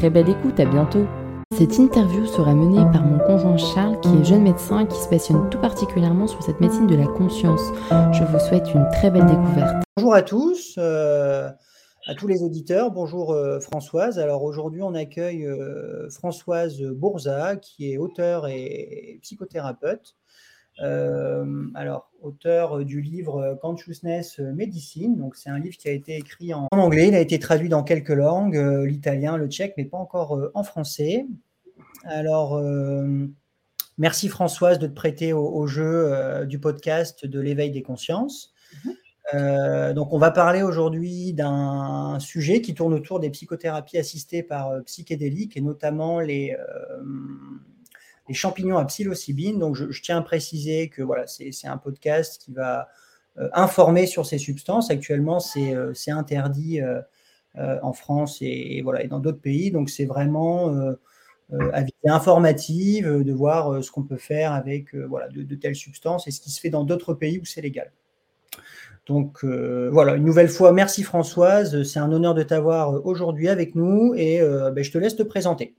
Très 0.00 0.08
belle 0.08 0.30
écoute, 0.30 0.58
à 0.58 0.64
bientôt 0.64 1.04
cette 1.52 1.76
interview 1.76 2.24
sera 2.24 2.54
menée 2.54 2.90
par 2.90 3.04
mon 3.04 3.18
conjoint 3.18 3.58
Charles, 3.58 4.00
qui 4.00 4.08
est 4.08 4.24
jeune 4.24 4.44
médecin 4.44 4.78
et 4.78 4.88
qui 4.88 4.96
se 4.96 5.10
passionne 5.10 5.50
tout 5.50 5.60
particulièrement 5.60 6.26
sur 6.26 6.42
cette 6.42 6.58
médecine 6.58 6.86
de 6.86 6.96
la 6.96 7.06
conscience. 7.06 7.60
Je 7.90 8.24
vous 8.24 8.38
souhaite 8.38 8.72
une 8.72 8.88
très 8.92 9.10
belle 9.10 9.26
découverte. 9.26 9.84
Bonjour 9.98 10.14
à 10.14 10.22
tous, 10.22 10.76
euh, 10.78 11.50
à 12.06 12.14
tous 12.14 12.26
les 12.28 12.42
auditeurs. 12.42 12.92
Bonjour 12.92 13.32
euh, 13.32 13.60
Françoise. 13.60 14.18
Alors 14.18 14.42
aujourd'hui, 14.42 14.80
on 14.80 14.94
accueille 14.94 15.44
euh, 15.44 16.08
Françoise 16.08 16.80
Bourza, 16.80 17.56
qui 17.56 17.92
est 17.92 17.98
auteure 17.98 18.46
et 18.46 19.18
psychothérapeute. 19.20 20.16
Alors, 20.80 22.10
auteur 22.22 22.84
du 22.84 23.00
livre 23.00 23.58
Consciousness 23.60 24.38
Medicine. 24.38 25.16
Donc, 25.16 25.36
c'est 25.36 25.50
un 25.50 25.58
livre 25.58 25.76
qui 25.76 25.88
a 25.88 25.92
été 25.92 26.16
écrit 26.16 26.54
en 26.54 26.68
anglais. 26.72 27.08
Il 27.08 27.14
a 27.14 27.20
été 27.20 27.38
traduit 27.38 27.68
dans 27.68 27.82
quelques 27.82 28.08
langues, 28.08 28.56
l'italien, 28.84 29.36
le 29.36 29.48
tchèque, 29.48 29.74
mais 29.76 29.84
pas 29.84 29.98
encore 29.98 30.50
en 30.54 30.62
français. 30.62 31.26
Alors, 32.04 32.56
euh, 32.56 33.26
merci 33.98 34.28
Françoise 34.28 34.78
de 34.78 34.86
te 34.86 34.92
prêter 34.92 35.32
au, 35.32 35.66
jeu 35.66 36.12
euh, 36.12 36.44
du 36.44 36.58
podcast 36.58 37.26
de 37.26 37.40
l'éveil 37.40 37.70
des 37.70 37.82
consciences. 37.82 38.52
Mhm. 38.84 38.94
Euh, 39.34 39.92
donc, 39.92 40.12
on 40.12 40.18
va 40.18 40.30
parler 40.30 40.62
aujourd'hui 40.62 41.32
d'un 41.32 42.18
sujet 42.18 42.62
qui 42.62 42.74
tourne 42.74 42.94
autour 42.94 43.20
des 43.20 43.30
psychothérapies 43.30 43.98
assistées 43.98 44.42
par 44.42 44.82
psychédéliques 44.84 45.56
et 45.56 45.60
notamment 45.60 46.20
les, 46.20 46.56
les 48.30 48.34
champignons 48.34 48.78
à 48.78 48.84
psilocybine. 48.86 49.58
Donc, 49.58 49.76
je, 49.76 50.00
tiens 50.00 50.18
à 50.18 50.22
préciser 50.22 50.88
que 50.88 51.02
voilà, 51.02 51.26
c'est 51.26 51.66
un 51.66 51.76
podcast 51.76 52.40
qui 52.42 52.52
va 52.52 52.88
informer 53.52 54.06
sur 54.06 54.24
ces 54.24 54.38
substances. 54.38 54.90
Actuellement, 54.90 55.40
c'est 55.40 56.10
interdit 56.10 56.80
en 57.56 57.92
France 57.92 58.38
et, 58.40 58.80
voilà, 58.82 59.04
et 59.04 59.08
dans 59.08 59.20
d'autres 59.20 59.40
pays. 59.40 59.70
Donc, 59.70 59.90
c'est 59.90 60.06
vraiment 60.06 60.96
euh, 61.52 61.70
à 61.72 62.14
informative, 62.14 63.08
euh, 63.08 63.24
de 63.24 63.32
voir 63.32 63.72
euh, 63.72 63.82
ce 63.82 63.90
qu'on 63.90 64.04
peut 64.04 64.16
faire 64.16 64.52
avec 64.52 64.94
voilà, 64.94 65.28
de, 65.28 65.54
telles 65.56 65.74
substances 65.74 66.28
et 66.28 66.30
ce 66.30 66.40
qui 66.40 66.50
se 66.50 66.60
fait 66.60 66.70
dans 66.70 66.84
d'autres 66.84 67.12
pays 67.12 67.40
où 67.40 67.44
c'est 67.44 67.60
légal. 67.60 67.92
Donc 69.06 69.44
voilà, 69.44 70.14
une 70.14 70.24
nouvelle 70.24 70.48
fois, 70.48 70.72
merci 70.72 71.02
Françoise. 71.02 71.82
C'est 71.82 71.98
un 71.98 72.12
honneur 72.12 72.34
de 72.34 72.44
t'avoir 72.44 73.04
aujourd'hui 73.04 73.48
avec 73.48 73.74
nous 73.74 74.14
et 74.14 74.38
ben, 74.40 74.84
je 74.84 74.92
te 74.92 74.98
laisse 74.98 75.16
te 75.16 75.24
présenter. 75.24 75.74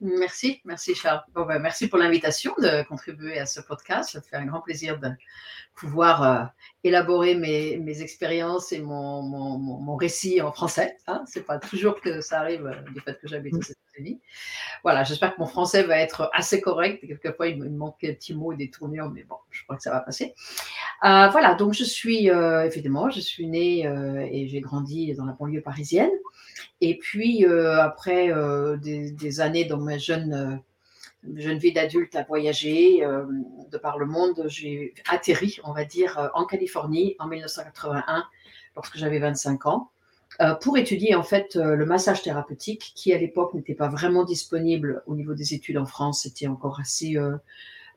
Merci, 0.00 0.62
merci 0.64 0.94
Charles. 0.94 1.22
Ben, 1.34 1.58
merci 1.58 1.88
pour 1.88 1.98
l'invitation 1.98 2.54
de 2.58 2.82
contribuer 2.88 3.38
à 3.38 3.44
ce 3.44 3.60
podcast. 3.60 4.10
Ça 4.12 4.22
fait 4.22 4.36
un 4.36 4.46
grand 4.46 4.62
plaisir 4.62 4.98
de 4.98 5.10
pouvoir 5.74 6.52
élaborer 6.84 7.34
mes, 7.34 7.76
mes 7.76 8.00
expériences 8.00 8.72
et 8.72 8.80
mon, 8.80 9.22
mon, 9.22 9.58
mon, 9.58 9.96
récit 9.96 10.40
en 10.40 10.52
français. 10.52 10.96
Hein. 11.06 11.24
Ce 11.30 11.38
n'est 11.38 11.44
pas 11.44 11.58
toujours 11.58 12.00
que 12.00 12.20
ça 12.20 12.40
arrive 12.40 12.70
du 12.94 13.00
fait 13.00 13.18
que 13.20 13.28
j'habite 13.28 13.54
aux 13.54 13.58
mm. 13.58 13.60
États-Unis. 13.60 14.20
Voilà, 14.82 15.04
j'espère 15.04 15.34
que 15.34 15.40
mon 15.40 15.46
français 15.46 15.82
va 15.82 15.98
être 15.98 16.30
assez 16.32 16.60
correct. 16.60 17.06
Quelquefois, 17.06 17.48
il 17.48 17.58
me 17.58 17.68
manque 17.68 18.00
des 18.00 18.14
petits 18.14 18.34
mots 18.34 18.52
et 18.52 18.56
des 18.56 18.70
tournures, 18.70 19.10
mais 19.10 19.24
bon, 19.24 19.36
je 19.50 19.62
crois 19.64 19.76
que 19.76 19.82
ça 19.82 19.90
va 19.90 20.00
passer. 20.00 20.34
Euh, 21.04 21.28
voilà, 21.28 21.54
donc 21.54 21.74
je 21.74 21.84
suis, 21.84 22.30
euh, 22.30 22.64
évidemment, 22.64 23.10
je 23.10 23.20
suis 23.20 23.46
née 23.46 23.86
euh, 23.86 24.26
et 24.30 24.48
j'ai 24.48 24.60
grandi 24.60 25.14
dans 25.14 25.26
la 25.26 25.32
banlieue 25.32 25.62
parisienne. 25.62 26.10
Et 26.80 26.98
puis, 26.98 27.44
après 27.44 28.32
des, 28.80 29.10
des, 29.10 29.40
années 29.40 29.64
dans 29.64 29.78
ma 29.78 29.98
jeune 29.98 30.60
jeune 31.36 31.58
vie 31.58 31.72
d'adulte 31.72 32.14
à 32.16 32.22
voyager 32.22 33.04
euh, 33.04 33.24
de 33.70 33.78
par 33.78 33.98
le 33.98 34.06
monde. 34.06 34.44
J'ai 34.46 34.94
atterri, 35.08 35.58
on 35.64 35.72
va 35.72 35.84
dire, 35.84 36.18
euh, 36.18 36.28
en 36.34 36.44
Californie 36.44 37.16
en 37.18 37.26
1981, 37.26 38.24
lorsque 38.76 38.96
j'avais 38.96 39.18
25 39.18 39.66
ans, 39.66 39.90
euh, 40.40 40.54
pour 40.54 40.78
étudier 40.78 41.14
en 41.14 41.22
fait 41.22 41.56
le 41.56 41.84
massage 41.84 42.22
thérapeutique, 42.22 42.92
qui 42.94 43.12
à 43.12 43.18
l'époque 43.18 43.52
n'était 43.54 43.74
pas 43.74 43.88
vraiment 43.88 44.24
disponible 44.24 45.02
au 45.06 45.14
niveau 45.14 45.34
des 45.34 45.54
études 45.54 45.76
en 45.76 45.86
France. 45.86 46.22
C'était 46.22 46.46
encore 46.46 46.80
assez 46.80 47.16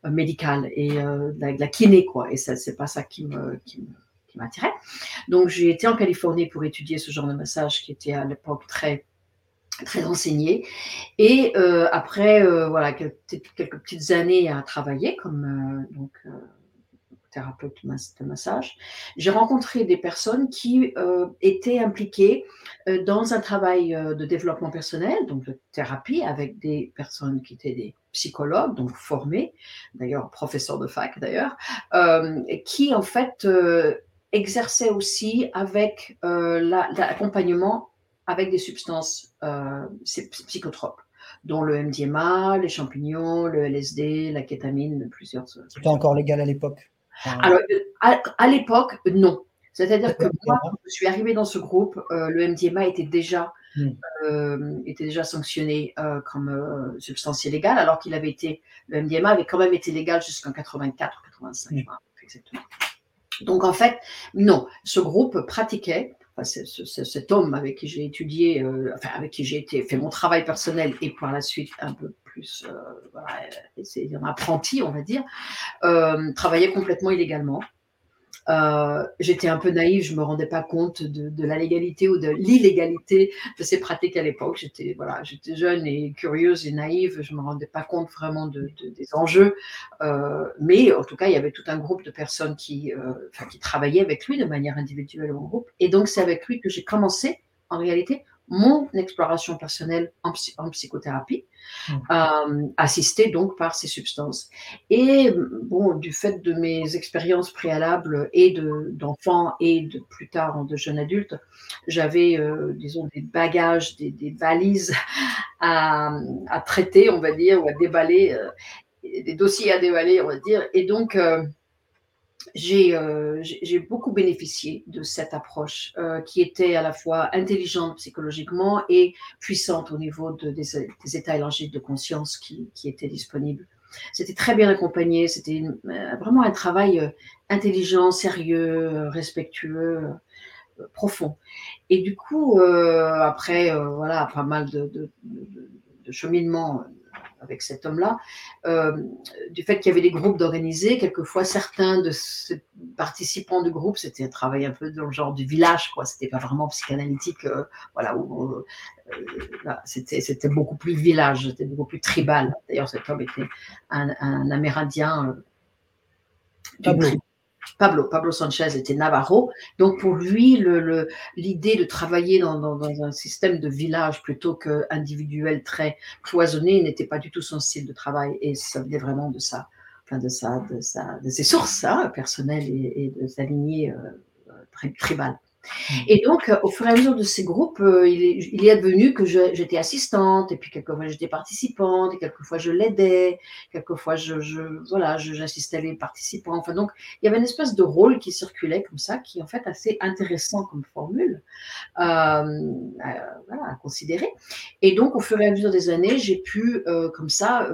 médical 0.03 0.69
et 0.75 0.89
de 0.89 1.39
la, 1.39 1.53
la, 1.53 1.67
kiné, 1.67 2.05
quoi. 2.05 2.31
Et 2.31 2.37
ça, 2.37 2.55
c'est 2.55 2.75
pas 2.75 2.87
ça 2.87 3.03
qui 3.03 3.25
me, 3.25 3.61
m'attirait. 4.37 4.73
Donc 5.27 5.49
j'ai 5.49 5.69
été 5.69 5.87
en 5.87 5.95
Californie 5.95 6.47
pour 6.47 6.63
étudier 6.63 6.97
ce 6.97 7.11
genre 7.11 7.27
de 7.27 7.33
massage 7.33 7.81
qui 7.81 7.91
était 7.91 8.13
à 8.13 8.25
l'époque 8.25 8.67
très 8.67 9.05
très 9.85 10.03
enseigné. 10.05 10.67
Et 11.17 11.53
euh, 11.55 11.87
après, 11.91 12.45
euh, 12.45 12.69
voilà, 12.69 12.93
quelques, 12.93 13.15
quelques, 13.55 13.79
petites 13.79 14.11
années 14.11 14.49
à 14.49 14.61
travailler 14.61 15.15
comme 15.15 15.87
euh, 15.91 15.95
donc, 15.95 16.11
thérapeute 17.31 17.75
de 17.83 18.25
massage, 18.25 18.77
j'ai 19.17 19.31
rencontré 19.31 19.85
des 19.85 19.97
personnes 19.97 20.49
qui 20.51 20.93
étaient 21.41 21.79
impliquées 21.79 22.45
dans 23.07 23.33
un 23.33 23.39
travail 23.39 23.89
de 23.89 24.23
développement 24.23 24.69
personnel, 24.69 25.17
donc 25.27 25.43
de 25.43 25.59
thérapie, 25.71 26.21
avec 26.21 26.59
des 26.59 26.93
personnes 26.95 27.41
qui 27.41 27.55
étaient 27.55 27.73
des 27.73 27.95
psychologues, 28.11 28.75
donc 28.75 28.91
formés, 28.91 29.51
d'ailleurs 29.95 30.29
professeurs 30.29 30.77
de 30.77 30.85
fac 30.85 31.17
d'ailleurs, 31.17 31.57
qui 32.65 32.93
en 32.93 33.01
fait 33.01 33.47
exerçaient 34.33 34.89
aussi 34.89 35.49
avec 35.53 36.17
l'accompagnement 36.21 37.89
avec 38.27 38.51
des 38.51 38.57
substances 38.57 39.33
euh, 39.43 39.85
psychotropes, 40.47 41.01
dont 41.43 41.61
le 41.61 41.81
MDMA, 41.83 42.57
les 42.57 42.69
champignons, 42.69 43.47
le 43.47 43.65
LSD, 43.65 44.31
la 44.31 44.43
kétamine, 44.43 45.09
plusieurs. 45.09 45.45
C'était 45.47 45.87
encore 45.87 46.15
légal 46.15 46.39
à 46.41 46.45
l'époque? 46.45 46.91
Alors, 47.25 47.59
à, 48.01 48.47
l'époque, 48.47 48.97
non. 49.05 49.43
C'est-à-dire 49.71 50.15
que 50.17 50.25
moi, 50.45 50.59
quand 50.61 50.71
je 50.85 50.91
suis 50.91 51.07
arrivée 51.07 51.33
dans 51.33 51.45
ce 51.45 51.57
groupe, 51.57 51.99
euh, 52.11 52.29
le 52.29 52.47
MDMA 52.47 52.87
était 52.87 53.03
déjà, 53.03 53.53
hmm. 53.75 53.89
euh, 54.25 54.79
était 54.85 55.05
déjà 55.05 55.23
sanctionné 55.23 55.93
comme 56.25 56.95
substance 56.99 57.45
illégale, 57.45 57.77
alors 57.77 57.99
qu'il 57.99 58.13
avait 58.13 58.29
été, 58.29 58.61
le 58.87 59.01
MDMA 59.01 59.29
avait 59.29 59.45
quand 59.45 59.57
même 59.57 59.73
été 59.73 59.91
légal 59.91 60.21
jusqu'en 60.21 60.51
84 60.51 61.23
85, 61.25 61.71
hmm. 61.71 61.83
exactement. 62.23 62.61
Donc 63.41 63.63
en 63.63 63.73
fait, 63.73 63.97
non, 64.33 64.67
ce 64.83 64.99
groupe 64.99 65.45
pratiquait 65.47 66.15
cet 66.41 67.31
homme 67.31 67.53
avec 67.53 67.77
qui 67.77 67.87
j'ai 67.87 68.05
étudié, 68.05 68.63
euh, 68.63 68.91
enfin 68.95 69.09
avec 69.15 69.31
qui 69.31 69.43
j'ai 69.43 69.57
été 69.57 69.83
fait 69.83 69.97
mon 69.97 70.09
travail 70.09 70.43
personnel 70.43 70.95
et 71.01 71.11
par 71.11 71.31
la 71.31 71.41
suite 71.41 71.71
un 71.79 71.93
peu 71.93 72.15
plus 72.23 72.65
euh, 72.67 72.73
voilà, 73.11 73.27
c'est 73.83 74.09
un 74.15 74.25
apprenti, 74.25 74.81
on 74.81 74.91
va 74.91 75.01
dire, 75.01 75.23
euh, 75.83 76.31
travaillait 76.33 76.71
complètement 76.71 77.11
illégalement. 77.11 77.61
Euh, 78.49 79.05
j'étais 79.19 79.47
un 79.47 79.57
peu 79.57 79.69
naïve, 79.69 80.03
je 80.03 80.15
me 80.15 80.23
rendais 80.23 80.47
pas 80.47 80.63
compte 80.63 81.01
de, 81.03 81.45
la 81.45 81.57
légalité 81.57 82.09
ou 82.09 82.17
de 82.17 82.29
l'illégalité 82.29 83.31
de 83.57 83.63
ces 83.63 83.79
pratiques 83.79 84.17
à 84.17 84.23
l'époque. 84.23 84.57
J'étais 84.57 84.93
voilà, 84.97 85.21
jeune 85.23 85.87
et 85.87 86.13
curieuse 86.13 86.67
et 86.67 86.71
naïve, 86.71 87.21
je 87.21 87.33
me 87.33 87.41
rendais 87.41 87.67
pas 87.67 87.83
compte 87.83 88.09
vraiment 88.11 88.47
de, 88.47 88.69
des 88.95 89.07
enjeux. 89.13 89.55
Euh, 90.01 90.45
mais 90.59 90.93
en 90.93 91.03
tout 91.03 91.15
cas, 91.15 91.27
il 91.27 91.33
y 91.33 91.37
avait 91.37 91.51
tout 91.51 91.63
un 91.67 91.77
groupe 91.77 92.03
de 92.03 92.11
personnes 92.11 92.55
qui, 92.55 92.93
euh, 92.93 93.13
qui 93.49 93.59
travaillaient 93.59 94.01
avec 94.01 94.27
lui 94.27 94.37
de 94.37 94.45
manière 94.45 94.77
individuelle 94.77 95.31
ou 95.31 95.39
en 95.39 95.47
groupe. 95.47 95.69
Et 95.79 95.89
donc 95.89 96.07
c'est 96.07 96.21
avec 96.21 96.45
lui 96.47 96.59
que 96.59 96.69
j'ai 96.69 96.83
commencé 96.83 97.43
en 97.69 97.77
réalité 97.77 98.23
mon 98.53 98.87
exploration 98.93 99.57
personnelle 99.57 100.13
en, 100.21 100.31
psychothérapie, 100.69 101.45
mmh. 101.89 101.93
euh, 102.11 102.67
assistée 102.77 103.31
donc 103.31 103.57
par 103.57 103.73
ces 103.73 103.87
substances. 103.87 104.49
Et 104.91 105.33
bon, 105.63 105.95
du 105.95 106.13
fait 106.13 106.39
de 106.43 106.53
mes 106.53 106.95
expériences 106.95 107.51
préalables 107.51 108.29
et 108.31 108.55
d'enfants 108.91 109.55
et 109.59 109.81
de 109.81 109.99
plus 110.07 110.29
tard 110.29 110.65
de 110.65 110.75
jeunes 110.75 110.99
adultes, 110.99 111.35
j'avais, 111.87 112.37
euh, 112.37 112.73
disons, 112.75 113.09
des 113.13 113.21
bagages, 113.21 113.97
des, 113.97 114.35
valises 114.39 114.93
à, 115.59 116.11
traiter, 116.65 117.09
on 117.09 117.19
va 117.19 117.31
dire, 117.31 117.63
ou 117.63 117.67
à 117.67 117.73
déballer, 117.73 118.33
euh, 118.33 118.49
des 119.03 119.33
dossiers 119.33 119.71
à 119.71 119.79
déballer, 119.79 120.21
on 120.21 120.27
va 120.27 120.37
dire. 120.37 120.63
Et 120.75 120.85
donc, 120.85 121.17
euh, 122.55 123.39
j'ai 123.41 123.79
beaucoup 123.79 124.11
bénéficié 124.11 124.83
de 124.87 125.03
cette 125.03 125.33
approche 125.33 125.93
euh, 125.97 126.21
qui 126.21 126.41
était 126.41 126.75
à 126.75 126.81
la 126.81 126.93
fois 126.93 127.29
intelligente 127.35 127.97
psychologiquement 127.97 128.83
et 128.89 129.13
puissante 129.39 129.91
au 129.91 129.97
niveau 129.97 130.31
de, 130.31 130.51
des, 130.51 130.77
états 131.15 131.35
élargis 131.35 131.69
de 131.69 131.79
conscience 131.79 132.37
qui, 132.37 132.69
étaient 132.83 133.07
disponibles. 133.07 133.67
C'était 134.11 134.33
très 134.33 134.55
bien 134.55 134.69
accompagné, 134.69 135.27
c'était 135.27 135.63
euh, 135.63 136.15
vraiment 136.19 136.41
un 136.43 136.51
travail 136.51 137.13
intelligent, 137.49 138.11
sérieux, 138.11 139.07
respectueux, 139.09 140.09
profond. 140.93 141.37
Et 141.89 142.01
du 142.01 142.15
coup, 142.15 142.59
après 142.59 143.75
voilà, 143.75 144.27
pas 144.33 144.43
mal 144.43 144.69
de, 144.69 144.87
de, 144.87 145.11
de 146.05 146.11
cheminement 146.11 146.83
avec 147.43 147.61
cet 147.61 147.85
homme-là, 147.85 148.17
euh, 148.65 149.03
du 149.51 149.63
fait 149.63 149.79
qu'il 149.79 149.89
y 149.89 149.93
avait 149.93 150.01
des 150.01 150.11
groupes 150.11 150.37
d'organisés, 150.37 150.97
quelquefois 150.97 151.43
certains 151.43 152.01
de 152.01 152.11
ces 152.11 152.63
participants 152.97 153.61
du 153.61 153.71
groupe, 153.71 153.97
c'était 153.97 154.23
un 154.23 154.29
travail 154.29 154.65
un 154.65 154.71
peu 154.71 154.91
dans 154.91 155.05
le 155.05 155.11
genre 155.11 155.33
du 155.33 155.45
village, 155.45 155.91
quoi. 155.91 156.05
C'était 156.05 156.27
pas 156.27 156.39
vraiment 156.39 156.67
psychanalytique, 156.69 157.45
euh, 157.45 157.63
voilà, 157.93 158.15
où, 158.17 158.51
euh, 158.51 158.65
c'était, 159.85 160.21
c'était 160.21 160.49
beaucoup 160.49 160.75
plus 160.75 160.95
village, 160.95 161.49
c'était 161.49 161.65
beaucoup 161.65 161.85
plus 161.85 161.99
tribal. 161.99 162.55
D'ailleurs, 162.67 162.89
cet 162.89 163.07
homme 163.09 163.21
était 163.21 163.47
un, 163.89 164.13
un 164.19 164.49
Amérindien 164.51 165.35
du, 166.79 166.89
Pablo, 167.77 168.05
Pablo 168.05 168.31
Sanchez 168.31 168.75
était 168.77 168.93
Navarro. 168.93 169.51
Donc 169.79 169.99
pour 169.99 170.15
lui, 170.15 170.63
l'idée 171.35 171.75
de 171.75 171.83
travailler 171.83 172.39
dans, 172.39 172.83
un 172.83 173.11
système 173.11 173.59
de 173.59 173.69
village 173.69 174.21
plutôt 174.21 174.55
qu'individuel 174.55 175.63
très 175.63 175.97
cloisonné 176.23 176.81
n'était 176.81 177.07
pas 177.07 177.19
du 177.19 177.31
tout 177.31 177.41
son 177.41 177.59
style 177.59 177.87
de 177.87 177.93
travail. 177.93 178.37
Et 178.41 178.55
ça 178.55 178.81
venait 178.81 178.97
vraiment 178.97 179.29
de 179.29 179.39
ça, 179.39 179.67
enfin 180.05 180.17
de, 180.17 180.29
ça, 180.29 180.63
de, 180.69 180.75
de 181.23 181.29
ses 181.29 181.43
sources 181.43 181.83
hein, 181.83 182.11
personnelles 182.13 182.67
et, 182.67 183.13
de 183.19 183.27
sa 183.27 183.43
lignée 183.43 183.91
euh, 183.91 184.89
tribale. 184.99 185.37
Mmh. 185.63 185.93
Et 186.07 186.21
donc, 186.25 186.49
euh, 186.49 186.59
au 186.63 186.69
fur 186.69 186.85
et 186.87 186.89
à 186.89 186.95
mesure 186.95 187.15
de 187.15 187.23
ces 187.23 187.43
groupes, 187.43 187.79
euh, 187.79 188.07
il, 188.07 188.21
est, 188.23 188.49
il 188.51 188.69
advenu 188.69 189.13
que 189.13 189.25
j'étais 189.25 189.77
assistante, 189.77 190.51
et 190.51 190.57
puis 190.57 190.69
quelquefois 190.71 191.07
j'étais 191.07 191.27
participante, 191.27 192.13
et 192.13 192.17
quelquefois 192.17 192.57
je 192.57 192.71
l'aidais, 192.71 193.39
quelquefois 193.71 194.15
je, 194.15 194.39
je 194.41 194.61
voilà, 194.89 195.17
j'assistais 195.17 195.81
les 195.81 195.95
participants. 195.95 196.57
Enfin, 196.57 196.73
donc, 196.73 196.91
il 197.21 197.25
y 197.25 197.29
avait 197.29 197.37
une 197.37 197.43
espèce 197.43 197.75
de 197.75 197.83
rôle 197.83 198.19
qui 198.19 198.31
circulait 198.31 198.83
comme 198.83 198.97
ça, 198.97 199.17
qui 199.17 199.39
est 199.39 199.41
en 199.41 199.47
fait 199.47 199.65
assez 199.65 199.97
intéressant 200.01 200.65
comme 200.65 200.83
formule 200.93 201.41
euh, 201.99 202.03
à, 203.01 203.75
considérer. 203.81 204.29
Et 204.81 204.93
donc, 204.95 205.15
au 205.15 205.19
fur 205.19 205.39
et 205.41 205.47
à 205.47 205.51
mesure 205.51 205.71
des 205.71 205.89
années, 205.89 206.17
j'ai 206.17 206.37
pu, 206.37 206.83
comme 207.13 207.29
ça, 207.29 207.69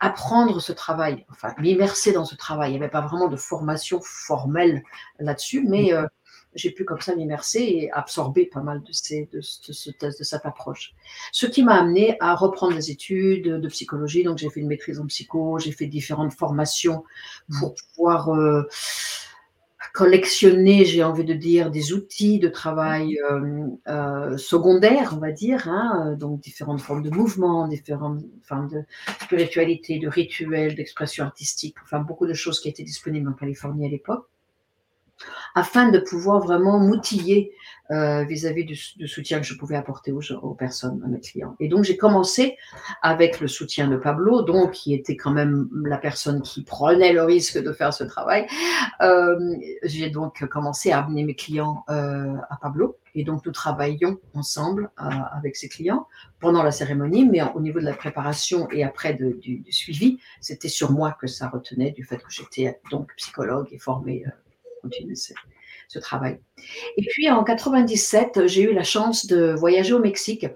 apprendre 0.00 0.60
ce 0.60 0.72
travail, 0.72 1.24
enfin 1.30 1.54
m'immerser 1.58 2.12
dans 2.12 2.24
ce 2.24 2.34
travail. 2.34 2.70
Il 2.70 2.72
n'y 2.72 2.82
avait 2.82 2.90
pas 2.90 3.00
vraiment 3.00 3.28
de 3.28 3.36
formation 3.36 4.00
formelle 4.02 4.82
là-dessus, 5.18 5.64
mais 5.66 5.92
euh, 5.92 6.06
j'ai 6.54 6.70
pu 6.70 6.84
comme 6.84 7.00
ça 7.00 7.14
m'immerser 7.14 7.60
et 7.60 7.92
absorber 7.92 8.46
pas 8.46 8.60
mal 8.60 8.82
de, 8.82 8.92
ces, 8.92 9.28
de, 9.32 9.38
de, 9.38 10.08
de, 10.08 10.24
cette 10.24 10.46
approche. 10.46 10.94
Ce 11.32 11.46
qui 11.46 11.62
m'a 11.62 11.74
amené 11.74 12.16
à 12.20 12.34
reprendre 12.34 12.74
des 12.74 12.90
études 12.90 13.44
de 13.44 13.68
psychologie. 13.68 14.24
Donc 14.24 14.38
j'ai 14.38 14.50
fait 14.50 14.60
une 14.60 14.68
maîtrise 14.68 14.98
en 14.98 15.06
psycho, 15.06 15.58
j'ai 15.58 15.72
fait 15.72 15.86
différentes 15.86 16.32
formations 16.32 17.04
pour 17.58 17.74
pouvoir 17.94 18.34
euh, 18.34 18.68
collectionner, 19.92 20.84
j'ai 20.84 21.02
envie 21.02 21.24
de 21.24 21.34
dire, 21.34 21.70
des 21.70 21.92
outils 21.92 22.38
de 22.38 22.48
travail 22.48 23.18
euh, 23.30 23.66
euh, 23.88 24.36
secondaires, 24.36 25.12
on 25.14 25.18
va 25.18 25.32
dire, 25.32 25.68
hein, 25.68 26.16
donc 26.18 26.40
différentes 26.40 26.80
formes 26.80 27.02
de 27.02 27.10
mouvement, 27.10 27.68
différentes 27.68 28.22
formes 28.42 28.68
de 28.68 28.82
spiritualité, 29.22 29.98
de 29.98 30.08
rituels, 30.08 30.74
d'expression 30.74 31.24
artistique, 31.24 31.76
enfin 31.82 32.00
beaucoup 32.00 32.26
de 32.26 32.34
choses 32.34 32.60
qui 32.60 32.68
étaient 32.68 32.84
disponibles 32.84 33.28
en 33.28 33.34
Californie 33.34 33.86
à 33.86 33.88
l'époque 33.88 34.26
afin 35.54 35.90
de 35.90 35.98
pouvoir 35.98 36.40
vraiment 36.40 36.78
m'outiller 36.78 37.52
euh, 37.90 38.22
vis-à-vis 38.22 38.64
du, 38.64 39.08
soutien 39.08 39.40
que 39.40 39.46
je 39.46 39.54
pouvais 39.54 39.74
apporter 39.74 40.12
aux, 40.12 40.54
personnes, 40.54 41.02
à 41.04 41.08
mes 41.08 41.18
clients. 41.18 41.56
Et 41.58 41.66
donc 41.66 41.82
j'ai 41.82 41.96
commencé 41.96 42.56
avec 43.02 43.40
le 43.40 43.48
soutien 43.48 43.88
de 43.88 43.96
Pablo, 43.96 44.42
donc 44.42 44.70
qui 44.70 44.94
était 44.94 45.16
quand 45.16 45.32
même 45.32 45.68
la 45.84 45.98
personne 45.98 46.40
qui 46.40 46.62
prenait 46.62 47.12
le 47.12 47.24
risque 47.24 47.58
de 47.58 47.72
faire 47.72 47.92
ce 47.92 48.04
travail. 48.04 48.46
Euh, 49.00 49.56
j'ai 49.82 50.08
donc 50.08 50.46
commencé 50.46 50.92
à 50.92 51.00
amener 51.00 51.24
mes 51.24 51.34
clients 51.34 51.84
euh, 51.90 52.36
à 52.48 52.58
Pablo. 52.62 52.96
Et 53.16 53.24
donc 53.24 53.44
nous 53.44 53.50
travaillions 53.50 54.20
ensemble 54.34 54.88
avec 54.96 55.56
ses 55.56 55.68
clients 55.68 56.06
pendant 56.38 56.62
la 56.62 56.70
cérémonie, 56.70 57.28
mais 57.28 57.42
au 57.56 57.60
niveau 57.60 57.80
de 57.80 57.84
la 57.84 57.94
préparation 57.94 58.70
et 58.70 58.84
après 58.84 59.14
du, 59.14 59.64
suivi, 59.70 60.20
c'était 60.40 60.68
sur 60.68 60.92
moi 60.92 61.16
que 61.20 61.26
ça 61.26 61.48
retenait 61.48 61.90
du 61.90 62.04
fait 62.04 62.18
que 62.18 62.30
j'étais 62.30 62.78
donc 62.92 63.12
psychologue 63.16 63.66
et 63.72 63.78
formée 63.80 64.24
continuer 64.80 65.14
ce, 65.14 65.98
travail. 65.98 66.38
Et 66.96 67.02
puis 67.02 67.28
en 67.30 67.42
97, 67.42 68.46
j'ai 68.46 68.62
eu 68.62 68.72
la 68.72 68.84
chance 68.84 69.26
de 69.26 69.52
voyager 69.58 69.92
au 69.92 69.98
Mexique 69.98 70.46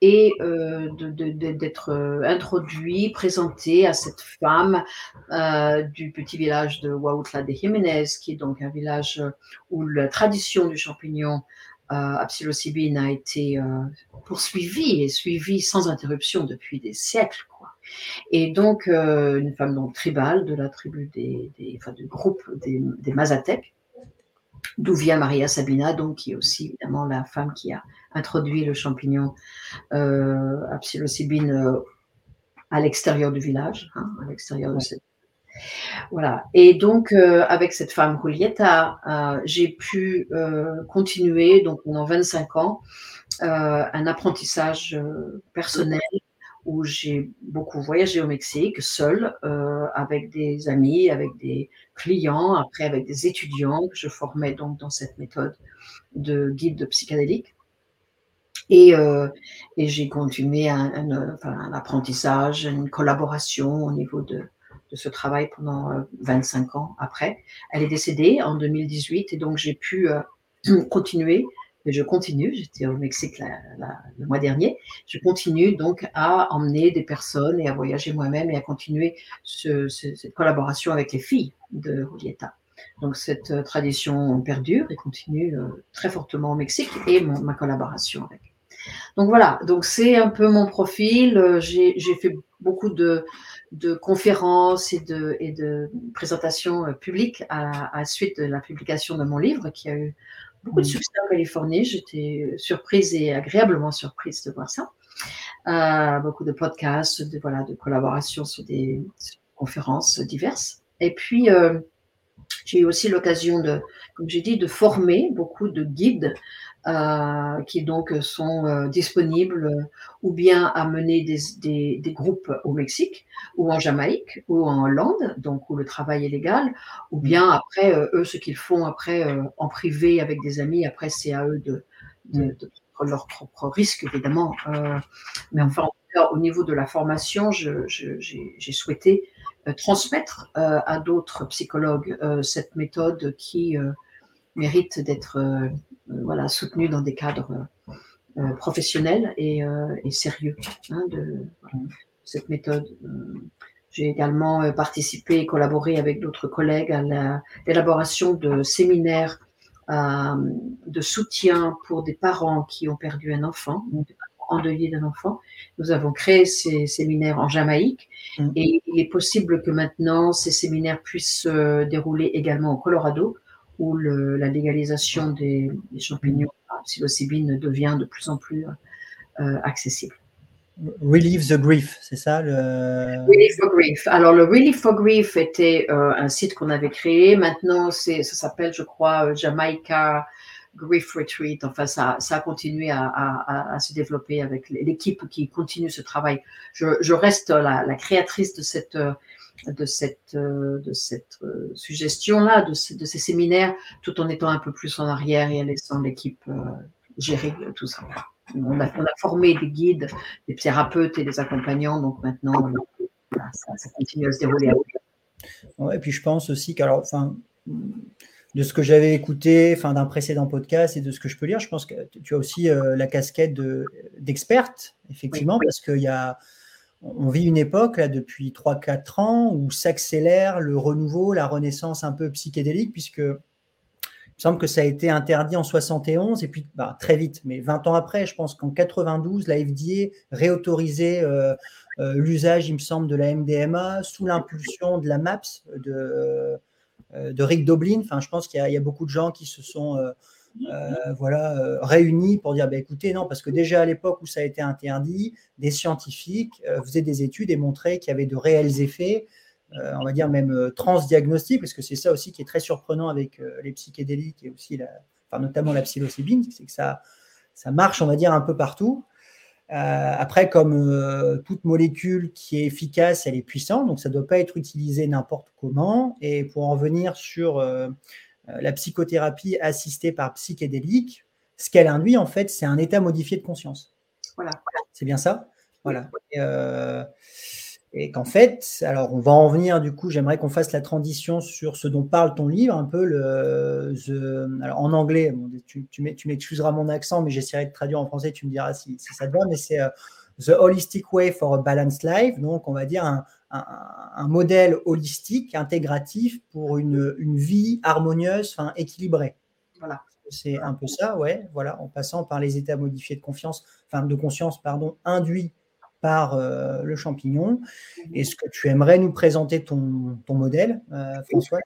et 0.00 0.32
euh, 0.40 0.88
d'être 0.92 1.90
euh, 1.90 2.22
introduit, 2.22 3.10
présenté 3.10 3.86
à 3.86 3.92
cette 3.92 4.22
femme 4.22 4.82
euh, 5.30 5.82
du 5.82 6.10
petit 6.12 6.38
village 6.38 6.80
de 6.80 6.90
Huautla 6.90 7.42
de 7.42 7.52
Jiménez, 7.52 8.04
qui 8.20 8.32
est 8.32 8.36
donc 8.36 8.62
un 8.62 8.70
village 8.70 9.22
où 9.70 9.86
la 9.86 10.08
tradition 10.08 10.68
du 10.68 10.76
champignon 10.76 11.42
euh, 11.90 11.94
a 11.94 13.10
été 13.10 13.58
poursuivie 14.26 15.02
et 15.02 15.08
suivie 15.08 15.60
sans 15.60 15.88
interruption 15.88 16.44
depuis 16.44 16.80
des 16.80 16.92
siècles. 16.92 17.47
Et 18.30 18.52
donc, 18.52 18.86
une 18.86 19.54
femme 19.56 19.74
donc 19.74 19.94
tribale 19.94 20.44
de 20.44 20.54
la 20.54 20.68
tribu 20.68 21.10
des, 21.12 21.50
des 21.58 21.78
enfin, 21.80 21.92
du 21.92 22.06
groupe 22.06 22.42
des, 22.56 22.80
des 22.98 23.12
Mazatèques, 23.12 23.74
d'où 24.76 24.94
vient 24.94 25.18
Maria 25.18 25.48
Sabina, 25.48 25.92
donc 25.92 26.16
qui 26.16 26.32
est 26.32 26.36
aussi 26.36 26.68
évidemment 26.68 27.04
la 27.06 27.24
femme 27.24 27.52
qui 27.54 27.72
a 27.72 27.82
introduit 28.14 28.64
le 28.64 28.74
champignon 28.74 29.34
euh, 29.92 30.60
à 30.70 30.78
psilocybine 30.78 31.50
euh, 31.50 31.80
à 32.70 32.80
l'extérieur 32.80 33.32
du 33.32 33.40
village, 33.40 33.90
hein, 33.94 34.10
à 34.22 34.28
l'extérieur 34.28 34.74
de 34.74 34.80
cette 34.80 35.02
voilà. 36.10 36.44
Et 36.54 36.74
donc, 36.74 37.12
euh, 37.12 37.44
avec 37.48 37.72
cette 37.72 37.92
femme, 37.92 38.18
Julieta, 38.22 39.00
euh, 39.06 39.40
j'ai 39.44 39.68
pu 39.68 40.28
euh, 40.32 40.84
continuer, 40.88 41.62
donc 41.62 41.82
pendant 41.84 42.04
25 42.04 42.56
ans, 42.56 42.80
un 43.40 44.06
apprentissage 44.06 45.00
personnel 45.52 46.00
où 46.68 46.84
j'ai 46.84 47.30
beaucoup 47.40 47.80
voyagé 47.80 48.20
au 48.20 48.26
Mexique, 48.26 48.82
seul, 48.82 49.34
euh, 49.42 49.86
avec 49.94 50.28
des 50.28 50.68
amis, 50.68 51.08
avec 51.08 51.30
des 51.40 51.70
clients, 51.94 52.56
après 52.56 52.84
avec 52.84 53.06
des 53.06 53.26
étudiants 53.26 53.88
que 53.88 53.96
je 53.96 54.08
formais 54.08 54.52
donc 54.52 54.78
dans 54.78 54.90
cette 54.90 55.16
méthode 55.16 55.56
de 56.14 56.50
guide 56.50 56.76
de 56.76 56.84
psychédélique. 56.84 57.54
Et, 58.68 58.94
euh, 58.94 59.28
j'ai 59.78 60.10
continué 60.10 60.68
un, 60.68 61.72
apprentissage, 61.72 62.66
une 62.66 62.90
collaboration 62.90 63.86
au 63.86 63.92
niveau 63.92 64.20
de, 64.20 64.42
de 64.90 64.96
ce 64.96 65.08
travail 65.08 65.48
pendant 65.56 66.04
25 66.20 66.66
euh, 66.74 66.78
ans 66.78 66.96
après. 66.98 67.38
Elle 67.72 67.82
est 67.82 67.88
décédée 67.88 68.42
en 68.42 68.56
2018 68.56 69.32
et 69.32 69.38
donc 69.38 69.56
j'ai 69.56 69.72
pu 69.72 70.10
euh, 70.10 70.20
continuer 70.90 71.46
je 71.86 72.02
continue, 72.02 72.52
j'étais 72.54 72.86
au 72.86 72.96
Mexique 72.96 73.40
le 74.18 74.26
mois 74.26 74.38
dernier, 74.38 74.78
je 75.06 75.18
continue 75.18 75.76
donc 75.76 76.06
à 76.14 76.52
emmener 76.52 76.90
des 76.90 77.02
personnes 77.02 77.60
et 77.60 77.68
à 77.68 77.72
voyager 77.72 78.12
moi-même 78.12 78.50
et 78.50 78.56
à 78.56 78.60
continuer 78.60 79.16
cette 79.44 80.34
collaboration 80.34 80.92
avec 80.92 81.12
les 81.12 81.18
filles 81.18 81.52
de 81.70 82.06
Julieta. 82.18 82.54
Donc 83.00 83.16
cette 83.16 83.50
euh, 83.50 83.62
tradition 83.62 84.40
perdure 84.40 84.86
et 84.90 84.96
continue 84.96 85.56
euh, 85.56 85.84
très 85.92 86.08
fortement 86.08 86.52
au 86.52 86.54
Mexique 86.54 86.90
et 87.06 87.20
ma 87.20 87.54
collaboration 87.54 88.24
avec. 88.24 88.40
Donc 89.16 89.28
voilà, 89.28 89.58
donc 89.66 89.84
c'est 89.84 90.16
un 90.16 90.28
peu 90.28 90.48
mon 90.48 90.66
profil. 90.66 91.36
Euh, 91.36 91.60
j'ai 91.60 92.14
fait 92.20 92.34
beaucoup 92.60 92.90
de, 92.90 93.24
conférences 94.02 94.92
et 94.92 95.00
de, 95.00 95.36
et 95.40 95.52
de 95.52 95.90
présentations 96.14 96.92
publiques 96.94 97.44
à, 97.48 97.96
à, 97.96 98.04
suite 98.04 98.38
de 98.38 98.44
la 98.44 98.60
publication 98.60 99.16
de 99.16 99.24
mon 99.24 99.38
livre 99.38 99.70
qui 99.70 99.88
a 99.88 99.94
eu 99.94 100.16
beaucoup 100.64 100.80
de 100.80 100.86
mm. 100.86 100.90
succès 100.90 101.12
en 101.24 101.28
Californie. 101.28 101.84
J'étais 101.84 102.54
surprise 102.56 103.14
et 103.14 103.32
agréablement 103.32 103.90
surprise 103.90 104.42
de 104.44 104.52
voir 104.52 104.70
ça. 104.70 104.90
Euh, 105.66 106.20
beaucoup 106.20 106.44
de 106.44 106.52
podcasts, 106.52 107.22
de, 107.22 107.38
voilà, 107.38 107.62
de 107.62 107.74
collaborations 107.74 108.44
sur 108.44 108.64
des, 108.64 109.02
conférences 109.58 110.20
diverses. 110.20 110.82
Et 111.00 111.14
puis, 111.14 111.50
euh, 111.50 111.80
J'ai 112.64 112.80
eu 112.80 112.84
aussi 112.84 113.08
l'occasion 113.08 113.60
de, 113.60 113.80
comme 114.14 114.28
j'ai 114.28 114.42
dit, 114.42 114.58
de 114.58 114.66
former 114.66 115.30
beaucoup 115.32 115.68
de 115.68 115.84
guides 115.84 116.34
euh, 116.86 117.62
qui 117.64 117.82
donc 117.82 118.14
sont 118.22 118.64
euh, 118.64 118.88
disponibles 118.88 119.66
euh, 119.66 119.82
ou 120.22 120.32
bien 120.32 120.66
à 120.66 120.88
mener 120.88 121.22
des, 121.22 121.98
des, 121.98 122.12
groupes 122.12 122.50
au 122.64 122.72
Mexique 122.72 123.26
ou 123.56 123.70
en 123.72 123.78
Jamaïque 123.78 124.44
ou 124.48 124.64
en 124.64 124.84
Hollande, 124.84 125.34
donc 125.38 125.68
où 125.68 125.76
le 125.76 125.84
travail 125.84 126.24
est 126.24 126.28
légal, 126.28 126.72
ou 127.10 127.20
bien 127.20 127.50
après, 127.50 127.92
eux, 128.14 128.24
ce 128.24 128.36
qu'ils 128.38 128.56
font 128.56 128.86
après 128.86 129.36
en 129.58 129.68
privé 129.68 130.20
avec 130.20 130.40
des 130.40 130.60
amis, 130.60 130.86
après 130.86 131.10
c'est 131.10 131.32
à 131.32 131.46
eux 131.46 131.58
de, 131.58 131.84
de, 132.32 132.70
prendre 132.94 133.10
leur 133.10 133.26
propre 133.26 133.68
risque, 133.68 134.04
évidemment. 134.04 134.54
mais 135.52 135.62
enfin, 135.62 135.88
au 136.32 136.38
niveau 136.38 136.64
de 136.64 136.72
la 136.72 136.86
formation, 136.86 137.50
j'ai 137.50 138.72
souhaité 138.72 139.28
transmettre 139.76 140.50
à 140.54 140.98
d'autres 140.98 141.46
psychologues 141.46 142.16
cette 142.42 142.76
méthode 142.76 143.34
qui 143.36 143.76
mérite 144.58 144.98
d'être 145.00 145.38
euh, 145.38 145.68
voilà, 146.24 146.48
soutenu 146.48 146.88
dans 146.88 147.00
des 147.00 147.14
cadres 147.14 147.66
euh, 148.36 148.52
professionnels 148.54 149.32
et, 149.36 149.64
euh, 149.64 149.96
sérieux 150.10 150.56
hein, 150.90 151.04
de 151.08 151.46
cette 152.24 152.48
méthode. 152.48 152.86
J'ai 153.90 154.10
également 154.10 154.70
participé 154.72 155.38
et 155.38 155.46
collaboré 155.46 155.96
avec 155.96 156.20
d'autres 156.20 156.46
collègues 156.46 156.92
à 156.92 157.40
l'élaboration 157.66 158.34
de 158.34 158.62
séminaires 158.62 159.40
de 159.88 161.00
soutien 161.00 161.74
pour 161.86 162.02
des 162.02 162.12
parents 162.12 162.64
qui 162.64 162.86
ont 162.90 162.96
perdu 162.96 163.32
un 163.32 163.44
enfant, 163.44 163.86
endeuillé 164.48 164.90
d'un 164.90 165.02
enfant. 165.02 165.40
Nous 165.78 165.90
avons 165.90 166.12
créé 166.12 166.44
ces 166.44 166.86
séminaires 166.86 167.38
en 167.38 167.48
Jamaïque 167.48 168.08
mmh. 168.38 168.50
et 168.56 168.82
il 168.86 169.00
est 169.00 169.08
possible 169.08 169.62
que 169.62 169.70
maintenant 169.70 170.32
ces 170.32 170.50
séminaires 170.50 171.02
puissent 171.02 171.42
se 171.42 171.84
dérouler 171.84 172.26
également 172.34 172.72
au 172.72 172.76
Colorado 172.76 173.36
où 173.78 173.96
la 173.96 174.48
légalisation 174.48 175.30
des, 175.30 175.70
champignons 175.98 176.50
à 176.68 176.82
psilocybine 176.84 177.58
devient 177.58 177.96
de 177.98 178.04
plus 178.04 178.28
en 178.28 178.36
plus 178.36 178.66
euh, 179.40 179.58
accessible. 179.62 180.16
Relieve 181.02 181.46
the 181.46 181.60
Grief, 181.60 181.98
c'est 182.00 182.16
ça 182.16 182.40
le... 182.40 183.26
Relief 183.26 183.56
for 183.60 183.70
Grief. 183.70 184.06
Alors, 184.06 184.32
le 184.32 184.44
Relief 184.44 184.80
for 184.80 184.94
Grief 184.94 185.36
était 185.36 185.86
euh, 185.90 186.12
un 186.16 186.28
site 186.28 186.54
qu'on 186.54 186.70
avait 186.70 186.90
créé. 186.90 187.36
Maintenant, 187.36 187.90
ça 187.90 188.22
s'appelle, 188.22 188.72
je 188.72 188.82
crois, 188.82 189.26
euh, 189.26 189.34
Jamaica 189.34 190.26
Grief 190.78 191.12
Retreat. 191.14 191.64
Enfin, 191.64 191.86
ça, 191.86 192.16
ça 192.20 192.36
a 192.36 192.40
continué 192.40 192.90
à, 192.90 193.76
se 193.80 193.92
développer 193.92 194.40
avec 194.42 194.70
l'équipe 194.70 195.28
qui 195.28 195.48
continue 195.48 195.90
ce 195.90 196.02
travail. 196.02 196.42
Je, 196.72 197.12
reste 197.12 197.50
la, 197.50 197.94
créatrice 197.96 198.54
de 198.54 198.62
cette, 198.62 198.96
de 199.66 199.84
cette, 199.86 200.34
euh, 200.34 200.78
de 200.80 200.92
cette 200.92 201.38
euh, 201.42 201.70
suggestion-là, 201.74 202.62
de, 202.62 202.74
ces 202.74 203.18
séminaires, 203.18 203.74
tout 204.02 204.20
en 204.20 204.28
étant 204.28 204.48
un 204.48 204.58
peu 204.58 204.72
plus 204.72 204.98
en 204.98 205.06
arrière 205.06 205.50
et 205.50 205.60
en 205.60 205.64
laissant 205.64 206.00
l'équipe 206.00 206.42
euh, 206.48 206.54
gérer 207.16 207.54
tout 207.74 207.86
ça. 207.86 208.02
On 208.54 208.80
a, 208.80 208.90
formé 209.18 209.54
des 209.58 209.68
guides, 209.68 210.08
des 210.46 210.54
thérapeutes 210.54 211.18
et 211.18 211.24
des 211.24 211.38
accompagnants, 211.38 212.00
donc 212.00 212.22
maintenant, 212.22 212.72
ça, 213.52 213.90
continue 213.94 214.26
à 214.26 214.32
se 214.32 214.38
dérouler. 214.38 214.72
Ouais, 215.76 215.96
et 215.96 215.98
puis 215.98 216.12
je 216.12 216.22
pense 216.22 216.48
aussi 216.48 216.74
qu'alors, 216.74 217.00
enfin, 217.00 217.36
de 218.54 218.62
ce 218.62 218.72
que 218.72 218.82
j'avais 218.82 219.14
écouté 219.14 219.74
enfin, 219.76 219.92
d'un 219.92 220.06
précédent 220.06 220.46
podcast 220.46 220.96
et 220.96 221.00
de 221.00 221.10
ce 221.10 221.20
que 221.20 221.28
je 221.28 221.36
peux 221.36 221.46
lire, 221.46 221.60
je 221.60 221.68
pense 221.68 221.86
que 221.86 221.94
tu 222.22 222.34
as 222.34 222.38
aussi 222.38 222.68
la 222.70 223.06
casquette 223.06 223.54
d'experte, 224.18 224.96
effectivement, 225.10 225.58
parce 225.62 225.80
qu'il 225.80 226.00
y 226.00 226.08
a 226.08 226.38
on 227.02 227.28
vit 227.28 227.44
une 227.44 227.56
époque 227.56 227.96
là 227.98 228.08
depuis 228.08 228.50
3-4 228.50 229.20
ans 229.20 229.54
où 229.54 229.70
s'accélère 229.70 230.60
le 230.60 230.76
renouveau, 230.76 231.32
la 231.32 231.46
renaissance 231.46 232.04
un 232.04 232.12
peu 232.12 232.30
psychédélique, 232.30 232.92
puisque 232.92 233.18
il 233.18 234.42
me 234.42 234.42
semble 234.42 234.58
que 234.58 234.66
ça 234.66 234.82
a 234.82 234.84
été 234.84 235.10
interdit 235.10 235.56
en 235.56 235.62
71 235.62 236.42
et 236.44 236.48
puis 236.48 236.66
bah, 236.74 236.96
très 237.00 237.16
vite, 237.16 237.40
mais 237.44 237.60
20 237.60 237.86
ans 237.86 237.94
après, 237.94 238.26
je 238.26 238.34
pense 238.34 238.54
qu'en 238.54 238.70
92, 238.70 239.46
la 239.48 239.56
FDA 239.58 240.12
réautorisait 240.32 241.22
euh, 241.22 241.54
euh, 241.98 242.14
l'usage, 242.14 242.68
il 242.68 242.74
me 242.74 242.78
semble, 242.78 243.08
de 243.08 243.16
la 243.16 243.34
MDMA 243.34 244.02
sous 244.02 244.26
l'impulsion 244.26 244.98
de 244.98 245.08
la 245.08 245.18
MAPS 245.18 245.64
de, 245.76 245.92
euh, 245.92 246.56
de 247.14 247.42
Rick 247.42 247.64
Doblin. 247.64 248.00
Enfin, 248.00 248.20
je 248.20 248.28
pense 248.28 248.48
qu'il 248.48 248.60
y, 248.60 248.76
a 248.76 248.80
beaucoup 248.80 249.04
de 249.04 249.10
gens 249.10 249.30
qui 249.30 249.46
se 249.46 249.62
sont 249.62 249.96
euh, 250.66 251.12
voilà, 251.12 251.56
euh, 251.56 251.78
réunis 251.82 252.38
pour 252.38 252.52
dire 252.54 252.68
bah, 252.68 252.76
écoutez, 252.76 253.12
non, 253.12 253.26
parce 253.26 253.42
que 253.42 253.50
déjà 253.50 253.82
à 253.82 253.84
l'époque 253.84 254.20
où 254.22 254.26
ça 254.26 254.40
a 254.40 254.42
été 254.42 254.60
interdit, 254.60 255.34
des 255.58 255.70
scientifiques 255.70 256.62
euh, 256.66 256.82
faisaient 256.82 257.02
des 257.02 257.22
études 257.22 257.50
et 257.50 257.56
montraient 257.56 257.98
qu'il 257.98 258.10
y 258.10 258.14
avait 258.14 258.26
de 258.26 258.36
réels 258.36 258.80
effets, 258.80 259.26
on 259.70 260.02
va 260.02 260.12
dire 260.12 260.30
même 260.30 260.72
transdiagnostiques, 260.74 261.60
parce 261.60 261.74
que 261.74 261.82
c'est 261.82 261.94
ça 261.94 262.10
aussi 262.10 262.32
qui 262.32 262.40
est 262.40 262.46
très 262.46 262.58
surprenant 262.58 263.10
avec 263.10 263.38
les 263.62 263.72
psychédéliques 263.72 264.42
et 264.42 264.48
aussi 264.48 264.80
notamment 265.38 265.74
la 265.74 265.82
psilocybine, 265.82 266.42
c'est 266.50 266.64
que 266.64 266.72
ça, 266.72 267.02
ça 267.52 267.70
marche, 267.70 268.00
on 268.00 268.06
va 268.06 268.16
dire, 268.16 268.32
un 268.32 268.40
peu 268.40 268.56
partout. 268.56 269.04
Après, 269.68 270.48
comme 270.48 271.42
toute 271.44 271.64
molécule 271.64 272.32
qui 272.32 272.60
est 272.60 272.66
efficace, 272.66 273.26
elle 273.26 273.34
est 273.34 273.42
puissante, 273.42 273.86
donc 273.86 274.00
ça 274.00 274.08
ne 274.08 274.14
doit 274.14 274.26
pas 274.26 274.38
être 274.38 274.56
utilisé 274.56 275.06
n'importe 275.06 275.52
comment. 275.56 276.16
Et 276.20 276.44
pour 276.44 276.68
en 276.68 276.76
venir 276.76 277.16
sur 277.16 277.58
euh, 278.48 278.60
la 278.60 278.72
psychothérapie 278.72 279.58
assistée 279.60 280.12
par 280.12 280.32
psychédélique, 280.34 281.24
ce 281.56 281.70
qu'elle 281.70 281.88
induit, 281.88 282.16
en 282.16 282.26
fait, 282.26 282.50
c'est 282.50 282.66
un 282.66 282.78
état 282.78 283.00
modifié 283.00 283.36
de 283.36 283.42
conscience. 283.42 283.94
Voilà. 284.36 284.52
C'est 284.92 285.04
bien 285.04 285.16
ça? 285.16 285.48
Voilà. 285.84 286.08
Euh, 286.36 287.04
et, 287.92 288.10
qu'en 288.10 288.24
fait, 288.24 288.84
alors 288.86 289.14
on 289.14 289.20
va 289.20 289.32
en 289.32 289.48
venir, 289.48 289.80
du 289.80 289.94
coup, 289.94 290.10
j'aimerais 290.10 290.38
qu'on 290.38 290.48
fasse 290.48 290.72
la 290.72 290.80
transition 290.80 291.40
sur 291.40 291.76
ce 291.76 291.88
dont 291.88 292.02
parle 292.02 292.34
ton 292.34 292.46
livre, 292.46 292.74
un 292.74 292.84
peu 292.84 293.04
le. 293.04 293.94
alors 294.62 294.80
en 294.80 294.92
anglais, 294.92 295.34
tu, 295.66 295.86
tu 295.86 296.02
m'excuseras 296.28 296.72
mon 296.72 296.88
accent, 296.88 297.22
mais 297.22 297.30
j'essaierai 297.30 297.66
de 297.66 297.72
traduire 297.72 298.00
en 298.00 298.06
français, 298.06 298.32
tu 298.32 298.46
me 298.46 298.50
diras 298.50 298.74
si, 298.74 298.96
ça 298.98 299.26
te 299.26 299.32
va, 299.32 299.44
mais 299.48 299.56
c'est 299.56 299.80
euh, 299.80 299.88
The 300.40 300.50
Holistic 300.50 301.12
Way 301.12 301.32
for 301.32 301.54
a 301.54 301.58
Balanced 301.58 302.02
Life, 302.04 302.38
donc 302.38 302.68
on 302.68 302.72
va 302.72 302.84
dire 302.84 303.04
un, 303.04 303.24
un, 303.50 304.28
modèle 304.28 304.76
holistique, 304.84 305.54
intégratif 305.54 306.40
pour 306.50 306.78
une, 306.78 307.36
vie 307.36 307.80
harmonieuse, 307.82 308.54
enfin 308.56 308.72
équilibrée. 308.76 309.36
Voilà. 309.78 310.02
C'est 310.30 310.60
un 310.60 310.74
peu 310.74 310.86
ça, 310.86 311.16
ouais. 311.16 311.48
Voilà, 311.54 311.80
en 311.80 311.88
passant 311.88 312.22
par 312.22 312.38
les 312.38 312.58
états 312.58 312.76
modifiés 312.76 313.16
de 313.16 313.22
confiance, 313.22 313.64
enfin 313.86 314.04
de 314.04 314.14
conscience, 314.14 314.60
pardon, 314.60 314.98
induits 315.06 315.54
par 316.00 316.34
euh, 316.34 316.82
le 316.82 316.96
champignon. 316.96 317.60
Mhm. 317.98 318.16
Est-ce 318.16 318.36
que 318.36 318.48
tu 318.50 318.68
aimerais 318.68 318.98
nous 318.98 319.12
présenter 319.12 319.64
ton, 319.64 320.18
modèle, 320.28 320.80
euh, 320.92 321.14
François 321.30 321.58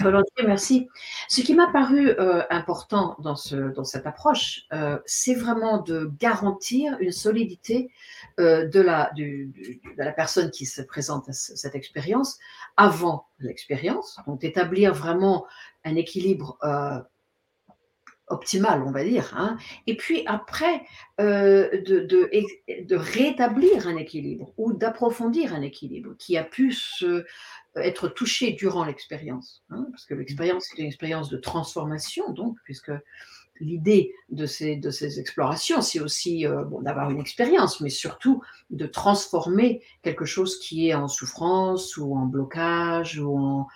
Volontiers, 0.00 0.46
merci. 0.46 0.88
Ce 1.28 1.42
qui 1.42 1.52
m'a 1.52 1.70
paru 1.70 2.08
euh, 2.08 2.42
important 2.48 3.14
dans, 3.18 3.36
ce, 3.36 3.74
dans 3.74 3.84
cette 3.84 4.06
approche, 4.06 4.62
c'est 5.04 5.34
vraiment 5.34 5.82
de 5.82 6.10
garantir 6.18 6.96
une 7.00 7.12
solidité 7.12 7.90
de, 8.38 8.80
la, 8.80 9.10
de 9.18 9.50
la 9.98 10.12
personne 10.12 10.50
qui 10.50 10.64
se 10.64 10.80
présente 10.80 11.28
à 11.28 11.34
cette 11.34 11.74
expérience 11.74 12.38
avant 12.78 13.26
l'expérience, 13.38 14.18
donc 14.26 14.40
d'établir 14.40 14.94
vraiment 14.94 15.44
un 15.84 15.94
équilibre 15.94 16.56
optimale, 18.30 18.82
on 18.86 18.90
va 18.90 19.04
dire. 19.04 19.32
Hein. 19.36 19.56
Et 19.86 19.96
puis 19.96 20.22
après, 20.26 20.82
euh, 21.20 21.68
de, 21.82 22.00
de, 22.00 22.96
rétablir 22.96 23.86
un 23.86 23.96
équilibre 23.96 24.52
ou 24.56 24.72
d'approfondir 24.72 25.54
un 25.54 25.62
équilibre 25.62 26.14
qui 26.18 26.36
a 26.36 26.44
pu 26.44 26.74
être 27.76 28.08
touché 28.08 28.52
durant 28.52 28.84
l'expérience. 28.84 29.62
Hein, 29.70 29.86
parce 29.90 30.04
que 30.04 30.14
l'expérience 30.14 30.66
est 30.72 30.80
une 30.80 30.86
expérience 30.86 31.28
de 31.28 31.36
transformation, 31.36 32.32
donc, 32.32 32.56
puisque 32.64 32.92
l'idée 33.60 34.14
de 34.28 34.46
ces, 34.46 34.76
de 34.76 34.90
ces 34.90 35.20
explorations, 35.20 35.82
c'est 35.82 36.00
aussi 36.00 36.46
euh, 36.46 36.64
d'avoir 36.82 37.10
une 37.10 37.20
expérience, 37.20 37.80
mais 37.80 37.90
surtout 37.90 38.42
de 38.70 38.86
transformer 38.86 39.82
quelque 40.02 40.24
chose 40.24 40.58
qui 40.60 40.88
est 40.88 40.94
en 40.94 41.08
souffrance 41.08 41.96
ou 41.96 42.16
en 42.16 42.26
blocage 42.26 43.18
ou 43.18 43.36
en, 43.36 43.66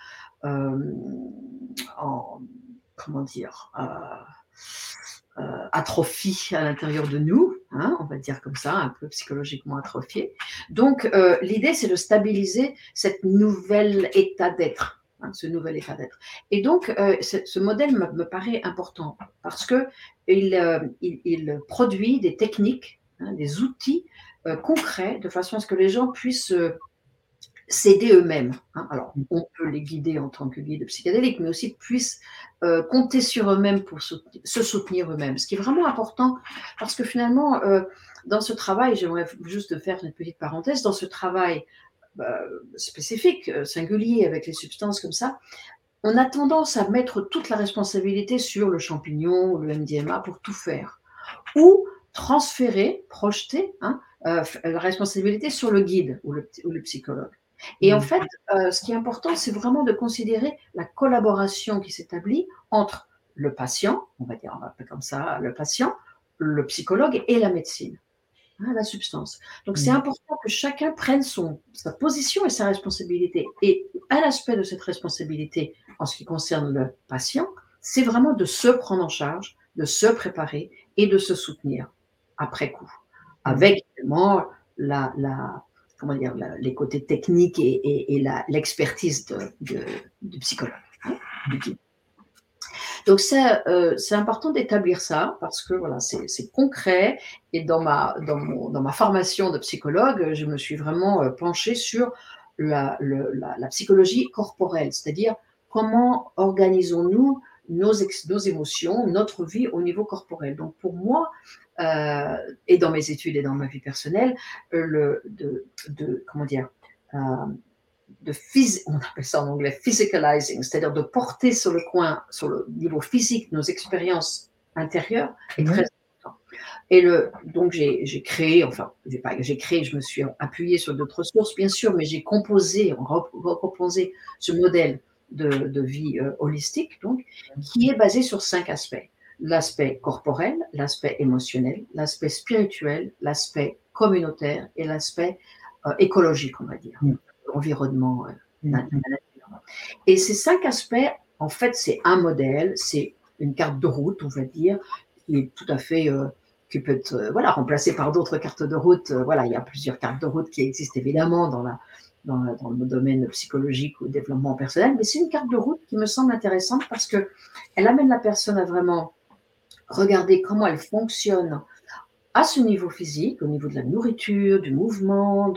euh, 0.45 0.77
en 1.97 2.41
comment 2.95 3.21
dire, 3.21 3.71
atrophie 5.71 6.55
à 6.55 6.61
l'intérieur 6.61 7.07
de 7.07 7.17
nous, 7.17 7.57
hein, 7.71 7.97
on 7.99 8.05
va 8.05 8.17
dire 8.17 8.41
comme 8.41 8.55
ça, 8.55 8.75
un 8.75 8.89
peu 8.99 9.07
psychologiquement 9.09 9.77
atrophié. 9.77 10.33
Donc, 10.69 11.05
euh, 11.13 11.37
l'idée, 11.41 11.73
c'est 11.73 11.87
de 11.87 11.95
stabiliser 11.95 12.75
cette 12.93 13.21
état 14.13 14.49
d'être. 14.51 15.03
Hein, 15.21 15.31
ce 15.33 15.47
nouvel 15.47 15.77
état 15.77 15.95
d'être. 15.95 16.19
Et 16.51 16.61
donc, 16.61 16.89
euh, 16.89 17.15
ce 17.21 17.59
modèle 17.59 17.93
me, 17.93 18.23
paraît 18.25 18.61
important 18.63 19.17
parce 19.41 19.65
que 19.65 19.87
il, 20.27 20.93
il, 21.01 21.61
produit 21.67 22.19
des 22.19 22.35
techniques, 22.35 22.99
hein, 23.19 23.31
des 23.33 23.61
outils 23.61 24.05
concrets 24.61 25.19
de 25.19 25.29
façon 25.29 25.55
à 25.55 25.59
ce 25.61 25.67
que 25.67 25.75
les 25.75 25.87
gens 25.87 26.11
puissent 26.11 26.53
s'aider 27.73 28.13
eux-mêmes. 28.13 28.53
Hein. 28.75 28.87
Alors, 28.91 29.13
on 29.29 29.47
peut 29.57 29.67
les 29.67 29.81
guider 29.81 30.19
en 30.19 30.29
tant 30.29 30.49
que 30.49 30.61
guide 30.61 30.85
psychédélique, 30.85 31.39
mais 31.39 31.49
aussi 31.49 31.73
puissent 31.73 32.21
euh, 32.63 32.83
compter 32.83 33.19
sur 33.19 33.51
eux-mêmes 33.51 33.83
pour 33.83 34.01
se, 34.01 34.15
soutenir 34.43 35.11
eux-mêmes. 35.11 35.37
Ce 35.37 35.47
qui 35.47 35.55
est 35.55 35.57
vraiment 35.57 35.85
important, 35.85 36.37
parce 36.79 36.95
que 36.95 37.03
finalement, 37.03 37.61
euh, 37.63 37.81
dans 38.25 38.41
ce 38.41 38.53
travail, 38.53 38.95
j'aimerais 38.95 39.27
juste 39.43 39.79
faire 39.79 40.03
une 40.03 40.13
petite 40.13 40.37
parenthèse, 40.37 40.83
dans 40.83 40.93
ce 40.93 41.05
travail 41.05 41.65
bah, 42.15 42.39
spécifique, 42.75 43.49
euh, 43.49 43.65
singulier, 43.65 44.25
avec 44.25 44.45
les 44.45 44.53
substances 44.53 45.01
comme 45.01 45.11
ça, 45.11 45.39
on 46.03 46.17
a 46.17 46.25
tendance 46.25 46.77
à 46.77 46.87
mettre 46.89 47.21
toute 47.21 47.49
la 47.49 47.55
responsabilité 47.55 48.37
sur 48.37 48.69
le 48.69 48.77
champignon 48.77 49.57
le 49.57 49.73
MDMA 49.73 50.19
pour 50.19 50.39
tout 50.39 50.53
faire. 50.53 51.01
Ou 51.55 51.87
transférer, 52.11 53.05
projeter 53.09 53.73
hein, 53.81 53.99
la 54.23 54.79
responsabilité 54.79 55.49
sur 55.49 55.71
le 55.71 55.81
guide 55.81 56.19
ou 56.23 56.33
le 56.33 56.81
psychologue. 56.81 57.31
Et 57.81 57.93
en 57.93 57.97
mmh. 57.97 58.01
fait, 58.01 58.21
euh, 58.53 58.71
ce 58.71 58.81
qui 58.81 58.91
est 58.91 58.95
important, 58.95 59.35
c'est 59.35 59.51
vraiment 59.51 59.83
de 59.83 59.91
considérer 59.91 60.57
la 60.73 60.85
collaboration 60.85 61.79
qui 61.79 61.91
s'établit 61.91 62.47
entre 62.71 63.07
le 63.35 63.53
patient, 63.53 64.07
on 64.19 64.25
va 64.25 64.35
dire, 64.35 64.53
on 64.55 64.59
va 64.59 64.67
appeler 64.67 64.87
comme 64.87 65.01
ça, 65.01 65.39
le 65.39 65.53
patient, 65.53 65.95
le 66.37 66.65
psychologue 66.67 67.23
et 67.27 67.39
la 67.39 67.49
médecine, 67.49 67.97
hein, 68.59 68.73
la 68.75 68.83
substance. 68.83 69.39
Donc 69.65 69.77
c'est 69.77 69.91
mmh. 69.91 69.97
important 69.97 70.37
que 70.43 70.49
chacun 70.49 70.91
prenne 70.91 71.23
son, 71.23 71.59
sa 71.73 71.91
position 71.91 72.45
et 72.45 72.49
sa 72.49 72.65
responsabilité. 72.65 73.47
Et 73.61 73.87
un 74.09 74.21
aspect 74.21 74.57
de 74.57 74.63
cette 74.63 74.81
responsabilité 74.81 75.75
en 75.99 76.05
ce 76.05 76.15
qui 76.15 76.25
concerne 76.25 76.73
le 76.73 76.95
patient, 77.07 77.47
c'est 77.81 78.03
vraiment 78.03 78.33
de 78.33 78.45
se 78.45 78.67
prendre 78.67 79.03
en 79.03 79.09
charge, 79.09 79.57
de 79.75 79.85
se 79.85 80.07
préparer 80.07 80.71
et 80.97 81.07
de 81.07 81.17
se 81.17 81.35
soutenir 81.35 81.91
après 82.37 82.71
coup, 82.71 82.85
mmh. 82.85 82.89
avec 83.45 83.85
évidemment 83.97 84.45
la, 84.77 85.13
la, 85.17 85.63
les 86.59 86.73
côtés 86.73 87.03
techniques 87.05 87.59
et, 87.59 88.23
l'expertise 88.49 89.25
du 89.61 90.39
psychologue. 90.39 90.73
Hein, 91.05 91.17
Donc 93.07 93.19
euh, 93.67 93.97
c'est 93.97 94.15
important 94.15 94.51
d'établir 94.51 95.01
ça 95.01 95.37
parce 95.39 95.61
que 95.61 95.73
voilà, 95.73 95.99
c'est 95.99 96.51
concret 96.51 97.19
et 97.51 97.63
dans 97.63 97.81
ma, 97.81 98.15
formation 98.93 99.51
de 99.51 99.57
psychologue, 99.59 100.33
je 100.33 100.45
me 100.45 100.57
suis 100.57 100.75
vraiment 100.75 101.23
euh, 101.23 101.29
penchée 101.29 101.75
sur 101.75 102.13
la 102.57 102.97
psychologie 103.69 104.29
corporelle, 104.29 104.93
c'est-à-dire 104.93 105.35
comment 105.69 106.31
organisons-nous 106.37 107.41
nos, 107.69 107.93
nos, 108.29 108.37
émotions, 108.39 109.07
notre 109.07 109.45
vie 109.45 109.67
au 109.67 109.81
niveau 109.81 110.05
corporel. 110.05 110.55
Donc 110.55 110.75
pour 110.77 110.93
moi, 110.93 111.31
euh, 111.79 112.37
et 112.67 112.77
dans 112.77 112.91
mes 112.91 113.11
études 113.11 113.35
et 113.35 113.41
dans 113.41 113.53
ma 113.53 113.67
vie 113.67 113.79
personnelle, 113.79 114.35
euh, 114.73 114.85
le, 114.85 115.21
de, 115.25 115.65
de, 115.89 116.23
comment 116.27 116.45
dire, 116.45 116.69
euh, 117.13 117.17
de 118.21 118.31
phys 118.31 118.83
on 118.85 118.97
appelle 118.97 119.23
ça 119.23 119.43
en 119.43 119.47
anglais 119.47 119.77
physicalizing, 119.81 120.61
c'est-à-dire 120.61 120.93
de 120.93 121.01
porter 121.01 121.51
sur 121.51 121.73
le 121.73 121.81
coin, 121.91 122.23
sur 122.29 122.47
le 122.47 122.65
niveau 122.69 123.01
physique, 123.01 123.51
nos 123.51 123.61
expériences 123.61 124.51
intérieures 124.75 125.33
est 125.57 125.63
très 125.63 125.81
important. 125.81 126.39
Et 126.89 127.01
le, 127.01 127.31
donc 127.45 127.71
j'ai 127.71 128.21
créé, 128.23 128.63
enfin 128.63 128.91
j'ai 129.05 129.57
créé, 129.57 129.83
je 129.83 129.95
me 129.95 130.01
suis 130.01 130.23
appuyé 130.39 130.77
sur 130.77 130.93
d'autres 130.93 131.23
sources 131.23 131.55
bien 131.55 131.69
sûr, 131.69 131.93
mais 131.93 132.05
j'ai 132.05 132.23
composé, 132.23 132.93
recomposé 132.97 134.13
ce 134.39 134.51
modèle 134.51 134.99
de, 135.33 135.49
de 135.49 135.81
vie 135.81 136.19
holistique 136.39 137.01
donc 137.01 137.25
qui 137.61 137.89
est 137.89 137.95
basé 137.95 138.21
sur 138.21 138.41
cinq 138.41 138.69
aspects 138.69 139.09
l'aspect 139.39 139.99
corporel, 140.01 140.55
l'aspect 140.73 141.17
émotionnel, 141.19 141.83
l'aspect 141.93 142.29
spirituel, 142.29 143.11
l'aspect 143.21 143.77
communautaire 143.91 144.69
et 144.75 144.85
l'aspect 144.85 145.37
euh, 145.85 145.91
écologique, 145.99 146.59
on 146.61 146.65
va 146.65 146.77
dire, 146.77 146.97
mm. 147.01 147.13
environnement, 147.53 148.25
euh, 148.27 148.69
mm. 148.69 148.89
Et 150.07 150.17
ces 150.17 150.33
cinq 150.33 150.65
aspects, 150.65 151.11
en 151.39 151.49
fait, 151.49 151.75
c'est 151.75 151.99
un 152.05 152.15
modèle, 152.15 152.73
c'est 152.75 153.15
une 153.39 153.53
carte 153.53 153.79
de 153.79 153.87
route, 153.87 154.23
on 154.23 154.29
va 154.29 154.43
dire, 154.45 154.79
qui 155.25 155.37
est 155.37 155.51
tout 155.53 155.65
à 155.67 155.77
fait, 155.77 156.09
euh, 156.09 156.27
qui 156.69 156.79
peut 156.79 156.93
être, 156.93 157.29
voilà, 157.33 157.51
remplacée 157.51 157.95
par 157.95 158.11
d'autres 158.11 158.37
cartes 158.37 158.63
de 158.63 158.75
route. 158.75 159.11
voilà, 159.11 159.45
il 159.45 159.51
y 159.51 159.55
a 159.55 159.61
plusieurs 159.61 159.99
cartes 159.99 160.21
de 160.21 160.25
route 160.25 160.49
qui 160.49 160.61
existent 160.61 160.99
évidemment 160.99 161.49
dans 161.49 161.61
la, 161.61 161.79
dans, 162.25 162.55
dans, 162.61 162.69
le 162.69 162.85
domaine 162.85 163.27
psychologique 163.29 163.99
ou 164.01 164.07
développement 164.07 164.55
personnel, 164.55 164.95
mais 164.97 165.03
c'est 165.03 165.19
une 165.19 165.29
carte 165.29 165.49
de 165.49 165.57
route 165.57 165.81
qui 165.87 165.97
me 165.97 166.05
semble 166.05 166.31
intéressante 166.31 166.83
parce 166.89 167.05
que 167.07 167.29
elle 167.75 167.87
amène 167.87 168.09
la 168.09 168.19
personne 168.19 168.57
à 168.57 168.65
vraiment 168.65 169.13
regarder 169.89 170.41
comment 170.41 170.65
elle 170.65 170.77
fonctionne 170.77 171.61
à 172.33 172.43
ce 172.43 172.59
niveau 172.59 172.89
physique, 172.89 173.41
au 173.41 173.47
niveau 173.47 173.67
de 173.67 173.75
la 173.75 173.83
nourriture, 173.83 174.59
du 174.59 174.73
mouvement, 174.73 175.53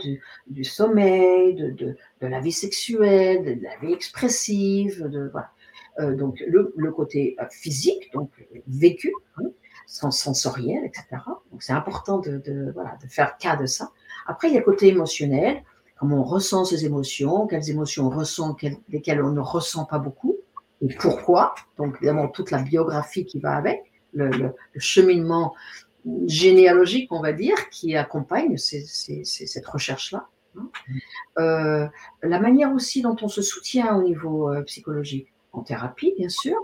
du, 0.47 0.63
sommeil, 0.63 1.55
de, 1.55 1.71
de, 1.71 2.27
la 2.27 2.39
vie 2.39 2.51
sexuelle, 2.51 3.43
de, 3.43 3.63
la 3.63 3.75
vie 3.81 3.93
expressive, 3.93 5.07
de. 5.09 5.31
Euh, 5.99 6.15
donc 6.15 6.43
le, 6.47 6.73
le, 6.77 6.91
côté 6.91 7.35
euh, 7.39 7.45
physique, 7.49 8.11
donc 8.13 8.29
vécu, 8.67 9.11
hein, 9.37 9.49
sensoriel, 9.87 10.85
etc. 10.85 11.05
Donc 11.51 11.63
c'est 11.63 11.73
important 11.73 12.19
de, 12.19 12.71
voilà, 12.75 12.95
de 13.01 13.07
faire 13.07 13.37
cas 13.37 13.55
de 13.55 13.65
ça. 13.65 13.89
Après, 14.27 14.47
il 14.49 14.53
y 14.53 14.57
a 14.57 14.59
le 14.59 14.65
côté 14.65 14.89
émotionnel, 14.89 15.63
comment 15.99 16.17
on 16.17 16.23
ressent 16.23 16.65
ses 16.65 16.85
émotions, 16.85 17.47
quelles 17.47 17.69
émotions 17.69 18.07
on 18.07 18.09
ressent, 18.09 18.55
lesquelles 18.89 19.21
on 19.21 19.31
ne 19.31 19.41
ressent 19.41 19.85
pas 19.85 19.99
beaucoup, 19.99 20.37
et 20.81 20.93
pourquoi. 20.95 21.55
Donc 21.77 21.95
évidemment 21.97 22.27
toute 22.27 22.51
la 22.51 22.61
biographie 22.61 23.25
qui 23.25 23.39
va 23.39 23.55
avec 23.55 23.91
le, 24.13 24.53
cheminement 24.77 25.53
généalogique, 26.25 27.11
on 27.11 27.21
va 27.21 27.33
dire, 27.33 27.69
qui 27.69 27.95
accompagne 27.95 28.57
cette 28.57 29.65
recherche-là. 29.65 30.27
Hein. 30.57 30.69
Euh, 31.39 31.87
la 32.23 32.39
manière 32.39 32.73
aussi 32.73 33.01
dont 33.01 33.15
on 33.21 33.27
se 33.27 33.41
soutient 33.41 33.95
au 33.95 34.03
niveau 34.03 34.51
euh, 34.51 34.63
psychologique, 34.63 35.33
en 35.51 35.61
thérapie, 35.61 36.13
bien 36.17 36.29
sûr, 36.29 36.55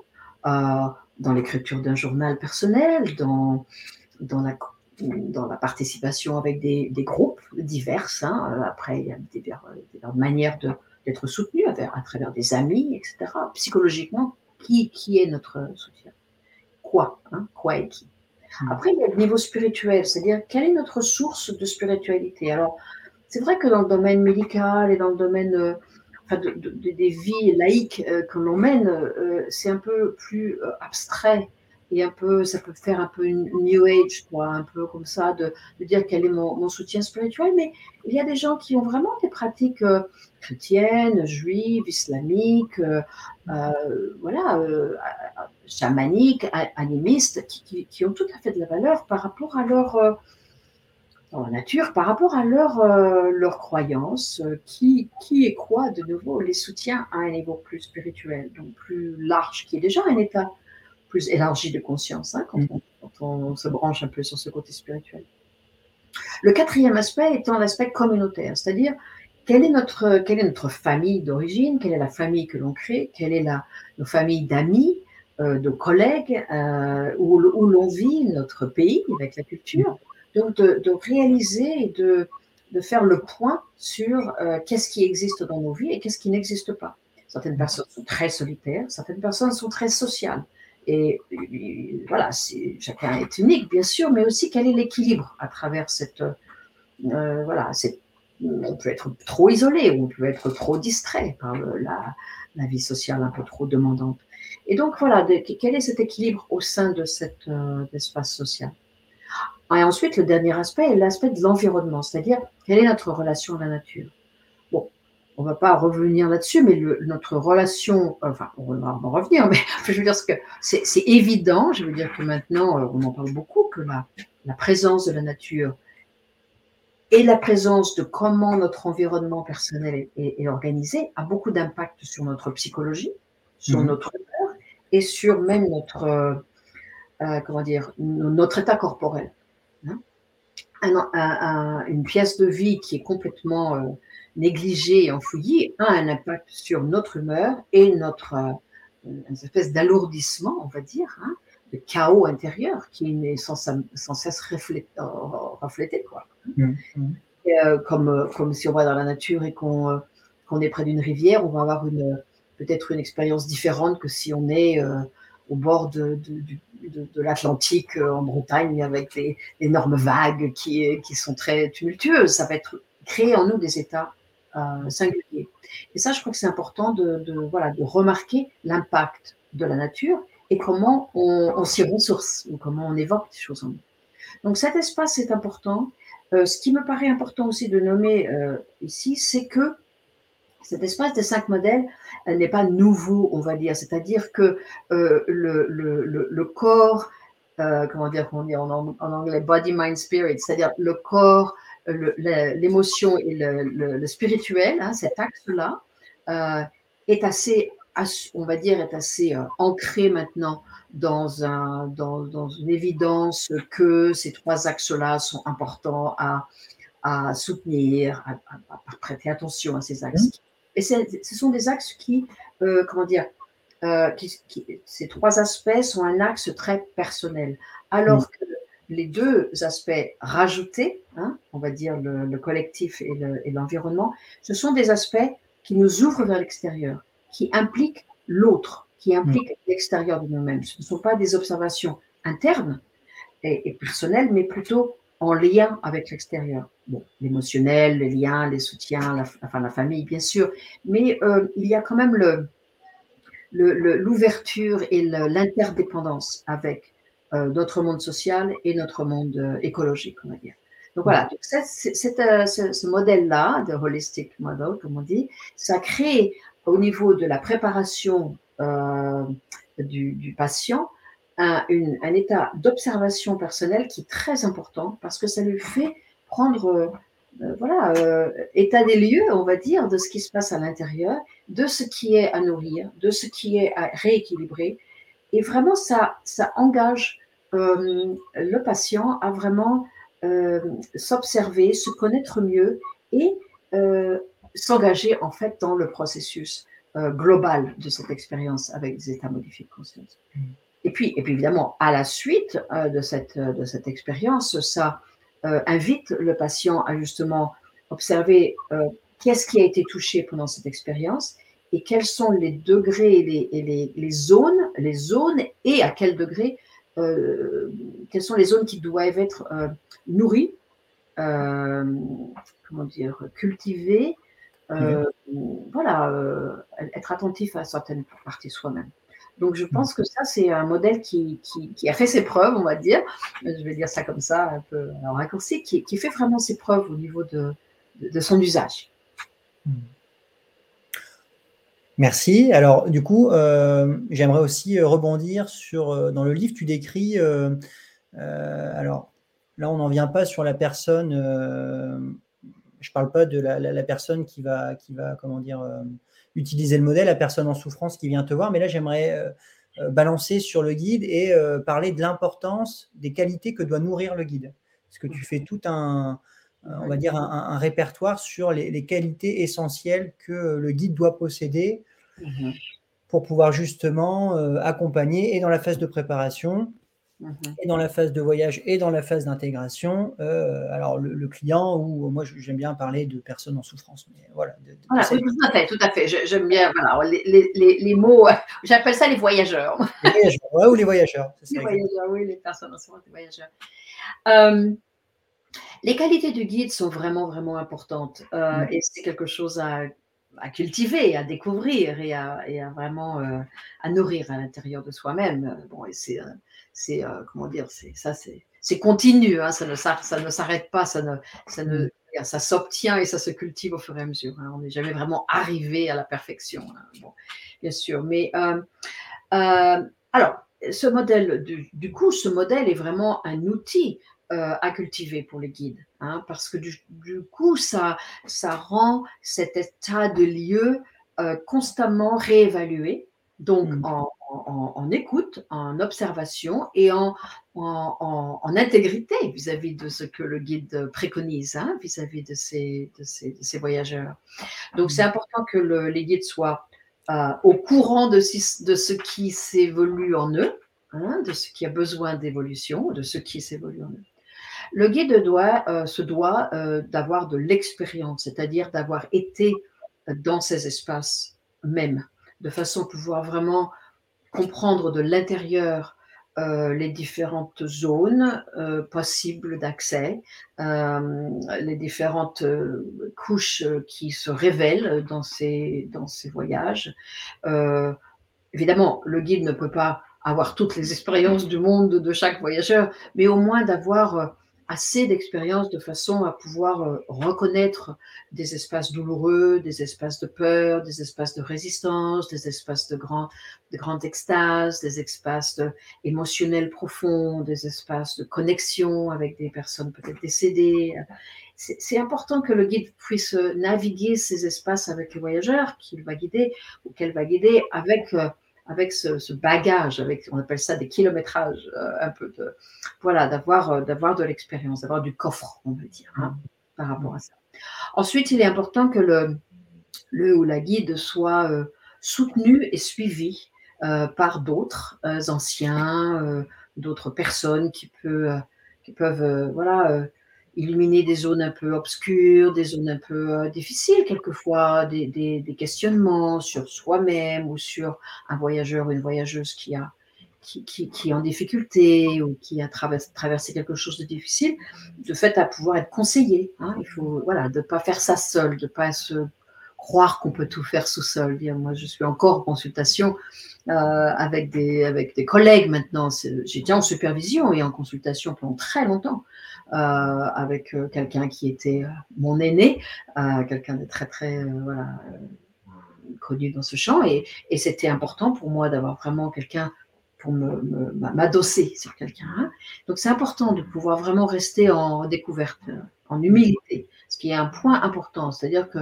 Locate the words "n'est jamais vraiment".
414.60-415.26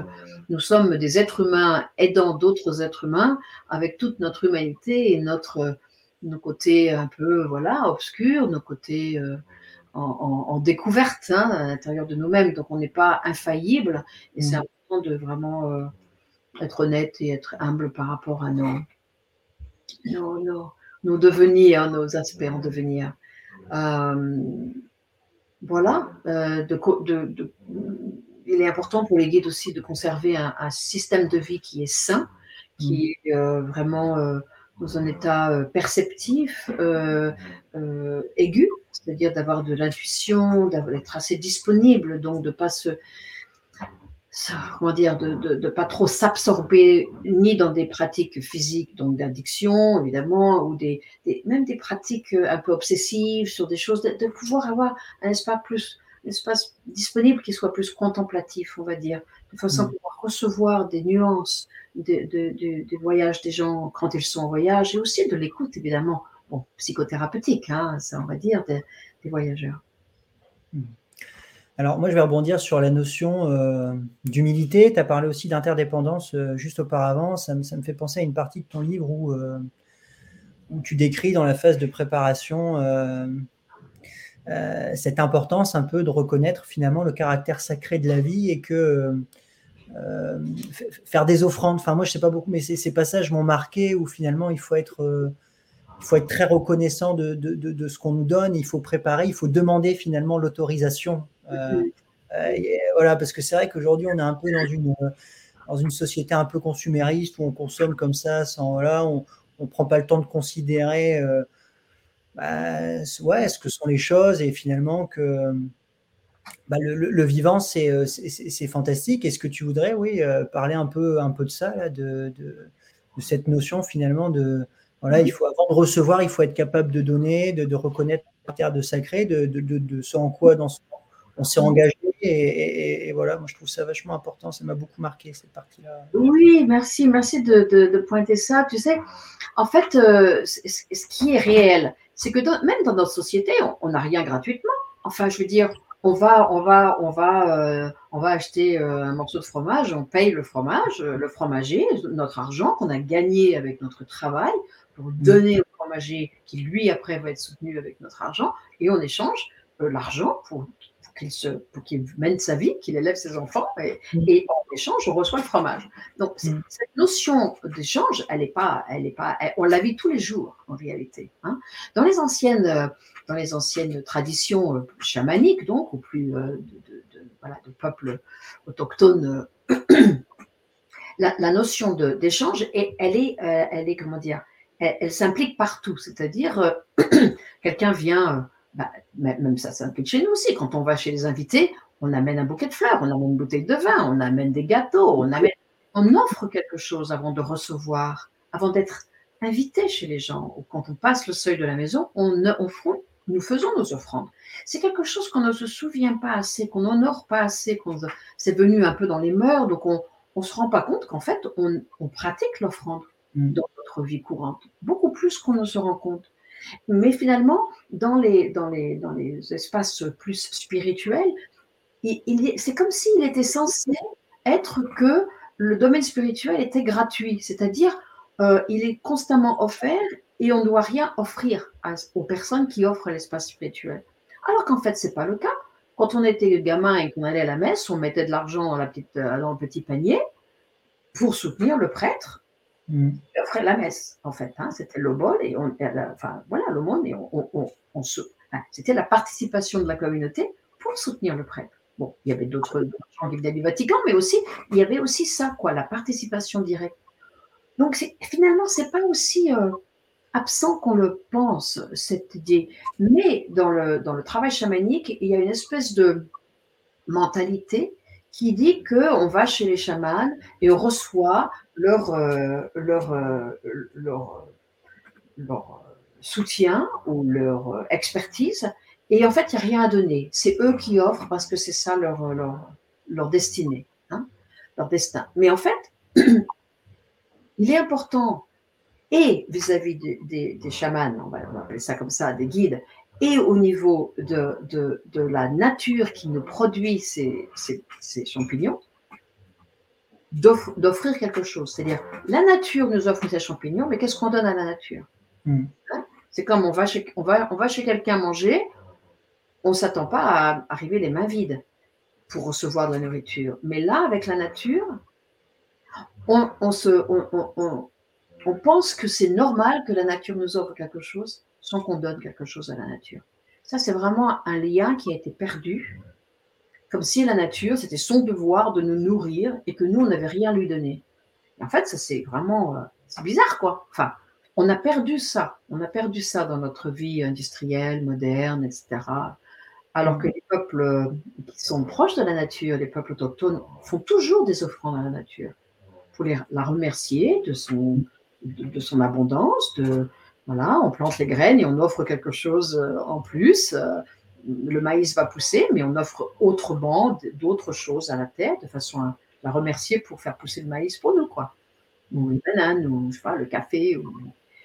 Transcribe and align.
nous 0.49 0.59
sommes 0.59 0.97
des 0.97 1.17
êtres 1.17 1.47
humains 1.47 1.85
aidant 1.97 2.35
d'autres 2.35 2.81
êtres 2.81 3.05
humains 3.05 3.39
avec 3.69 3.97
toute 3.97 4.19
notre 4.19 4.45
humanité 4.45 5.13
et 5.13 5.19
notre, 5.19 5.77
nos 6.21 6.39
côtés 6.39 6.91
un 6.91 7.07
peu 7.07 7.45
voilà 7.45 7.89
obscurs, 7.89 8.47
nos 8.49 8.61
côtés 8.61 9.19
en, 9.93 10.59
découverte 10.59 11.31
hein, 11.33 11.49
à 11.51 11.67
l'intérieur 11.67 12.05
de 12.07 12.15
nous-mêmes. 12.15 12.53
Donc 12.53 12.67
on 12.69 12.77
n'est 12.77 12.89
pas 12.89 13.21
infaillible 13.23 14.03
et 14.35 14.41
c'est 14.41 14.57
mm. 14.57 14.63
important 14.89 15.09
de 15.09 15.15
vraiment 15.15 15.71
euh, 15.71 15.85
être 16.61 16.81
honnête 16.81 17.15
et 17.19 17.31
être 17.31 17.55
humble 17.59 17.91
par 17.91 18.07
rapport 18.07 18.43
à 18.43 18.51
nos, 18.51 18.79
nos, 20.05 20.73
nos, 21.03 21.17
devenirs, 21.17 21.89
nos 21.91 22.15
aspects 22.15 22.49
en 22.49 22.59
devenir. 22.59 23.13
Euh, 23.73 24.45
voilà, 25.61 26.11
euh, 26.25 26.63
de, 26.63 26.79
de, 27.03 27.53
il 28.45 28.61
est 28.61 28.67
important 28.67 29.05
pour 29.05 29.17
les 29.17 29.29
guides 29.29 29.47
aussi 29.47 29.73
de 29.73 29.81
conserver 29.81 30.35
un, 30.35 30.69
système 30.69 31.27
de 31.27 31.37
vie 31.37 31.59
qui 31.59 31.83
est 31.83 31.93
sain, 31.93 32.27
qui 32.79 33.15
mm. 33.25 33.29
est 33.29 33.61
vraiment 33.61 34.17
dans 34.79 34.97
un 34.97 35.05
état 35.05 35.65
perceptif, 35.71 36.69
aigu, 38.37 38.69
c'est-à-dire 38.91 39.33
d'avoir 39.33 39.63
de 39.63 39.73
l'intuition, 39.75 40.67
d'être 40.67 41.15
assez 41.15 41.37
disponible, 41.37 42.19
donc 42.19 42.43
de 42.43 42.49
pas 42.49 42.69
se, 42.69 42.97
comment 44.79 44.93
dire, 44.93 45.17
de 45.17 45.55
ne 45.55 45.69
pas 45.69 45.85
trop 45.85 46.07
s'absorber 46.07 47.09
ni 47.25 47.57
dans 47.57 47.71
des 47.71 47.85
pratiques 47.85 48.41
physiques, 48.41 48.95
donc 48.95 49.17
d'addiction 49.17 50.01
évidemment, 50.01 50.63
ou 50.63 50.75
des, 50.75 51.01
même 51.45 51.65
des 51.65 51.75
pratiques 51.75 52.33
un 52.33 52.57
peu 52.57 52.71
obsessives 52.71 53.47
sur 53.47 53.67
des 53.67 53.77
choses, 53.77 54.01
de, 54.01 54.27
pouvoir 54.27 54.67
avoir 54.67 54.95
un 55.21 55.29
espace 55.29 55.59
plus 55.63 55.99
un 56.23 56.29
espace 56.29 56.75
disponible 56.85 57.41
qui 57.41 57.51
soit 57.51 57.73
plus 57.73 57.91
contemplatif, 57.91 58.77
on 58.77 58.83
va 58.83 58.95
dire, 58.95 59.21
de 59.51 59.57
façon 59.57 59.81
à 59.81 59.85
mmh. 59.85 59.91
pouvoir 59.93 60.19
recevoir 60.21 60.87
des 60.87 61.03
nuances 61.03 61.67
des 61.95 62.87
voyages 63.01 63.41
des 63.41 63.51
gens 63.51 63.89
quand 63.89 64.13
ils 64.13 64.23
sont 64.23 64.41
en 64.41 64.47
voyage 64.47 64.95
et 64.95 64.99
aussi 64.99 65.27
de 65.27 65.35
l'écoute 65.35 65.75
évidemment 65.77 66.23
psychothérapeutique, 66.77 67.69
hein, 67.69 67.97
ça 67.99 68.19
on 68.19 68.25
va 68.25 68.35
dire, 68.35 68.63
des, 68.65 68.83
voyageurs. 69.29 69.81
Hmm. 70.73 70.83
Alors 71.81 71.97
moi 71.97 72.11
je 72.11 72.13
vais 72.13 72.21
rebondir 72.21 72.59
sur 72.59 72.79
la 72.79 72.91
notion 72.91 73.49
euh, 73.49 73.93
d'humilité. 74.23 74.93
Tu 74.93 74.99
as 74.99 75.03
parlé 75.03 75.27
aussi 75.27 75.47
d'interdépendance 75.47 76.35
euh, 76.35 76.55
juste 76.55 76.77
auparavant. 76.77 77.37
Ça 77.37 77.55
me, 77.55 77.63
fait 77.81 77.95
penser 77.95 78.19
à 78.19 78.23
une 78.23 78.35
partie 78.35 78.61
de 78.61 78.67
ton 78.67 78.81
livre 78.81 79.09
où, 79.09 79.31
euh, 79.31 79.57
tu 80.83 80.95
décris 80.95 81.33
dans 81.33 81.43
la 81.43 81.55
phase 81.55 81.79
de 81.79 81.87
préparation 81.87 82.77
cette 84.93 85.19
importance 85.19 85.73
un 85.73 85.81
peu 85.81 86.03
de 86.03 86.11
reconnaître 86.11 86.65
finalement 86.65 87.03
le 87.03 87.13
caractère 87.13 87.59
sacré 87.59 87.97
de 87.97 88.07
la 88.07 88.21
vie 88.21 88.51
et 88.51 88.61
que 88.61 89.19
faire 91.03 91.25
des 91.25 91.43
offrandes, 91.43 91.77
enfin 91.79 91.95
moi 91.95 92.05
je 92.05 92.11
sais 92.11 92.19
pas 92.19 92.29
beaucoup, 92.29 92.51
mais 92.51 92.61
ces 92.61 92.93
passages 92.93 93.31
m'ont 93.31 93.43
marqué 93.43 93.95
où 93.95 94.05
finalement 94.05 94.51
il 94.51 94.59
faut 94.59 94.75
être 94.75 95.33
il 96.01 96.05
faut 96.05 96.15
être 96.15 96.27
très 96.27 96.45
reconnaissant 96.45 97.13
de, 97.13 97.87
ce 97.87 97.99
qu'on 97.99 98.13
nous 98.13 98.23
donne, 98.23 98.55
il 98.55 98.65
faut 98.65 98.79
préparer, 98.79 99.25
il 99.27 99.33
faut 99.33 99.47
demander 99.47 99.93
finalement 99.93 100.37
l'autorisation. 100.37 101.23
Euh, 101.51 101.83
euh, 102.37 102.57
voilà, 102.95 103.15
parce 103.15 103.33
que 103.33 103.41
c'est 103.41 103.55
vrai 103.55 103.69
qu'aujourd'hui, 103.69 104.07
on 104.07 104.17
est 104.17 104.21
un 104.21 104.33
peu 104.33 104.51
dans 104.51 104.65
une, 104.65 104.95
dans 105.67 105.77
une 105.77 105.91
société 105.91 106.33
un 106.33 106.45
peu 106.45 106.59
consumériste 106.59 107.37
où 107.37 107.43
on 107.43 107.51
consomme 107.51 107.95
comme 107.95 108.13
ça, 108.13 108.45
sans, 108.45 108.73
voilà, 108.73 109.05
on 109.05 109.25
ne 109.59 109.65
prend 109.65 109.85
pas 109.85 109.97
le 109.97 110.05
temps 110.05 110.19
de 110.19 110.25
considérer 110.25 111.19
euh, 111.19 111.43
bah, 112.35 112.99
ouais, 113.21 113.49
ce 113.49 113.59
que 113.59 113.69
sont 113.69 113.87
les 113.87 113.97
choses 113.97 114.41
et 114.41 114.51
finalement 114.51 115.07
que 115.07 115.53
bah, 116.69 116.77
le, 116.79 117.23
vivant, 117.23 117.59
c'est 117.59 118.67
fantastique. 118.67 119.25
Est-ce 119.25 119.39
que 119.39 119.47
tu 119.47 119.65
voudrais, 119.65 119.93
oui, 119.93 120.21
parler 120.51 120.75
un 120.75 120.87
peu, 120.87 121.19
un 121.19 121.31
peu 121.31 121.43
de 121.45 121.49
ça, 121.49 121.89
de, 121.89 122.33
de, 122.37 122.71
cette 123.19 123.47
notion 123.47 123.83
finalement 123.83 124.29
de 124.29 124.65
voilà, 125.01 125.19
il 125.21 125.31
faut, 125.31 125.45
avant 125.45 125.67
de 125.67 125.73
recevoir, 125.73 126.21
il 126.21 126.29
faut 126.29 126.43
être 126.43 126.53
capable 126.53 126.91
de 126.91 127.01
donner, 127.01 127.53
de, 127.53 127.75
reconnaître 127.75 128.23
la 128.47 128.53
terre 128.53 128.71
de 128.71 128.81
sacré, 128.81 129.25
de, 129.25 130.01
ce 130.01 130.15
en 130.15 130.29
quoi 130.29 130.55
dans 130.55 130.69
on 131.37 131.43
s'est 131.43 131.59
engagé. 131.59 131.97
Et, 132.23 133.11
voilà, 133.13 133.37
moi 133.37 133.47
je 133.49 133.55
trouve 133.55 133.67
ça 133.67 133.83
vachement 133.83 134.13
important. 134.13 134.51
Ça 134.51 134.63
m'a 134.63 134.75
beaucoup 134.75 135.01
marqué 135.01 135.33
cette 135.33 135.51
partie-là. 135.51 136.07
Oui, 136.13 136.65
merci, 136.67 137.07
merci 137.07 137.41
de, 137.41 138.05
pointer 138.07 138.35
ça. 138.35 138.65
Tu 138.69 138.77
sais, 138.77 139.01
en 139.55 139.65
fait, 139.65 139.95
euh, 139.95 140.45
ce 140.45 141.07
qui 141.07 141.35
est 141.35 141.39
réel, 141.39 141.95
c'est 142.15 142.31
que 142.31 142.39
même 142.65 142.83
dans 142.85 142.93
notre 142.93 143.11
société, 143.11 143.51
on 143.81 143.89
n'a 143.89 143.99
rien 143.99 144.23
gratuitement. 144.23 144.71
Enfin, 145.03 145.29
je 145.29 145.39
veux 145.39 145.45
dire, 145.45 145.71
on 146.03 146.13
va, 146.13 146.51
on 146.51 146.61
va, 146.61 146.97
on 147.01 147.09
va, 147.09 147.91
on 148.11 148.19
va 148.19 148.29
acheter 148.29 148.77
un 148.77 149.13
morceau 149.13 149.39
de 149.39 149.45
fromage, 149.45 149.93
on 149.93 150.03
paye 150.03 150.31
le 150.31 150.43
fromage, 150.43 150.99
le 150.99 151.27
fromager, 151.27 151.85
notre 152.11 152.39
argent 152.39 152.75
qu'on 152.75 152.89
a 152.89 152.99
gagné 152.99 153.57
avec 153.57 153.81
notre 153.81 154.05
travail 154.05 154.53
pour 154.95 155.05
mmh. 155.05 155.13
donner 155.21 155.61
au 155.61 155.63
fromager 155.75 156.31
qui 156.45 156.57
lui 156.57 156.89
après 156.89 157.19
va 157.19 157.31
être 157.31 157.39
soutenu 157.39 157.77
avec 157.77 157.99
notre 158.01 158.21
argent 158.21 158.53
et 158.79 158.89
on 158.89 158.99
échange 158.99 159.49
l'argent 159.79 160.41
pour 160.47 160.67
qu'il 161.13 161.31
se, 161.31 161.47
pour 161.49 161.83
qu'il 161.83 162.05
mène 162.17 162.39
sa 162.39 162.55
vie, 162.55 162.75
qu'il 162.81 162.95
élève 162.95 163.15
ses 163.15 163.37
enfants, 163.37 163.67
et, 163.79 163.99
mm. 164.13 164.23
et, 164.27 164.45
en 164.49 164.73
échange, 164.73 165.07
on 165.07 165.13
reçoit 165.13 165.39
le 165.39 165.45
fromage. 165.45 165.89
Donc, 166.17 166.43
mm. 166.43 166.61
cette 166.69 166.95
notion 166.95 167.55
d'échange, 167.63 168.25
elle 168.29 168.41
est 168.41 168.53
pas, 168.53 168.85
elle 168.89 169.05
est 169.05 169.11
pas, 169.11 169.37
on 169.57 169.63
la 169.63 169.79
vit 169.79 169.95
tous 169.95 170.09
les 170.09 170.19
jours, 170.19 170.57
en 170.67 170.75
réalité. 170.75 171.31
Hein. 171.43 171.59
Dans 171.95 172.03
les 172.03 172.19
anciennes, 172.19 172.65
euh, 172.65 172.87
dans 173.27 173.35
les 173.35 173.53
anciennes 173.53 174.03
traditions 174.03 174.75
euh, 174.75 174.87
chamaniques, 174.99 175.65
donc, 175.65 175.93
ou 175.93 175.97
plus 175.97 176.35
euh, 176.35 176.57
de, 176.57 177.19
de, 177.19 177.27
voilà, 177.41 177.57
de 177.65 177.71
peuples 177.71 178.19
autochtones, 178.67 179.47
la, 181.19 181.35
la, 181.37 181.51
notion 181.51 181.93
d'échange, 181.93 182.67
elle 182.73 183.15
est, 183.15 183.35
elle 183.39 183.89
est, 183.89 183.95
comment 183.95 184.17
dire, 184.17 184.41
elle, 184.79 184.97
elle 185.01 185.11
s'implique 185.11 185.57
partout. 185.57 185.97
C'est-à-dire, 185.97 186.81
quelqu'un 187.63 187.91
vient 187.91 188.49
bah, 188.73 188.91
même 189.15 189.57
ça 189.57 189.71
s'implique 189.71 190.07
chez 190.07 190.23
nous 190.23 190.31
aussi. 190.31 190.55
Quand 190.55 190.75
on 190.75 190.81
va 190.81 190.95
chez 190.95 191.11
les 191.11 191.25
invités, 191.25 191.73
on 192.01 192.13
amène 192.13 192.39
un 192.39 192.45
bouquet 192.45 192.67
de 192.67 192.73
fleurs, 192.73 192.99
on 193.01 193.11
amène 193.11 193.31
une 193.31 193.37
bouteille 193.37 193.65
de 193.65 193.75
vin, 193.75 194.09
on 194.09 194.19
amène 194.19 194.51
des 194.51 194.65
gâteaux, 194.65 195.13
on, 195.17 195.31
amène, 195.31 195.51
on 195.93 196.15
offre 196.15 196.47
quelque 196.47 196.77
chose 196.77 197.11
avant 197.11 197.31
de 197.31 197.41
recevoir, 197.41 198.31
avant 198.51 198.69
d'être 198.69 199.05
invité 199.41 199.87
chez 199.87 200.07
les 200.07 200.19
gens. 200.19 200.53
Ou 200.57 200.63
quand 200.63 200.89
on 200.89 200.95
passe 200.95 201.27
le 201.27 201.33
seuil 201.33 201.57
de 201.57 201.65
la 201.65 201.75
maison, 201.75 202.09
on, 202.15 202.43
on 202.59 202.69
nous 203.27 203.41
faisons 203.41 203.69
nos 203.77 203.93
offrandes. 203.93 204.27
C'est 204.65 204.79
quelque 204.79 205.03
chose 205.03 205.29
qu'on 205.29 205.41
ne 205.41 205.51
se 205.51 205.67
souvient 205.67 206.17
pas 206.17 206.33
assez, 206.33 206.67
qu'on 206.67 206.81
n'honore 206.81 207.27
pas 207.27 207.39
assez, 207.41 207.77
qu'on 207.77 207.97
c'est 208.37 208.57
venu 208.57 208.83
un 208.83 208.93
peu 208.93 209.07
dans 209.07 209.19
les 209.19 209.31
mœurs, 209.31 209.67
donc 209.67 209.85
on 209.85 210.01
ne 210.35 210.41
se 210.41 210.53
rend 210.53 210.69
pas 210.69 210.81
compte 210.81 211.05
qu'en 211.05 211.19
fait, 211.19 211.39
on, 211.57 211.81
on 211.99 212.07
pratique 212.07 212.59
l'offrande 212.59 213.03
mm. 213.35 213.53
dans 213.53 213.69
notre 213.77 214.03
vie 214.03 214.21
courante, 214.21 214.61
beaucoup 214.81 215.11
plus 215.11 215.37
qu'on 215.37 215.53
ne 215.53 215.65
se 215.65 215.77
rend 215.77 215.95
compte. 215.95 216.30
Mais 216.87 217.11
finalement, 217.11 217.67
dans 217.91 218.15
les, 218.15 218.49
dans 218.49 218.69
les, 218.69 218.95
dans 218.95 219.11
les 219.11 219.53
espaces 219.53 220.03
plus 220.17 220.49
spirituels, 220.51 221.31
c'est 222.03 222.75
comme 222.75 222.91
s'il 222.91 223.23
était 223.23 223.43
censé 223.43 223.91
être 224.45 224.81
que 224.97 225.27
le 225.57 225.75
domaine 225.77 226.01
spirituel 226.01 226.59
était 226.59 226.83
gratuit, 226.83 227.39
c'est-à-dire 227.41 227.95
euh, 228.39 228.61
il 228.69 228.83
est 228.83 228.97
constamment 228.97 229.63
offert 229.63 229.99
et 230.39 230.51
on 230.51 230.61
ne 230.61 230.65
doit 230.65 230.81
rien 230.81 231.13
offrir 231.17 231.71
aux 232.15 232.23
personnes 232.23 232.67
qui 232.67 232.85
offrent 232.85 233.11
l'espace 233.11 233.49
spirituel. 233.49 234.03
Alors 234.47 234.65
qu'en 234.65 234.81
fait, 234.81 234.97
ce 234.97 235.07
n'est 235.07 235.13
pas 235.13 235.27
le 235.27 235.35
cas. 235.35 235.53
Quand 235.95 236.15
on 236.15 236.23
était 236.23 236.61
gamin 236.61 236.97
et 236.97 237.11
qu'on 237.11 237.23
allait 237.23 237.41
à 237.41 237.45
la 237.45 237.57
messe, 237.57 237.87
on 237.91 237.97
mettait 237.97 238.25
de 238.25 238.31
l'argent 238.31 238.75
dans, 238.75 238.81
euh, 238.81 239.39
dans 239.39 239.51
le 239.51 239.57
petit 239.57 239.81
panier 239.81 240.19
pour 241.13 241.35
soutenir 241.35 241.77
le 241.77 241.91
prêtre 241.91 242.40
Mm. 242.91 243.11
Il 243.35 243.41
offrait 243.41 243.63
la 243.63 243.77
messe, 243.77 244.19
en 244.23 244.31
fait. 244.31 244.53
Hein, 244.57 244.69
c'était 244.71 244.99
l'aumône 244.99 245.37
et 245.41 245.55
enfin 245.55 246.43
voilà, 246.49 246.65
l'aumône 246.69 247.05
et 247.07 247.15
on, 247.15 248.03
se, 248.03 248.21
c'était 248.71 248.93
la 248.93 249.03
participation 249.03 249.79
de 249.79 249.87
la 249.87 249.95
communauté 249.95 250.53
pour 250.79 250.97
soutenir 250.97 251.35
le 251.35 251.45
prêtre. 251.45 251.71
Bon, 251.97 252.15
il 252.25 252.29
y 252.29 252.31
avait 252.33 252.45
d'autres 252.45 252.83
gens 253.21 253.29
qui 253.29 253.37
venaient 253.37 253.51
du 253.53 253.61
Vatican, 253.61 253.95
mais 254.05 254.13
aussi 254.13 254.37
il 254.71 254.77
y 254.77 254.81
avait 254.81 254.99
aussi 254.99 255.25
ça, 255.25 255.55
quoi, 255.57 255.71
la 255.71 255.83
participation 255.83 256.61
directe. 256.61 256.97
Donc 257.77 257.95
finalement, 258.21 258.65
c'est 258.67 258.91
pas 258.91 259.03
aussi 259.05 259.53
euh, 259.53 259.71
absent 260.33 260.79
qu'on 260.79 260.95
le 260.95 261.23
pense 261.31 261.79
cette 261.93 262.35
idée. 262.35 262.69
Mais 262.99 263.45
dans 263.49 263.69
le 263.69 263.99
dans 263.99 264.13
le 264.13 264.23
travail 264.23 264.51
chamanique, 264.51 265.17
il 265.21 265.29
y 265.29 265.35
a 265.35 265.37
une 265.37 265.49
espèce 265.49 265.93
de 265.93 266.27
mentalité 267.07 267.95
qui 268.31 268.53
dit 268.53 268.83
qu'on 268.83 269.27
va 269.27 269.45
chez 269.45 269.65
les 269.65 269.77
chamans 269.77 270.31
et 270.61 270.71
on 270.71 270.77
reçoit 270.77 271.51
leur, 271.75 272.13
euh, 272.13 272.61
euh, 272.75 273.57
soutien 276.21 276.89
ou 277.05 277.23
leur 277.23 277.85
expertise. 277.89 278.71
Et 279.09 279.25
en 279.25 279.31
fait, 279.31 279.51
il 279.51 279.57
n'y 279.57 279.61
a 279.61 279.65
rien 279.65 279.81
à 279.81 279.87
donner. 279.89 280.29
C'est 280.31 280.57
eux 280.61 280.77
qui 280.77 280.99
offrent 280.99 281.27
parce 281.27 281.45
que 281.45 281.55
c'est 281.55 281.73
ça 281.73 281.97
leur, 281.97 282.33
leur, 282.33 282.71
leur 283.07 283.29
destinée, 283.29 283.85
hein, 284.09 284.27
leur 284.77 284.87
destin. 284.87 285.27
Mais 285.35 285.49
en 285.49 285.57
fait, 285.57 285.91
il 287.57 287.71
est 287.71 287.77
important, 287.77 288.45
et 289.11 289.45
vis-à-vis 289.49 289.95
des, 289.95 290.55
des, 290.55 290.71
chamans, 290.71 291.13
on 291.25 291.29
va, 291.29 291.39
appeler 291.39 291.79
ça 291.79 291.95
comme 291.95 292.09
ça, 292.09 292.31
des 292.31 292.47
guides, 292.47 292.81
et 293.21 293.37
au 293.37 293.55
niveau 293.55 294.13
de, 294.17 294.57
de, 294.63 295.03
de 295.05 295.21
la 295.21 295.47
nature 295.47 296.11
qui 296.11 296.27
nous 296.27 296.41
produit 296.41 296.99
ces, 296.99 297.49
ces, 297.55 297.83
ces 297.99 298.25
champignons, 298.25 298.79
d'offrir 300.31 301.17
quelque 301.19 301.43
chose. 301.43 301.73
C'est-à-dire, 301.73 301.99
la 302.27 302.43
nature 302.43 302.87
nous 302.89 303.07
offre 303.07 303.29
ces 303.29 303.39
champignons, 303.39 303.87
mais 303.87 303.97
qu'est-ce 303.97 304.17
qu'on 304.17 304.31
donne 304.31 304.45
à 304.45 304.55
la 304.55 304.65
nature? 304.65 305.05
Hmm. 305.45 305.65
hein? 305.93 306.05
C'est 306.31 306.45
comme 306.45 306.65
on 306.65 306.71
va 306.71 306.85
chez, 306.85 307.05
on 307.15 307.21
va, 307.21 307.47
on 307.51 307.55
va 307.55 307.67
chez 307.67 307.83
quelqu'un 307.83 308.17
manger, 308.17 308.65
on 309.63 309.69
ne 309.69 309.75
s'attend 309.75 310.07
pas 310.07 310.23
à 310.23 310.65
arriver 310.69 310.97
les 310.97 311.09
mains 311.09 311.27
vides 311.27 311.63
pour 312.29 312.45
recevoir 312.45 312.87
de 312.87 312.93
la 312.93 312.99
nourriture. 312.99 313.57
Mais 313.61 313.81
là, 313.81 314.05
avec 314.07 314.25
la 314.25 314.37
nature, 314.37 314.87
on, 316.27 316.49
on 316.61 316.71
se, 316.71 317.05
on, 317.09 317.89
on 318.45 318.55
pense 318.55 318.95
que 318.95 319.07
c'est 319.07 319.29
normal 319.29 319.83
que 319.85 319.91
la 319.91 320.05
nature 320.05 320.37
nous 320.37 320.57
offre 320.57 320.73
quelque 320.73 321.01
chose 321.01 321.45
sans 321.61 321.81
qu'on 321.81 321.99
donne 321.99 322.19
quelque 322.19 322.45
chose 322.45 322.69
à 322.71 322.75
la 322.75 322.87
nature. 322.87 323.21
Ça, 323.63 323.77
c'est 323.77 323.93
vraiment 323.93 324.45
un 324.47 324.57
lien 324.57 324.95
qui 324.95 325.13
a 325.13 325.15
été 325.15 325.29
perdu 325.29 326.01
comme 326.91 327.03
si 327.03 327.23
la 327.23 327.33
nature, 327.33 327.77
c'était 327.77 327.97
son 327.97 328.19
devoir 328.19 328.73
de 328.73 328.81
nous 328.81 328.99
nourrir 328.99 329.57
et 329.65 329.75
que 329.75 329.85
nous, 329.85 330.01
on 330.01 330.07
n'avait 330.09 330.27
rien 330.27 330.51
à 330.51 330.53
lui 330.53 330.67
donner. 330.67 331.03
en 331.61 331.69
fait, 331.69 331.87
ça, 331.87 331.97
c'est 331.97 332.23
vraiment, 332.27 332.75
euh, 332.75 332.81
c'est 333.07 333.23
bizarre, 333.23 333.59
quoi. 333.59 333.87
Enfin, 333.91 334.11
on 334.57 334.67
a 334.67 334.75
perdu 334.75 335.17
ça. 335.17 335.59
On 335.69 335.79
a 335.79 335.87
perdu 335.87 336.21
ça 336.21 336.43
dans 336.43 336.57
notre 336.57 336.89
vie 336.91 337.23
industrielle, 337.23 338.03
moderne, 338.03 338.65
etc. 338.65 338.87
Alors 339.93 340.17
que 340.17 340.27
les 340.27 340.43
peuples 340.49 340.81
euh, 340.81 341.05
qui 341.47 341.65
sont 341.65 341.85
proches 341.85 342.15
de 342.15 342.23
la 342.23 342.33
nature, 342.33 342.77
les 342.77 342.87
peuples 342.87 343.13
autochtones, 343.13 343.61
font 343.83 343.99
toujours 343.99 344.45
des 344.45 344.63
offrandes 344.63 344.99
à 344.99 345.03
la 345.03 345.11
nature 345.11 345.53
pour 346.13 346.25
la 346.25 346.63
remercier 346.63 347.41
de 347.45 347.53
son, 347.53 348.03
de, 348.43 348.79
son 348.81 348.99
abondance. 348.99 349.73
De, 349.75 350.09
voilà, 350.47 350.79
on 350.83 350.91
plante 350.91 351.17
les 351.17 351.27
graines 351.27 351.59
et 351.59 351.65
on 351.65 351.79
offre 351.79 352.03
quelque 352.03 352.31
chose 352.31 352.75
euh, 352.75 352.99
en 353.01 353.21
plus 353.21 353.75
le 354.47 354.81
maïs 354.81 355.15
va 355.15 355.25
pousser, 355.25 355.67
mais 355.73 355.83
on 355.83 355.95
offre 355.95 356.33
autrement 356.39 357.19
d'autres 357.33 357.71
choses 357.71 358.09
à 358.09 358.15
la 358.15 358.25
terre 358.25 358.55
de 358.61 358.67
façon 358.67 359.01
à 359.01 359.17
la 359.43 359.51
remercier 359.51 359.99
pour 359.99 360.21
faire 360.21 360.37
pousser 360.37 360.61
le 360.61 360.67
maïs 360.67 360.97
pour 360.97 361.15
nous, 361.15 361.27
quoi. 361.27 361.55
Ou 362.11 362.31
une 362.31 362.41
banane, 362.45 362.85
ou 362.85 363.11
je 363.11 363.17
sais 363.17 363.21
pas, 363.21 363.35
le 363.35 363.45
café. 363.45 363.97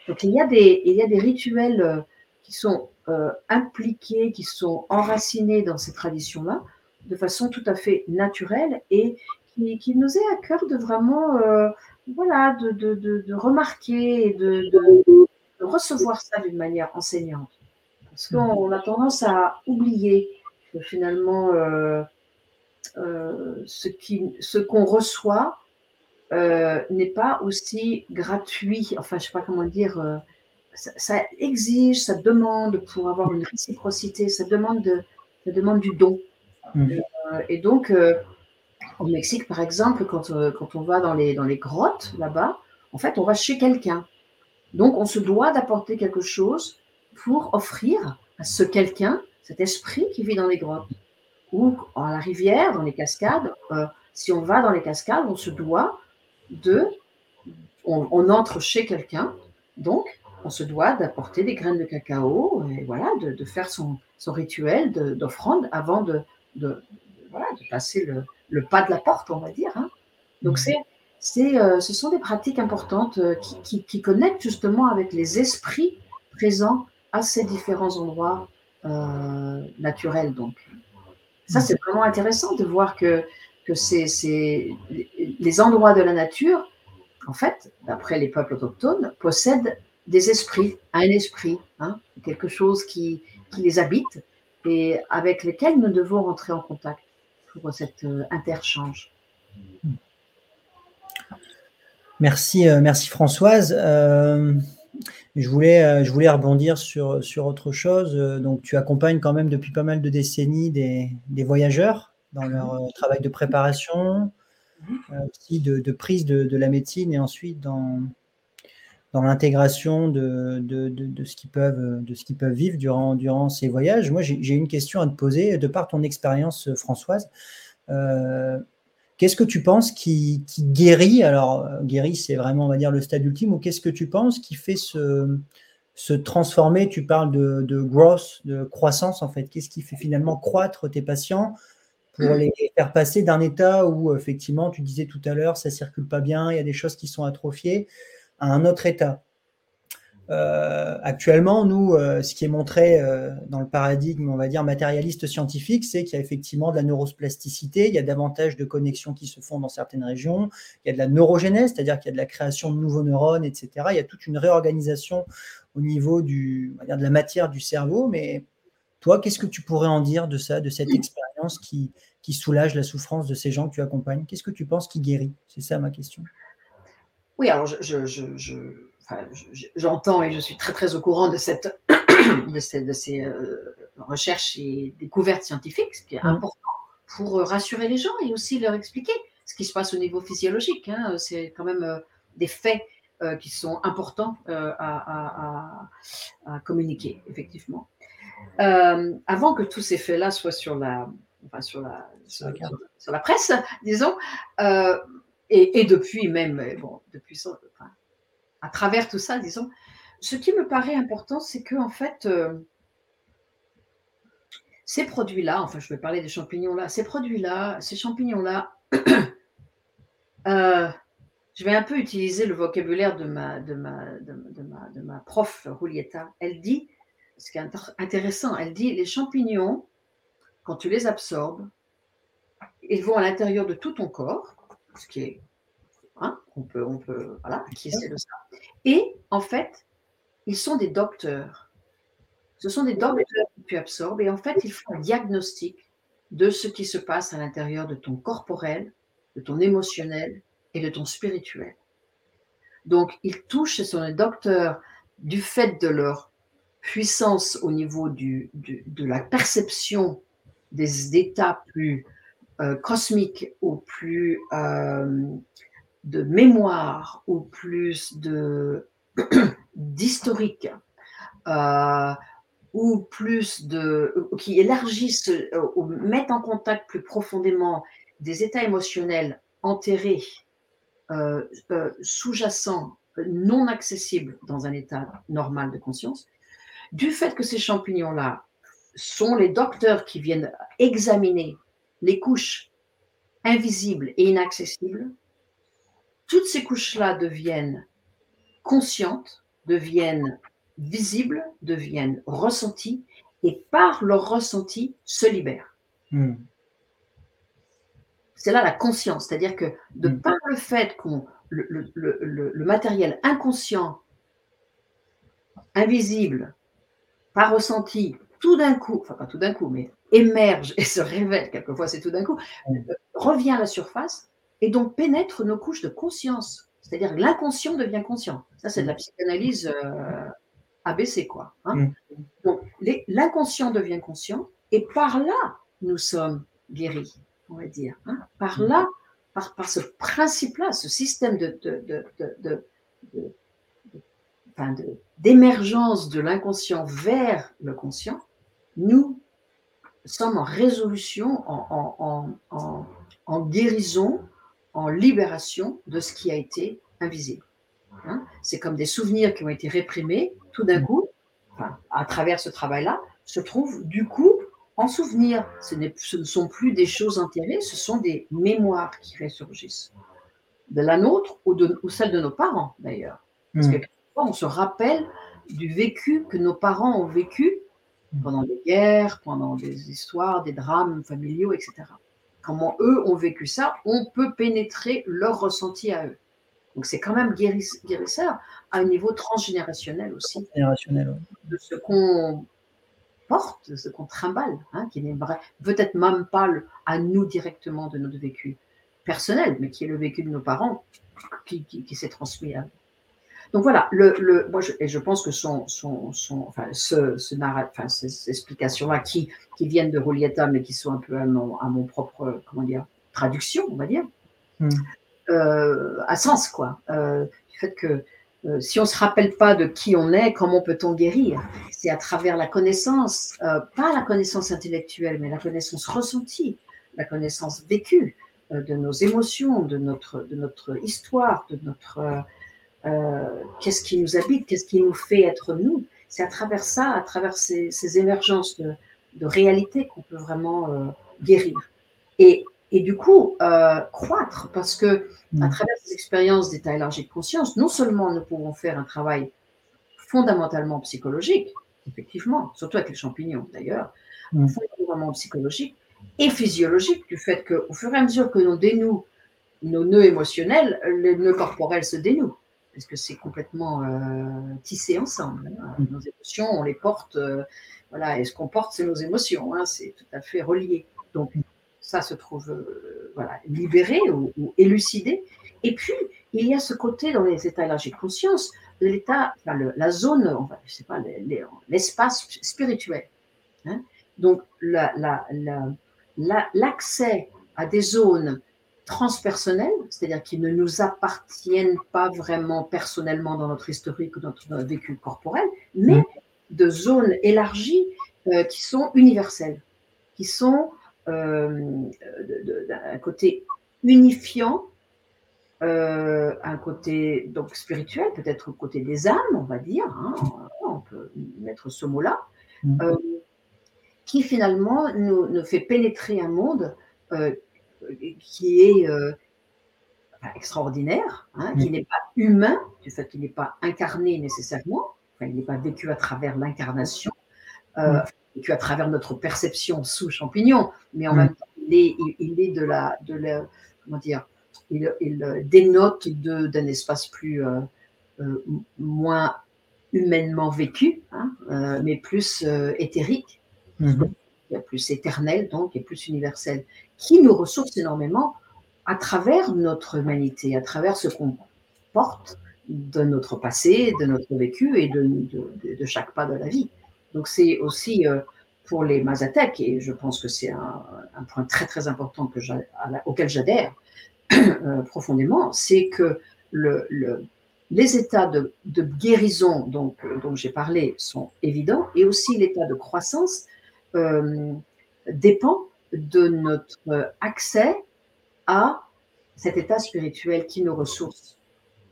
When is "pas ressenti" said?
317.35-318.17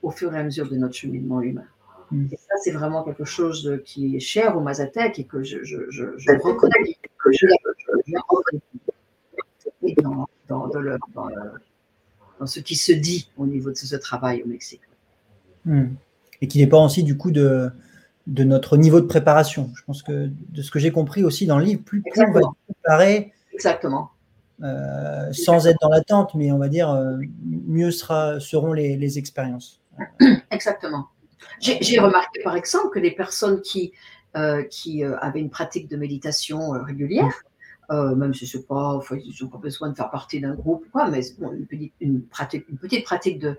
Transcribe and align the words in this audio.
au 0.02 0.10
fur 0.10 0.34
et 0.34 0.38
à 0.38 0.42
mesure 0.42 0.68
de 0.68 0.76
notre 0.76 0.94
cheminement 0.94 1.40
humain. 1.40 1.66
Mm. 2.10 2.26
Et 2.32 2.36
ça, 2.36 2.54
c'est 2.62 2.72
vraiment 2.72 3.02
quelque 3.02 3.24
chose 3.24 3.80
qui 3.84 4.16
est 4.16 4.20
cher 4.20 4.56
au 4.56 4.60
Mazatec 4.60 5.18
et 5.18 5.24
que 5.24 5.42
je, 5.42 5.62
je, 5.64 5.90
je, 5.90 6.04
je 6.16 6.30
reconnais, 6.32 6.96
que 7.18 7.32
je, 7.32 7.46
dans, 10.02 10.28
dans, 10.48 10.68
dans, 10.68 10.80
le, 10.80 10.98
dans, 11.14 12.46
ce 12.46 12.60
qui 12.60 12.76
se 12.76 12.92
dit 12.92 13.30
au 13.36 13.46
niveau 13.46 13.70
de 13.70 13.76
ce, 13.76 13.96
travail 13.96 14.42
au 14.42 14.48
Mexique. 14.48 14.82
Mm. 15.64 15.94
Et 16.40 16.48
qui 16.48 16.58
dépend 16.58 16.84
aussi 16.84 17.02
du 17.02 17.16
coup 17.16 17.30
de, 17.30 17.70
de 18.26 18.44
notre 18.44 18.76
niveau 18.76 19.00
de 19.00 19.06
préparation. 19.06 19.70
Je 19.74 19.82
pense 19.84 20.02
que 20.02 20.30
de 20.48 20.62
ce 20.62 20.70
que 20.70 20.78
j'ai 20.78 20.90
compris 20.90 21.24
aussi 21.24 21.46
dans 21.46 21.58
le 21.58 21.64
livre, 21.64 21.82
plus, 21.82 22.02
plus 22.02 22.22
on 22.22 22.32
va 22.32 22.40
préparer. 22.66 23.32
Exactement. 23.52 24.10
Euh, 24.62 25.32
sans 25.32 25.66
être 25.66 25.78
dans 25.80 25.88
l'attente, 25.88 26.34
mais 26.34 26.52
on 26.52 26.58
va 26.58 26.68
dire 26.68 26.88
euh, 26.90 27.16
mieux 27.44 27.90
sera, 27.90 28.38
seront 28.38 28.72
les, 28.72 28.96
les 28.96 29.18
expériences. 29.18 29.80
Exactement. 30.50 31.08
J'ai 31.60 31.98
remarqué 31.98 32.40
par 32.42 32.56
exemple 32.56 32.90
que 32.94 32.98
les 32.98 33.10
personnes 33.10 33.60
qui, 33.62 33.92
euh, 34.36 34.62
qui 34.64 35.04
avaient 35.04 35.40
une 35.40 35.50
pratique 35.50 35.88
de 35.88 35.96
méditation 35.96 36.70
régulière, 36.70 37.42
même 37.90 38.32
si 38.32 38.46
ce 38.46 38.58
pas, 38.58 39.00
ils 39.12 39.34
n'ont 39.42 39.48
pas 39.48 39.58
besoin 39.58 39.90
de 39.90 39.94
faire 39.94 40.10
partie 40.10 40.40
d'un 40.40 40.54
groupe, 40.54 40.84
quoi, 40.90 41.10
mais 41.10 41.20
une, 41.40 41.66
petite, 41.66 41.92
une, 42.00 42.22
pratique, 42.22 42.64
une 42.68 42.78
petite 42.78 43.04
pratique 43.04 43.38
de, 43.38 43.56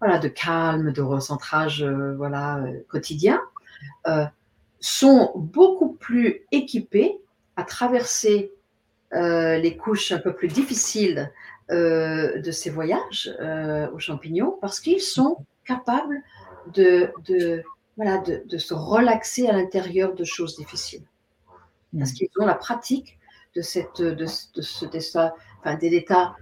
voilà, 0.00 0.18
de 0.18 0.28
calme, 0.28 0.92
de 0.92 1.02
recentrage 1.02 1.84
voilà, 1.84 2.64
quotidien, 2.88 3.40
sont 4.80 5.32
beaucoup 5.36 5.92
plus 5.92 6.42
équipés 6.52 7.18
à 7.56 7.64
traverser 7.64 8.52
les 9.12 9.76
couches 9.76 10.12
un 10.12 10.18
peu 10.18 10.34
plus 10.34 10.48
difficiles 10.48 11.32
de 11.70 12.50
ces 12.52 12.70
voyages 12.70 13.34
aux 13.92 13.98
champignons 13.98 14.56
parce 14.60 14.80
qu'ils 14.80 15.00
sont 15.00 15.38
capables 15.64 16.22
de, 16.74 17.10
de 17.26 17.62
voilà, 17.96 18.18
de, 18.18 18.42
de, 18.46 18.58
se 18.58 18.74
relaxer 18.74 19.48
à 19.48 19.52
l'intérieur 19.52 20.14
de 20.14 20.24
choses 20.24 20.56
difficiles. 20.56 21.04
Parce 21.98 22.12
mm. 22.12 22.14
qu'ils 22.14 22.28
ont 22.38 22.46
la 22.46 22.54
pratique 22.54 23.18
de, 23.54 23.62
cette, 23.62 24.00
de, 24.00 24.14
de 24.14 24.96
état, 24.96 25.34
enfin, 25.60 25.74
des 25.76 25.94
états, 25.94 26.36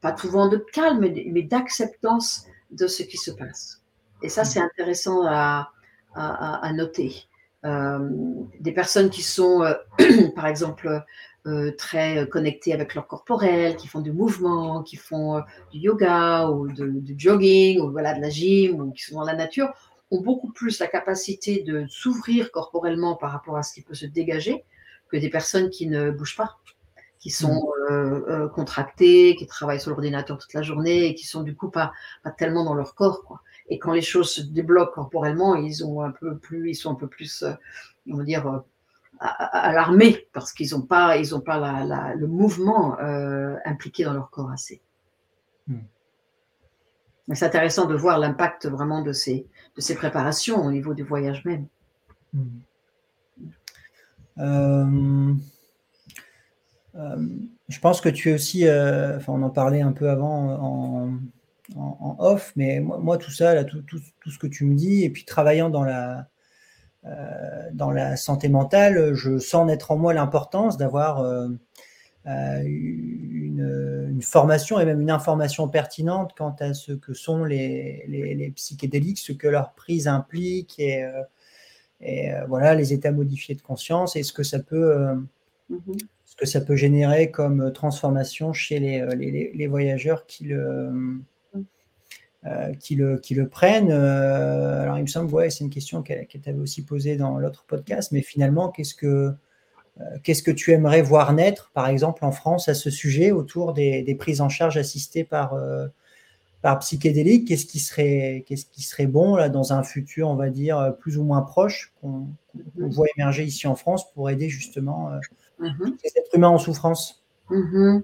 pas 0.00 0.16
souvent 0.16 0.48
de 0.48 0.56
calme, 0.56 1.00
mais 1.00 1.42
d'acceptance 1.42 2.46
de 2.70 2.86
ce 2.86 3.02
qui 3.02 3.16
se 3.16 3.30
passe. 3.30 3.82
Et 4.22 4.28
ça, 4.28 4.44
c'est 4.44 4.60
intéressant 4.60 5.26
à, 5.26 5.72
à, 6.14 6.66
à 6.66 6.72
noter. 6.72 7.28
Euh, 7.66 8.08
des 8.58 8.72
personnes 8.72 9.10
qui 9.10 9.22
sont, 9.22 9.62
euh, 9.62 9.74
par 10.34 10.46
exemple, 10.46 11.04
euh, 11.46 11.72
très 11.76 12.26
connectées 12.28 12.72
avec 12.72 12.94
leur 12.94 13.06
corporel, 13.06 13.76
qui 13.76 13.86
font 13.86 14.00
du 14.00 14.12
mouvement, 14.12 14.82
qui 14.82 14.96
font 14.96 15.36
euh, 15.36 15.40
du 15.72 15.78
yoga 15.78 16.48
ou 16.48 16.68
du 16.72 17.14
jogging 17.18 17.80
ou 17.80 17.90
voilà 17.90 18.14
de 18.14 18.20
la 18.20 18.30
gym 18.30 18.80
ou 18.80 18.92
qui 18.92 19.02
sont 19.02 19.16
dans 19.16 19.24
la 19.24 19.34
nature, 19.34 19.72
ont 20.10 20.20
beaucoup 20.20 20.52
plus 20.52 20.78
la 20.78 20.86
capacité 20.86 21.62
de 21.62 21.84
s'ouvrir 21.88 22.50
corporellement 22.50 23.14
par 23.14 23.32
rapport 23.32 23.56
à 23.56 23.62
ce 23.62 23.74
qui 23.74 23.82
peut 23.82 23.94
se 23.94 24.06
dégager 24.06 24.64
que 25.10 25.16
des 25.16 25.28
personnes 25.28 25.70
qui 25.70 25.86
ne 25.86 26.10
bougent 26.10 26.36
pas, 26.36 26.58
qui 27.18 27.30
sont 27.30 27.68
mmh. 27.90 28.48
contractées, 28.54 29.34
qui 29.36 29.46
travaillent 29.46 29.80
sur 29.80 29.90
l'ordinateur 29.90 30.38
toute 30.38 30.54
la 30.54 30.62
journée 30.62 31.06
et 31.06 31.14
qui 31.14 31.26
sont 31.26 31.42
du 31.42 31.56
coup 31.56 31.68
pas, 31.68 31.92
pas 32.22 32.30
tellement 32.30 32.64
dans 32.64 32.74
leur 32.74 32.94
corps. 32.94 33.24
Quoi. 33.24 33.42
Et 33.70 33.78
quand 33.78 33.92
les 33.92 34.02
choses 34.02 34.30
se 34.30 34.42
débloquent 34.42 34.92
corporellement, 34.92 35.54
ils 35.54 35.84
ont 35.84 36.02
un 36.02 36.10
peu 36.10 36.36
plus, 36.36 36.70
ils 36.70 36.74
sont 36.74 36.90
un 36.92 36.96
peu 36.96 37.08
plus, 37.08 37.44
on 38.10 38.16
va 38.16 38.24
dire, 38.24 38.62
alarmés 39.20 40.28
parce 40.32 40.52
qu'ils 40.52 40.72
n'ont 40.72 40.82
pas, 40.82 41.16
ils 41.16 41.34
ont 41.34 41.40
pas 41.40 41.58
la, 41.58 42.14
le 42.14 42.26
mouvement 42.26 42.98
impliqué 43.64 44.04
dans 44.04 44.12
leur 44.12 44.30
corps 44.30 44.50
assez. 44.50 44.82
Mmh. 45.68 45.78
C'est 47.34 47.46
intéressant 47.46 47.86
de 47.86 47.94
voir 47.94 48.18
l'impact 48.18 48.66
vraiment 48.66 49.02
de 49.02 49.12
ces, 49.12 49.46
de 49.76 49.80
ces 49.80 49.94
préparations 49.94 50.64
au 50.64 50.70
niveau 50.70 50.94
du 50.94 51.04
voyage 51.04 51.44
même. 51.44 51.66
Hmm. 52.32 52.60
Euh, 54.38 55.34
euh, 56.96 57.28
je 57.68 57.78
pense 57.80 58.00
que 58.00 58.08
tu 58.08 58.30
es 58.30 58.34
aussi, 58.34 58.66
euh, 58.66 59.16
enfin 59.16 59.32
on 59.34 59.42
en 59.42 59.50
parlait 59.50 59.82
un 59.82 59.92
peu 59.92 60.08
avant 60.08 60.54
en, 60.54 61.12
off, 62.18 62.52
mais 62.56 62.80
moi, 62.80 63.18
tout 63.18 63.30
ça, 63.30 63.54
là, 63.54 63.64
tout, 63.64 63.82
tout, 63.82 64.00
tout, 64.20 64.30
ce 64.30 64.38
que 64.38 64.46
tu 64.46 64.64
me 64.64 64.74
dis, 64.74 65.04
et 65.04 65.10
puis 65.10 65.24
travaillant 65.24 65.70
dans 65.70 65.84
la, 65.84 66.28
dans 67.72 67.90
la 67.90 68.16
santé 68.16 68.48
mentale, 68.48 69.14
je 69.14 69.38
sens 69.38 69.66
naître 69.66 69.90
en 69.90 69.96
moi 69.96 70.12
l'importance 70.12 70.76
d'avoir 70.76 71.24
euh, 72.26 72.62
une, 72.62 74.20
formation 74.22 74.78
et 74.78 74.84
même 74.84 75.00
une 75.00 75.10
information 75.10 75.66
pertinente 75.66 76.34
quant 76.36 76.54
à 76.60 76.74
ce 76.74 76.92
que 76.92 77.14
sont 77.14 77.44
les, 77.44 78.04
les, 78.06 78.50
psychédéliques, 78.50 79.18
ce 79.18 79.32
que 79.32 79.48
leur 79.48 79.72
prise 79.72 80.06
implique 80.06 80.78
et, 80.78 81.02
euh, 81.02 81.22
et 82.02 82.30
euh, 82.30 82.44
voilà 82.46 82.74
les 82.74 82.92
états 82.92 83.12
modifiés 83.12 83.54
de 83.54 83.62
conscience 83.62 84.16
et 84.16 84.22
ce 84.22 84.34
que 84.34 84.42
ça 84.42 84.58
peut 84.58 84.94
mm-hmm. 85.70 86.02
ce 86.26 86.36
que 86.36 86.44
ça 86.44 86.60
peut 86.60 86.76
générer 86.76 87.30
comme 87.30 87.72
transformation 87.72 88.52
chez 88.52 88.78
les, 88.78 89.52
les 89.54 89.66
voyageurs 89.66 90.26
qui 90.26 90.44
le 90.44 91.22
qui, 92.80 92.94
le, 92.94 93.18
qui 93.18 93.34
le 93.34 93.48
prennent. 93.48 93.92
alors, 93.92 94.96
il 94.98 95.02
me 95.02 95.06
semble, 95.06 95.32
ouais, 95.34 95.50
c'est 95.50 95.64
une 95.64 95.70
question 95.70 96.02
qu'elle 96.02 96.26
qu 96.26 96.38
avait 96.46 96.58
aussi 96.58 96.82
posée 96.84 97.16
dans 97.16 97.38
l'autre 97.38 97.64
podcast, 97.66 98.12
mais 98.12 98.22
finalement, 98.22 98.70
qu'est-ce 98.70 98.94
que, 98.94 99.34
euh, 100.00 100.18
qu'est-ce 100.22 100.42
que 100.42 100.50
tu 100.50 100.72
aimerais 100.72 101.02
voir 101.02 101.32
naître, 101.32 101.70
par 101.74 101.88
exemple, 101.88 102.24
en 102.24 102.32
France 102.32 102.68
à 102.68 102.74
ce 102.74 102.90
sujet 102.90 103.32
autour 103.32 103.74
des, 103.74 104.16
prises 104.18 104.40
en 104.40 104.48
charge 104.48 104.76
assistées 104.76 105.24
par, 105.24 105.54
euh, 105.54 105.88
par 106.62 106.78
psychédéliques 106.78 107.48
Qu'est-ce 107.48 107.66
qui, 107.66 107.80
serait, 107.80 108.44
qu'est-ce 108.46 108.66
qui 108.66 108.82
serait 108.82 109.06
bon 109.06 109.36
là, 109.36 109.48
dans 109.48 109.72
un 109.72 109.82
futur, 109.82 110.28
on 110.28 110.36
va 110.36 110.48
dire, 110.48 110.94
plus 111.00 111.18
ou 111.18 111.24
moins 111.24 111.42
proche, 111.42 111.92
qu'on, 112.00 112.28
voit 112.76 113.06
émerger 113.16 113.44
ici 113.44 113.66
en 113.66 113.76
France 113.76 114.12
pour 114.12 114.30
aider 114.30 114.48
justement 114.48 115.12
euh, 115.12 115.18
mm-hmm. 115.60 115.96
les 116.02 116.10
êtres 116.16 116.34
humains 116.34 116.48
en 116.48 116.58
souffrance? 116.58 117.22
Mm-hmm. 117.50 118.02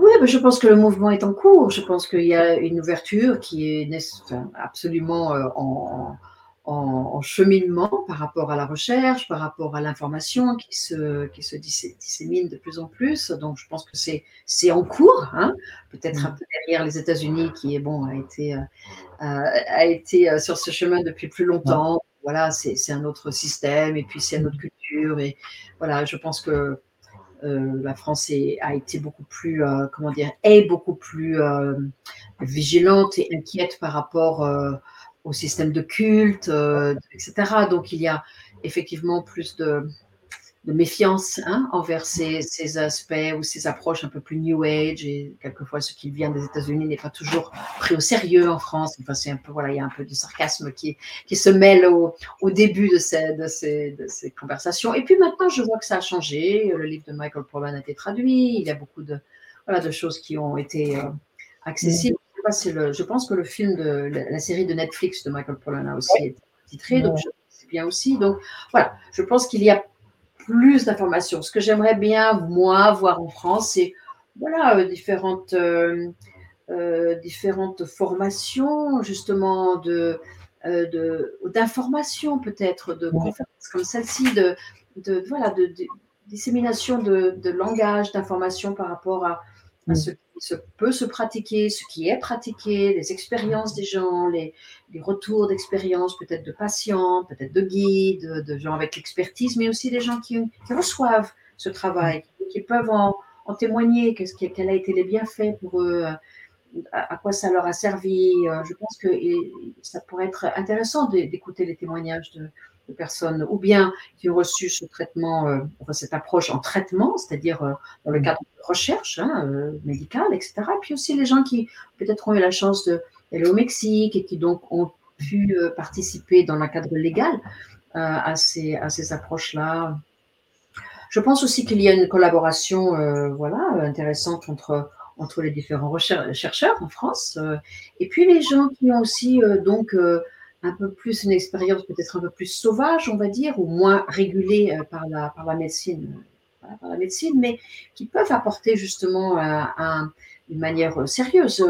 Oui, 0.00 0.10
je 0.24 0.38
pense 0.38 0.58
que 0.58 0.66
le 0.66 0.76
mouvement 0.76 1.10
est 1.10 1.24
en 1.24 1.32
cours. 1.32 1.70
Je 1.70 1.80
pense 1.80 2.06
qu'il 2.06 2.24
y 2.24 2.34
a 2.34 2.56
une 2.56 2.80
ouverture 2.80 3.40
qui 3.40 3.68
est 3.68 3.88
absolument 4.54 5.30
en 5.56 6.16
en, 6.64 7.20
cheminement 7.20 8.04
par 8.06 8.18
rapport 8.18 8.50
à 8.50 8.56
la 8.56 8.66
recherche, 8.66 9.28
par 9.28 9.38
rapport 9.38 9.76
à 9.76 9.80
l'information 9.80 10.56
qui 10.56 10.74
se, 10.76 11.26
qui 11.26 11.42
se 11.42 11.56
dissémine 11.56 12.48
de 12.48 12.56
plus 12.56 12.78
en 12.78 12.86
plus. 12.86 13.30
Donc, 13.30 13.58
je 13.58 13.66
pense 13.68 13.84
que 13.84 13.96
c'est, 13.96 14.70
en 14.70 14.82
cours, 14.82 15.28
hein. 15.32 15.54
peut-être 15.90 16.24
un 16.24 16.30
mm. 16.30 16.36
peu 16.36 16.44
derrière 16.66 16.84
les 16.84 16.98
États-Unis, 16.98 17.52
qui 17.52 17.74
est 17.74 17.80
bon, 17.80 18.04
a 18.06 18.14
été, 18.14 18.54
euh, 18.54 18.60
a 19.20 19.84
été 19.84 20.30
euh, 20.30 20.38
sur 20.38 20.56
ce 20.56 20.70
chemin 20.70 21.02
depuis 21.02 21.28
plus 21.28 21.44
longtemps. 21.44 22.00
Voilà, 22.22 22.50
c'est, 22.50 22.76
c'est 22.76 22.92
un 22.92 23.04
autre 23.04 23.30
système 23.30 23.98
et 23.98 24.02
puis 24.02 24.20
c'est 24.20 24.38
une 24.38 24.46
autre 24.46 24.56
culture. 24.56 25.20
Et 25.20 25.36
voilà, 25.78 26.06
je 26.06 26.16
pense 26.16 26.40
que 26.40 26.80
euh, 27.42 27.82
la 27.82 27.94
France 27.94 28.30
est, 28.30 28.58
a 28.60 28.74
été 28.74 28.98
beaucoup 28.98 29.24
plus, 29.24 29.62
comment 29.92 30.12
dire, 30.12 30.30
est 30.42 30.62
beaucoup 30.68 30.94
plus 30.94 31.38
vigilante 32.40 33.18
et 33.18 33.28
inquiète 33.34 33.78
par 33.80 33.92
rapport 33.92 34.42
au 35.24 35.32
système 35.32 35.72
de 35.72 35.80
culte, 35.80 36.48
euh, 36.48 36.94
etc. 37.12 37.66
Donc 37.68 37.92
il 37.92 38.00
y 38.00 38.08
a 38.08 38.22
effectivement 38.62 39.22
plus 39.22 39.56
de, 39.56 39.88
méfiance 40.72 41.40
hein, 41.44 41.68
envers 41.72 42.06
ces, 42.06 42.78
aspects 42.78 43.34
ou 43.36 43.42
ces 43.42 43.66
approches 43.66 44.04
un 44.04 44.08
peu 44.08 44.20
plus 44.20 44.38
New 44.38 44.62
Age. 44.62 45.04
Et 45.04 45.34
quelquefois, 45.40 45.80
ce 45.80 45.92
qui 45.94 46.10
vient 46.10 46.30
des 46.30 46.44
États-Unis 46.44 46.86
n'est 46.86 46.96
pas 46.96 47.10
toujours 47.10 47.52
pris 47.78 47.94
au 47.94 48.00
sérieux 48.00 48.50
en 48.50 48.58
France. 48.58 48.96
Enfin, 49.00 49.14
c'est 49.14 49.30
un 49.30 49.36
peu, 49.36 49.52
voilà, 49.52 49.70
il 49.70 49.76
y 49.76 49.80
a 49.80 49.84
un 49.84 49.92
peu 49.94 50.04
de 50.04 50.14
sarcasme 50.14 50.72
qui, 50.72 50.96
qui 51.26 51.36
se 51.36 51.50
mêle 51.50 51.86
au, 51.86 52.14
début 52.50 52.88
de 52.88 52.98
ces, 52.98 53.34
de, 53.34 53.46
ces, 53.46 53.92
de 53.92 54.06
ces 54.08 54.30
conversations. 54.30 54.94
Et 54.94 55.04
puis 55.04 55.16
maintenant, 55.16 55.48
je 55.48 55.62
vois 55.62 55.78
que 55.78 55.86
ça 55.86 55.98
a 55.98 56.00
changé. 56.00 56.72
Le 56.76 56.84
livre 56.84 57.04
de 57.06 57.12
Michael 57.12 57.44
Pollan 57.44 57.74
a 57.74 57.78
été 57.78 57.94
traduit. 57.94 58.58
Il 58.58 58.66
y 58.66 58.70
a 58.70 58.74
beaucoup 58.74 59.02
de, 59.02 59.18
voilà, 59.66 59.80
de 59.80 59.90
choses 59.90 60.18
qui 60.18 60.38
ont 60.38 60.56
été 60.56 60.96
euh, 60.96 61.02
accessibles 61.64 62.18
je 62.48 63.02
pense 63.02 63.28
que 63.28 63.34
le 63.34 63.44
film 63.44 63.76
de 63.76 64.10
la, 64.30 64.38
série 64.38 64.66
de 64.66 64.74
Netflix 64.74 65.24
de 65.24 65.30
Michael 65.30 65.56
Pollan 65.56 65.86
a 65.86 65.96
aussi 65.96 66.24
été 66.24 66.42
titré, 66.66 67.00
donc 67.00 67.18
c'est 67.48 67.68
bien 67.68 67.86
aussi. 67.86 68.18
Donc 68.18 68.38
voilà, 68.72 68.94
je 69.12 69.22
pense 69.22 69.46
qu'il 69.46 69.62
y 69.62 69.70
a 69.70 69.84
plus 70.44 70.84
d'informations. 70.84 71.42
Ce 71.42 71.50
que 71.50 71.60
j'aimerais 71.60 71.94
bien, 71.94 72.40
moi, 72.48 72.92
voir 72.92 73.20
en 73.20 73.28
France, 73.28 73.72
c'est 73.72 73.92
voilà, 74.38 74.78
euh, 74.78 74.84
différentes, 74.84 75.52
euh, 75.52 76.08
euh, 76.70 77.14
différentes 77.16 77.84
formations, 77.84 79.02
justement, 79.02 79.76
de, 79.76 80.20
d'informations 81.52 82.38
peut-être, 82.38 82.94
de 82.94 83.10
conférences 83.10 83.68
comme 83.70 83.84
celle-ci, 83.84 84.32
de, 84.32 84.56
de, 84.96 85.22
voilà, 85.28 85.50
de, 85.50 85.72
dissémination 86.26 86.98
de, 86.98 87.50
langage, 87.50 88.12
d'informations 88.12 88.72
par 88.74 88.88
rapport 88.88 89.26
à, 89.26 89.42
à 89.88 89.94
ce 89.94 90.10
se 90.38 90.54
peut 90.76 90.92
se 90.92 91.04
pratiquer, 91.04 91.70
ce 91.70 91.84
qui 91.90 92.08
est 92.08 92.18
pratiqué, 92.18 92.94
les 92.94 93.12
expériences 93.12 93.74
des 93.74 93.84
gens, 93.84 94.28
les, 94.28 94.54
retours 95.02 95.48
d'expérience, 95.48 96.16
peut-être 96.18 96.44
de 96.44 96.52
patients, 96.52 97.24
peut-être 97.24 97.52
de 97.52 97.60
guides, 97.60 98.44
de 98.46 98.58
gens 98.58 98.74
avec 98.74 98.96
l'expertise, 98.96 99.56
mais 99.56 99.68
aussi 99.68 99.90
des 99.90 100.00
gens 100.00 100.20
qui, 100.20 100.40
reçoivent 100.68 101.32
ce 101.56 101.68
travail, 101.68 102.22
qui, 102.50 102.60
peuvent 102.60 102.90
en, 102.90 103.14
témoigner, 103.58 104.14
qu'est-ce 104.14 104.34
quels 104.36 104.68
a 104.68 104.72
été 104.72 104.92
les 104.92 105.04
bienfaits 105.04 105.58
pour 105.60 105.82
eux, 105.82 106.04
à, 106.92 107.16
quoi 107.16 107.32
ça 107.32 107.50
leur 107.52 107.66
a 107.66 107.72
servi. 107.72 108.32
Euh, 108.48 108.62
je 108.64 108.74
pense 108.74 108.96
que 108.98 109.08
ça 109.82 110.00
pourrait 110.00 110.26
être 110.26 110.46
intéressant 110.56 111.08
d'écouter 111.08 111.64
les 111.66 111.76
témoignages 111.76 112.32
de, 112.32 112.50
personnes, 112.92 113.46
ou 113.48 113.58
bien 113.58 113.92
qui 114.18 114.28
ont 114.28 114.34
reçu 114.34 114.68
ce 114.68 114.84
traitement, 114.84 115.48
euh, 115.48 115.60
cette 115.92 116.14
approche 116.14 116.50
en 116.50 116.58
traitement, 116.58 117.16
c'est-à-dire 117.16 117.62
euh, 117.62 117.72
dans 118.04 118.10
le 118.10 118.20
cadre 118.20 118.40
de 118.40 118.66
recherche 118.66 119.18
hein, 119.18 119.46
euh, 119.46 119.72
médicale, 119.84 120.32
etc. 120.32 120.54
Et 120.58 120.80
puis 120.80 120.94
aussi 120.94 121.16
les 121.16 121.26
gens 121.26 121.42
qui 121.42 121.68
peut-être 121.98 122.28
ont 122.28 122.34
eu 122.34 122.40
la 122.40 122.50
chance 122.50 122.88
d'aller 123.32 123.46
au 123.46 123.54
Mexique 123.54 124.16
et 124.16 124.24
qui 124.24 124.36
donc 124.36 124.70
ont 124.70 124.90
pu 125.16 125.56
participer 125.76 126.44
dans 126.44 126.56
le 126.56 126.66
cadre 126.66 126.88
légal 126.92 127.40
à 127.94 128.34
ces, 128.34 128.74
à 128.74 128.90
ces 128.90 129.12
approches-là. 129.12 129.96
Je 131.08 131.20
pense 131.20 131.44
aussi 131.44 131.64
qu'il 131.64 131.80
y 131.80 131.88
a 131.88 131.92
une 131.92 132.08
collaboration 132.08 132.90
voilà, 133.36 133.64
intéressante 133.78 134.48
entre, 134.48 134.90
entre 135.16 135.40
les 135.40 135.52
différents 135.52 135.96
chercheurs 135.98 136.74
en 136.82 136.88
France 136.88 137.38
et 138.00 138.08
puis 138.08 138.26
les 138.26 138.42
gens 138.42 138.70
qui 138.70 138.90
ont 138.90 138.98
aussi 138.98 139.40
donc 139.64 139.94
un 140.64 140.72
peu 140.72 140.90
plus 140.90 141.24
une 141.24 141.32
expérience 141.32 141.84
peut-être 141.84 142.16
un 142.16 142.20
peu 142.20 142.30
plus 142.30 142.46
sauvage, 142.46 143.08
on 143.08 143.16
va 143.16 143.28
dire, 143.28 143.58
ou 143.60 143.66
moins 143.66 144.04
régulée 144.08 144.72
euh, 144.72 144.82
par 144.84 145.06
la, 145.08 145.28
par 145.36 145.44
la 145.44 145.54
médecine, 145.54 146.22
euh, 146.64 146.68
par 146.80 146.90
la 146.90 146.96
médecine, 146.96 147.38
mais 147.38 147.60
qui 147.94 148.06
peuvent 148.06 148.32
apporter 148.32 148.74
justement 148.76 149.38
euh, 149.38 150.02
une 150.48 150.58
manière 150.58 151.08
sérieuse 151.08 151.64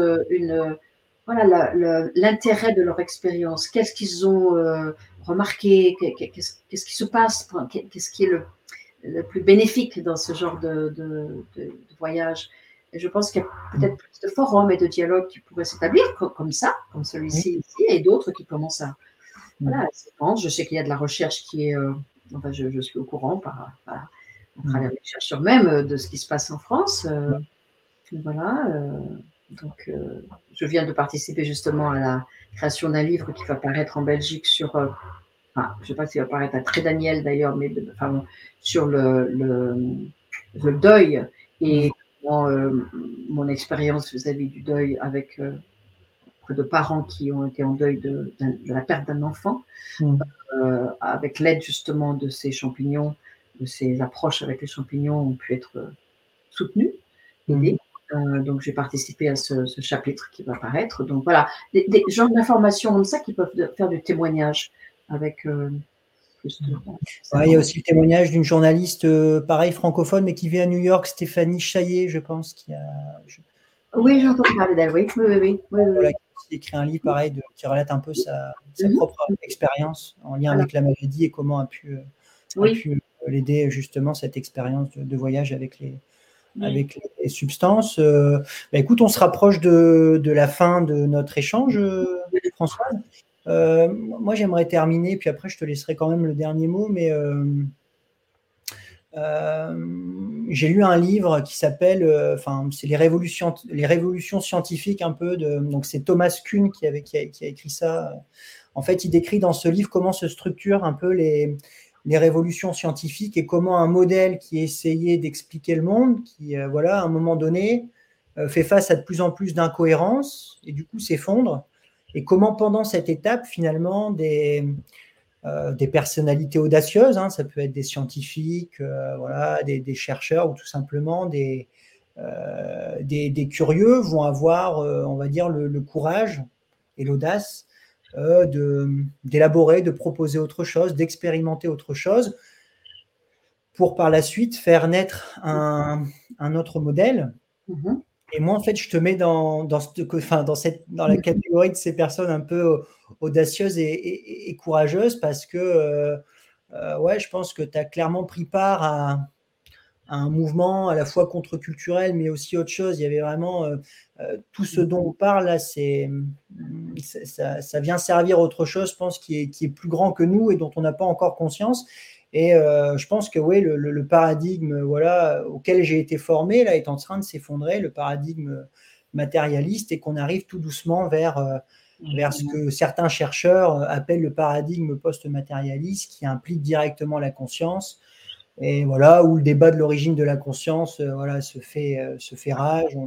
voilà, 1.27 1.73
l'intérêt 2.13 2.73
de 2.73 2.83
leur 2.83 2.99
expérience. 2.99 3.67
Qu'est-ce 3.67 3.95
qu'ils 3.95 4.27
ont 4.27 4.53
remarqué? 5.23 5.95
Qu'est-ce 5.99 6.85
qui 6.85 6.95
se 6.95 7.03
passe 7.03 7.49
Qu'est-ce 7.71 8.11
qui 8.11 8.25
est 8.25 8.31
le, 9.01 9.23
plus 9.23 9.41
bénéfique 9.41 10.03
dans 10.03 10.17
ce 10.17 10.33
genre 10.33 10.59
de 10.59 11.43
voyage? 11.97 12.51
Je 12.99 13.07
pense 13.07 13.31
qu'il 13.31 13.41
y 13.41 13.45
a 13.45 13.47
peut-être 13.77 13.97
plus 13.97 14.19
de 14.23 14.27
forums 14.29 14.71
et 14.71 14.77
de 14.77 14.87
dialogues 14.87 15.27
qui 15.27 15.39
pourraient 15.39 15.65
s'établir 15.65 16.03
comme, 16.15 16.51
ça, 16.51 16.75
comme 16.91 17.03
celui-ci 17.03 17.59
ici, 17.59 17.85
et 17.87 17.99
d'autres 17.99 18.31
qui 18.31 18.45
commencent 18.45 18.81
à. 18.81 18.95
Voilà, 19.61 19.87
je 20.37 20.49
sais 20.49 20.65
qu'il 20.65 20.75
y 20.75 20.79
a 20.79 20.83
de 20.83 20.89
la 20.89 20.97
recherche 20.97 21.43
qui 21.43 21.69
est. 21.69 21.77
Euh, 21.77 21.93
enfin, 22.33 22.51
je, 22.51 22.81
suis 22.81 22.99
au 22.99 23.05
courant 23.05 23.37
par, 23.37 23.71
à 23.87 24.07
travers 24.67 24.89
les 24.89 24.99
chercheurs 25.01 25.41
même 25.41 25.67
euh, 25.67 25.83
de 25.83 25.95
ce 25.95 26.09
qui 26.09 26.17
se 26.17 26.27
passe 26.27 26.51
en 26.51 26.57
France. 26.57 27.07
Euh, 27.09 27.37
voilà. 28.23 28.69
donc, 29.51 29.91
je 30.53 30.65
viens 30.65 30.85
de 30.85 30.93
participer 30.93 31.43
justement 31.43 31.89
à 31.89 31.99
la 31.99 32.25
création 32.55 32.89
d'un 32.89 33.03
livre 33.03 33.31
qui 33.33 33.43
va 33.45 33.55
paraître 33.55 33.97
en 33.97 34.03
Belgique 34.03 34.45
sur. 34.45 34.75
Enfin, 34.75 35.73
je 35.77 35.83
ne 35.83 35.87
sais 35.87 35.95
pas 35.95 36.05
s'il 36.05 36.21
va 36.21 36.27
paraître 36.27 36.55
à 36.55 36.61
Très 36.61 36.81
Daniel 36.81 37.23
d'ailleurs, 37.23 37.55
mais 37.55 37.73
enfin, 37.93 38.23
sur 38.61 38.85
le, 38.85 39.27
le, 39.31 39.75
le, 40.61 40.71
deuil 40.73 41.25
et 41.61 41.91
euh, 42.27 42.87
mon 43.29 43.47
expérience 43.47 44.11
vis-à-vis 44.11 44.47
du 44.47 44.61
deuil 44.61 44.97
avec 44.99 45.39
euh, 45.39 45.51
de 46.49 46.63
parents 46.63 47.03
qui 47.03 47.31
ont 47.31 47.45
été 47.45 47.63
en 47.63 47.73
deuil 47.73 47.99
de, 47.99 48.33
la 48.65 48.81
perte 48.81 49.07
d'un 49.07 49.21
enfant, 49.23 49.63
mm. 49.99 50.17
euh, 50.55 50.87
avec 51.01 51.39
l'aide 51.39 51.61
justement 51.61 52.13
de 52.13 52.29
ces 52.29 52.51
champignons 52.51 53.15
ces 53.65 54.01
approches 54.01 54.41
avec 54.41 54.59
les 54.59 54.67
champignons 54.67 55.17
ont 55.17 55.35
pu 55.35 55.53
être 55.53 55.93
soutenues, 56.49 56.91
aidées. 57.47 57.77
donc, 58.11 58.59
j'ai 58.59 58.73
participé 58.73 59.29
à 59.29 59.37
ce, 59.37 59.65
chapitre 59.79 60.29
qui 60.29 60.43
va 60.43 60.55
apparaître. 60.55 61.05
Donc, 61.05 61.23
voilà, 61.23 61.47
des, 61.73 61.85
des 61.87 62.03
genres 62.09 62.29
d'informations 62.29 62.91
comme 62.91 63.05
ça 63.05 63.19
qui 63.19 63.31
peuvent 63.31 63.53
faire 63.77 63.87
du 63.87 64.01
témoignage 64.01 64.73
avec 65.07 65.47
il 66.45 67.51
y 67.51 67.55
a 67.55 67.59
aussi 67.59 67.77
le 67.77 67.83
témoignage 67.83 68.31
d'une 68.31 68.43
journaliste, 68.43 69.05
euh, 69.05 69.41
pareil, 69.41 69.71
francophone, 69.71 70.23
mais 70.23 70.35
qui 70.35 70.49
vit 70.49 70.59
à 70.59 70.65
New 70.65 70.77
York, 70.77 71.07
Stéphanie 71.07 71.59
Chaillet, 71.59 72.07
je 72.07 72.19
pense, 72.19 72.53
qui 72.53 72.73
a. 72.73 72.81
Oui, 73.95 74.21
j'entends 74.21 74.43
parler 74.57 74.75
d'elle, 74.75 74.91
oui. 74.91 75.07
Oui, 75.15 75.25
oui, 75.27 75.43
oui, 75.71 76.11
qui 76.49 76.55
a 76.55 76.57
écrit 76.57 76.77
un 76.77 76.85
livre, 76.85 77.03
pareil, 77.03 77.33
qui 77.55 77.67
relate 77.67 77.91
un 77.91 77.99
peu 77.99 78.13
sa, 78.13 78.53
mhm. 78.81 78.97
propre 78.97 79.15
expérience 79.41 80.17
en 80.23 80.35
lien 80.35 80.51
avec 80.51 80.73
la 80.73 80.81
maladie 80.81 81.25
et 81.25 81.31
comment 81.31 81.59
a 81.59 81.65
pu, 81.65 81.97
euh, 82.57 82.73
pu 82.73 83.01
l'aider, 83.27 83.71
justement, 83.71 84.13
cette 84.13 84.37
expérience 84.37 84.89
de, 84.95 85.17
voyage 85.17 85.53
avec 85.53 85.79
les, 85.79 85.97
avec 86.61 86.99
les 87.23 87.29
substances. 87.29 87.97
Euh, 87.99 88.39
bah, 88.71 88.79
écoute, 88.79 89.01
on 89.01 89.07
se 89.07 89.19
rapproche 89.19 89.61
de, 89.61 90.19
de, 90.21 90.31
la 90.31 90.47
fin 90.47 90.81
de 90.81 91.05
notre 91.05 91.37
échange, 91.37 91.79
François. 92.55 92.85
Euh, 93.47 93.89
moi, 93.93 94.35
j'aimerais 94.35 94.67
terminer, 94.67 95.17
puis 95.17 95.29
après, 95.29 95.49
je 95.49 95.57
te 95.57 95.65
laisserai 95.65 95.95
quand 95.95 96.09
même 96.09 96.25
le 96.25 96.33
dernier 96.33 96.67
mot, 96.67 96.87
mais 96.87 97.11
euh, 97.11 97.45
euh, 99.15 100.45
j'ai 100.49 100.67
lu 100.67 100.83
un 100.83 100.97
livre 100.97 101.41
qui 101.41 101.55
s'appelle, 101.57 102.33
enfin, 102.33 102.67
c'est 102.71 102.87
les 102.87 102.95
révolutions, 102.95 103.53
les 103.69 103.85
révolutions 103.85 104.41
scientifiques 104.41 105.01
un 105.01 105.11
peu 105.11 105.37
donc 105.37 105.85
c'est 105.85 106.01
Thomas 106.01 106.41
Kuhn 106.43 106.71
qui, 106.71 106.87
avait, 106.87 107.01
qui, 107.01 107.17
a, 107.17 107.47
écrit 107.47 107.69
ça. 107.69 108.13
En 108.73 108.81
fait, 108.81 109.05
il 109.05 109.09
décrit 109.09 109.39
dans 109.39 109.53
ce 109.53 109.69
livre 109.69 109.89
comment 109.89 110.11
se 110.11 110.27
structurent 110.27 110.83
un 110.83 110.93
peu 110.93 111.11
les, 111.11 111.55
les 112.03 112.17
révolutions 112.17 112.73
scientifiques 112.73 113.37
et 113.37 113.45
comment 113.45 113.77
un 113.77 113.87
modèle 113.87 114.37
qui 114.37 114.59
essayait 114.59 115.17
d'expliquer 115.17 115.75
le 115.75 115.83
monde, 115.83 116.23
qui, 116.23 116.55
voilà, 116.69 116.99
à 116.99 117.03
un 117.03 117.09
moment 117.09 117.35
donné, 117.35 117.85
fait 118.49 118.63
face 118.63 118.91
à 118.91 118.95
de 118.95 119.03
plus 119.03 119.21
en 119.21 119.31
plus 119.31 119.53
d'incohérences 119.53 120.59
et 120.65 120.73
du 120.73 120.83
coup 120.83 120.99
s'effondre 120.99 121.65
et 122.15 122.23
comment 122.23 122.55
pendant 122.55 122.85
cette 122.85 123.09
étape, 123.09 123.45
finalement, 123.45 124.09
des, 124.09 124.65
euh, 125.43 125.75
personnalités 125.75 126.57
audacieuses, 126.57 127.17
hein, 127.17 127.29
ça 127.29 127.43
peut 127.43 127.59
être 127.59 127.73
des 127.73 127.83
scientifiques, 127.83 128.79
euh, 128.79 129.17
voilà, 129.17 129.61
des, 129.63 129.95
chercheurs 129.95 130.49
ou 130.49 130.55
tout 130.55 130.65
simplement 130.65 131.25
des, 131.25 131.67
euh, 132.17 133.45
curieux, 133.51 133.99
vont 133.99 134.23
avoir, 134.23 134.79
on 134.79 135.17
va 135.17 135.27
dire, 135.27 135.49
le, 135.49 135.81
courage 135.81 136.41
et 136.97 137.03
l'audace 137.03 137.67
d'élaborer, 139.25 139.81
de, 139.81 139.91
proposer 139.91 140.39
autre 140.39 140.63
chose, 140.63 140.95
d'expérimenter 140.95 141.67
autre 141.67 141.93
chose, 141.93 142.37
pour 143.73 143.95
par 143.95 144.09
la 144.09 144.21
suite 144.21 144.55
faire 144.55 144.87
naître 144.87 145.37
un, 145.43 146.05
un 146.39 146.55
autre 146.55 146.79
modèle. 146.79 147.33
Mm-hmm. 147.69 147.99
Et 148.35 148.41
moi, 148.41 148.55
en 148.55 148.59
fait, 148.59 148.75
je 148.75 148.89
te 148.89 148.97
mets 148.97 149.15
dans, 149.15 149.63
dans, 149.63 149.79
enfin, 150.13 150.43
dans, 150.43 150.55
cette, 150.55 150.83
dans 150.89 151.07
la 151.07 151.15
catégorie 151.17 151.69
de 151.69 151.75
ces 151.75 151.95
personnes 151.95 152.29
un 152.29 152.41
peu 152.41 152.83
audacieuses 153.21 153.77
et, 153.77 154.57
courageuses 154.61 155.19
parce 155.21 155.45
que, 155.45 155.57
euh, 155.57 156.17
euh, 156.73 156.97
ouais, 156.99 157.17
je 157.17 157.29
pense 157.29 157.53
que 157.53 157.63
tu 157.63 157.77
as 157.77 157.85
clairement 157.85 158.25
pris 158.25 158.43
part 158.43 158.83
à, 158.83 159.29
un 160.07 160.29
mouvement 160.29 160.89
à 160.89 160.95
la 160.95 161.05
fois 161.05 161.27
contre-culturel, 161.27 162.13
mais 162.13 162.29
aussi 162.29 162.57
autre 162.57 162.69
chose. 162.69 162.99
Il 162.99 163.03
y 163.03 163.05
avait 163.05 163.21
vraiment 163.21 163.65
euh, 163.65 164.37
tout 164.51 164.65
ce 164.65 164.81
dont 164.81 165.03
on 165.07 165.13
parle 165.13 165.45
là, 165.45 165.57
c'est, 165.57 166.11
ça, 167.23 167.61
ça, 167.61 167.79
vient 167.79 167.97
servir 167.97 168.37
autre 168.37 168.65
chose, 168.65 168.91
je 168.91 168.97
pense, 168.97 169.17
qui 169.17 169.39
est, 169.39 169.49
qui 169.49 169.65
est 169.65 169.69
plus 169.69 169.89
grand 169.89 170.11
que 170.11 170.23
nous 170.23 170.51
et 170.51 170.57
dont 170.57 170.69
on 170.75 170.81
n'a 170.81 170.93
pas 170.93 171.05
encore 171.05 171.35
conscience. 171.35 171.87
Et 172.37 172.53
euh, 172.53 172.97
je 172.97 173.07
pense 173.07 173.29
que 173.29 173.39
le, 173.39 174.07
paradigme 174.07 174.81
voilà, 174.81 175.47
auquel 175.47 175.83
j'ai 175.83 175.99
été 175.99 176.17
formé 176.17 176.65
là, 176.65 176.75
est 176.75 176.89
en 176.89 176.97
train 176.97 177.17
de 177.17 177.23
s'effondrer, 177.23 177.79
le 177.79 177.91
paradigme 177.91 178.67
matérialiste, 179.13 179.93
et 179.93 180.01
qu'on 180.01 180.17
arrive 180.17 180.45
tout 180.45 180.59
doucement 180.59 181.07
vers, 181.07 181.37
euh, 181.37 181.57
vers 182.13 182.33
ce 182.33 182.43
que 182.43 182.69
certains 182.71 183.07
chercheurs 183.07 183.89
appellent 183.89 184.21
le 184.21 184.33
paradigme 184.33 184.97
post-matérialiste, 184.97 186.11
qui 186.11 186.25
implique 186.25 186.61
directement 186.61 187.19
la 187.19 187.31
conscience. 187.31 188.01
Et 188.59 188.83
voilà, 188.83 189.23
où 189.23 189.37
le 189.37 189.41
débat 189.41 189.71
de 189.71 189.77
l'origine 189.77 190.13
de 190.13 190.23
la 190.23 190.35
conscience 190.35 190.99
euh, 190.99 191.13
voilà, 191.13 191.39
se, 191.39 191.59
fait, 191.59 192.15
se 192.19 192.35
fait 192.35 192.51
rage. 192.51 192.97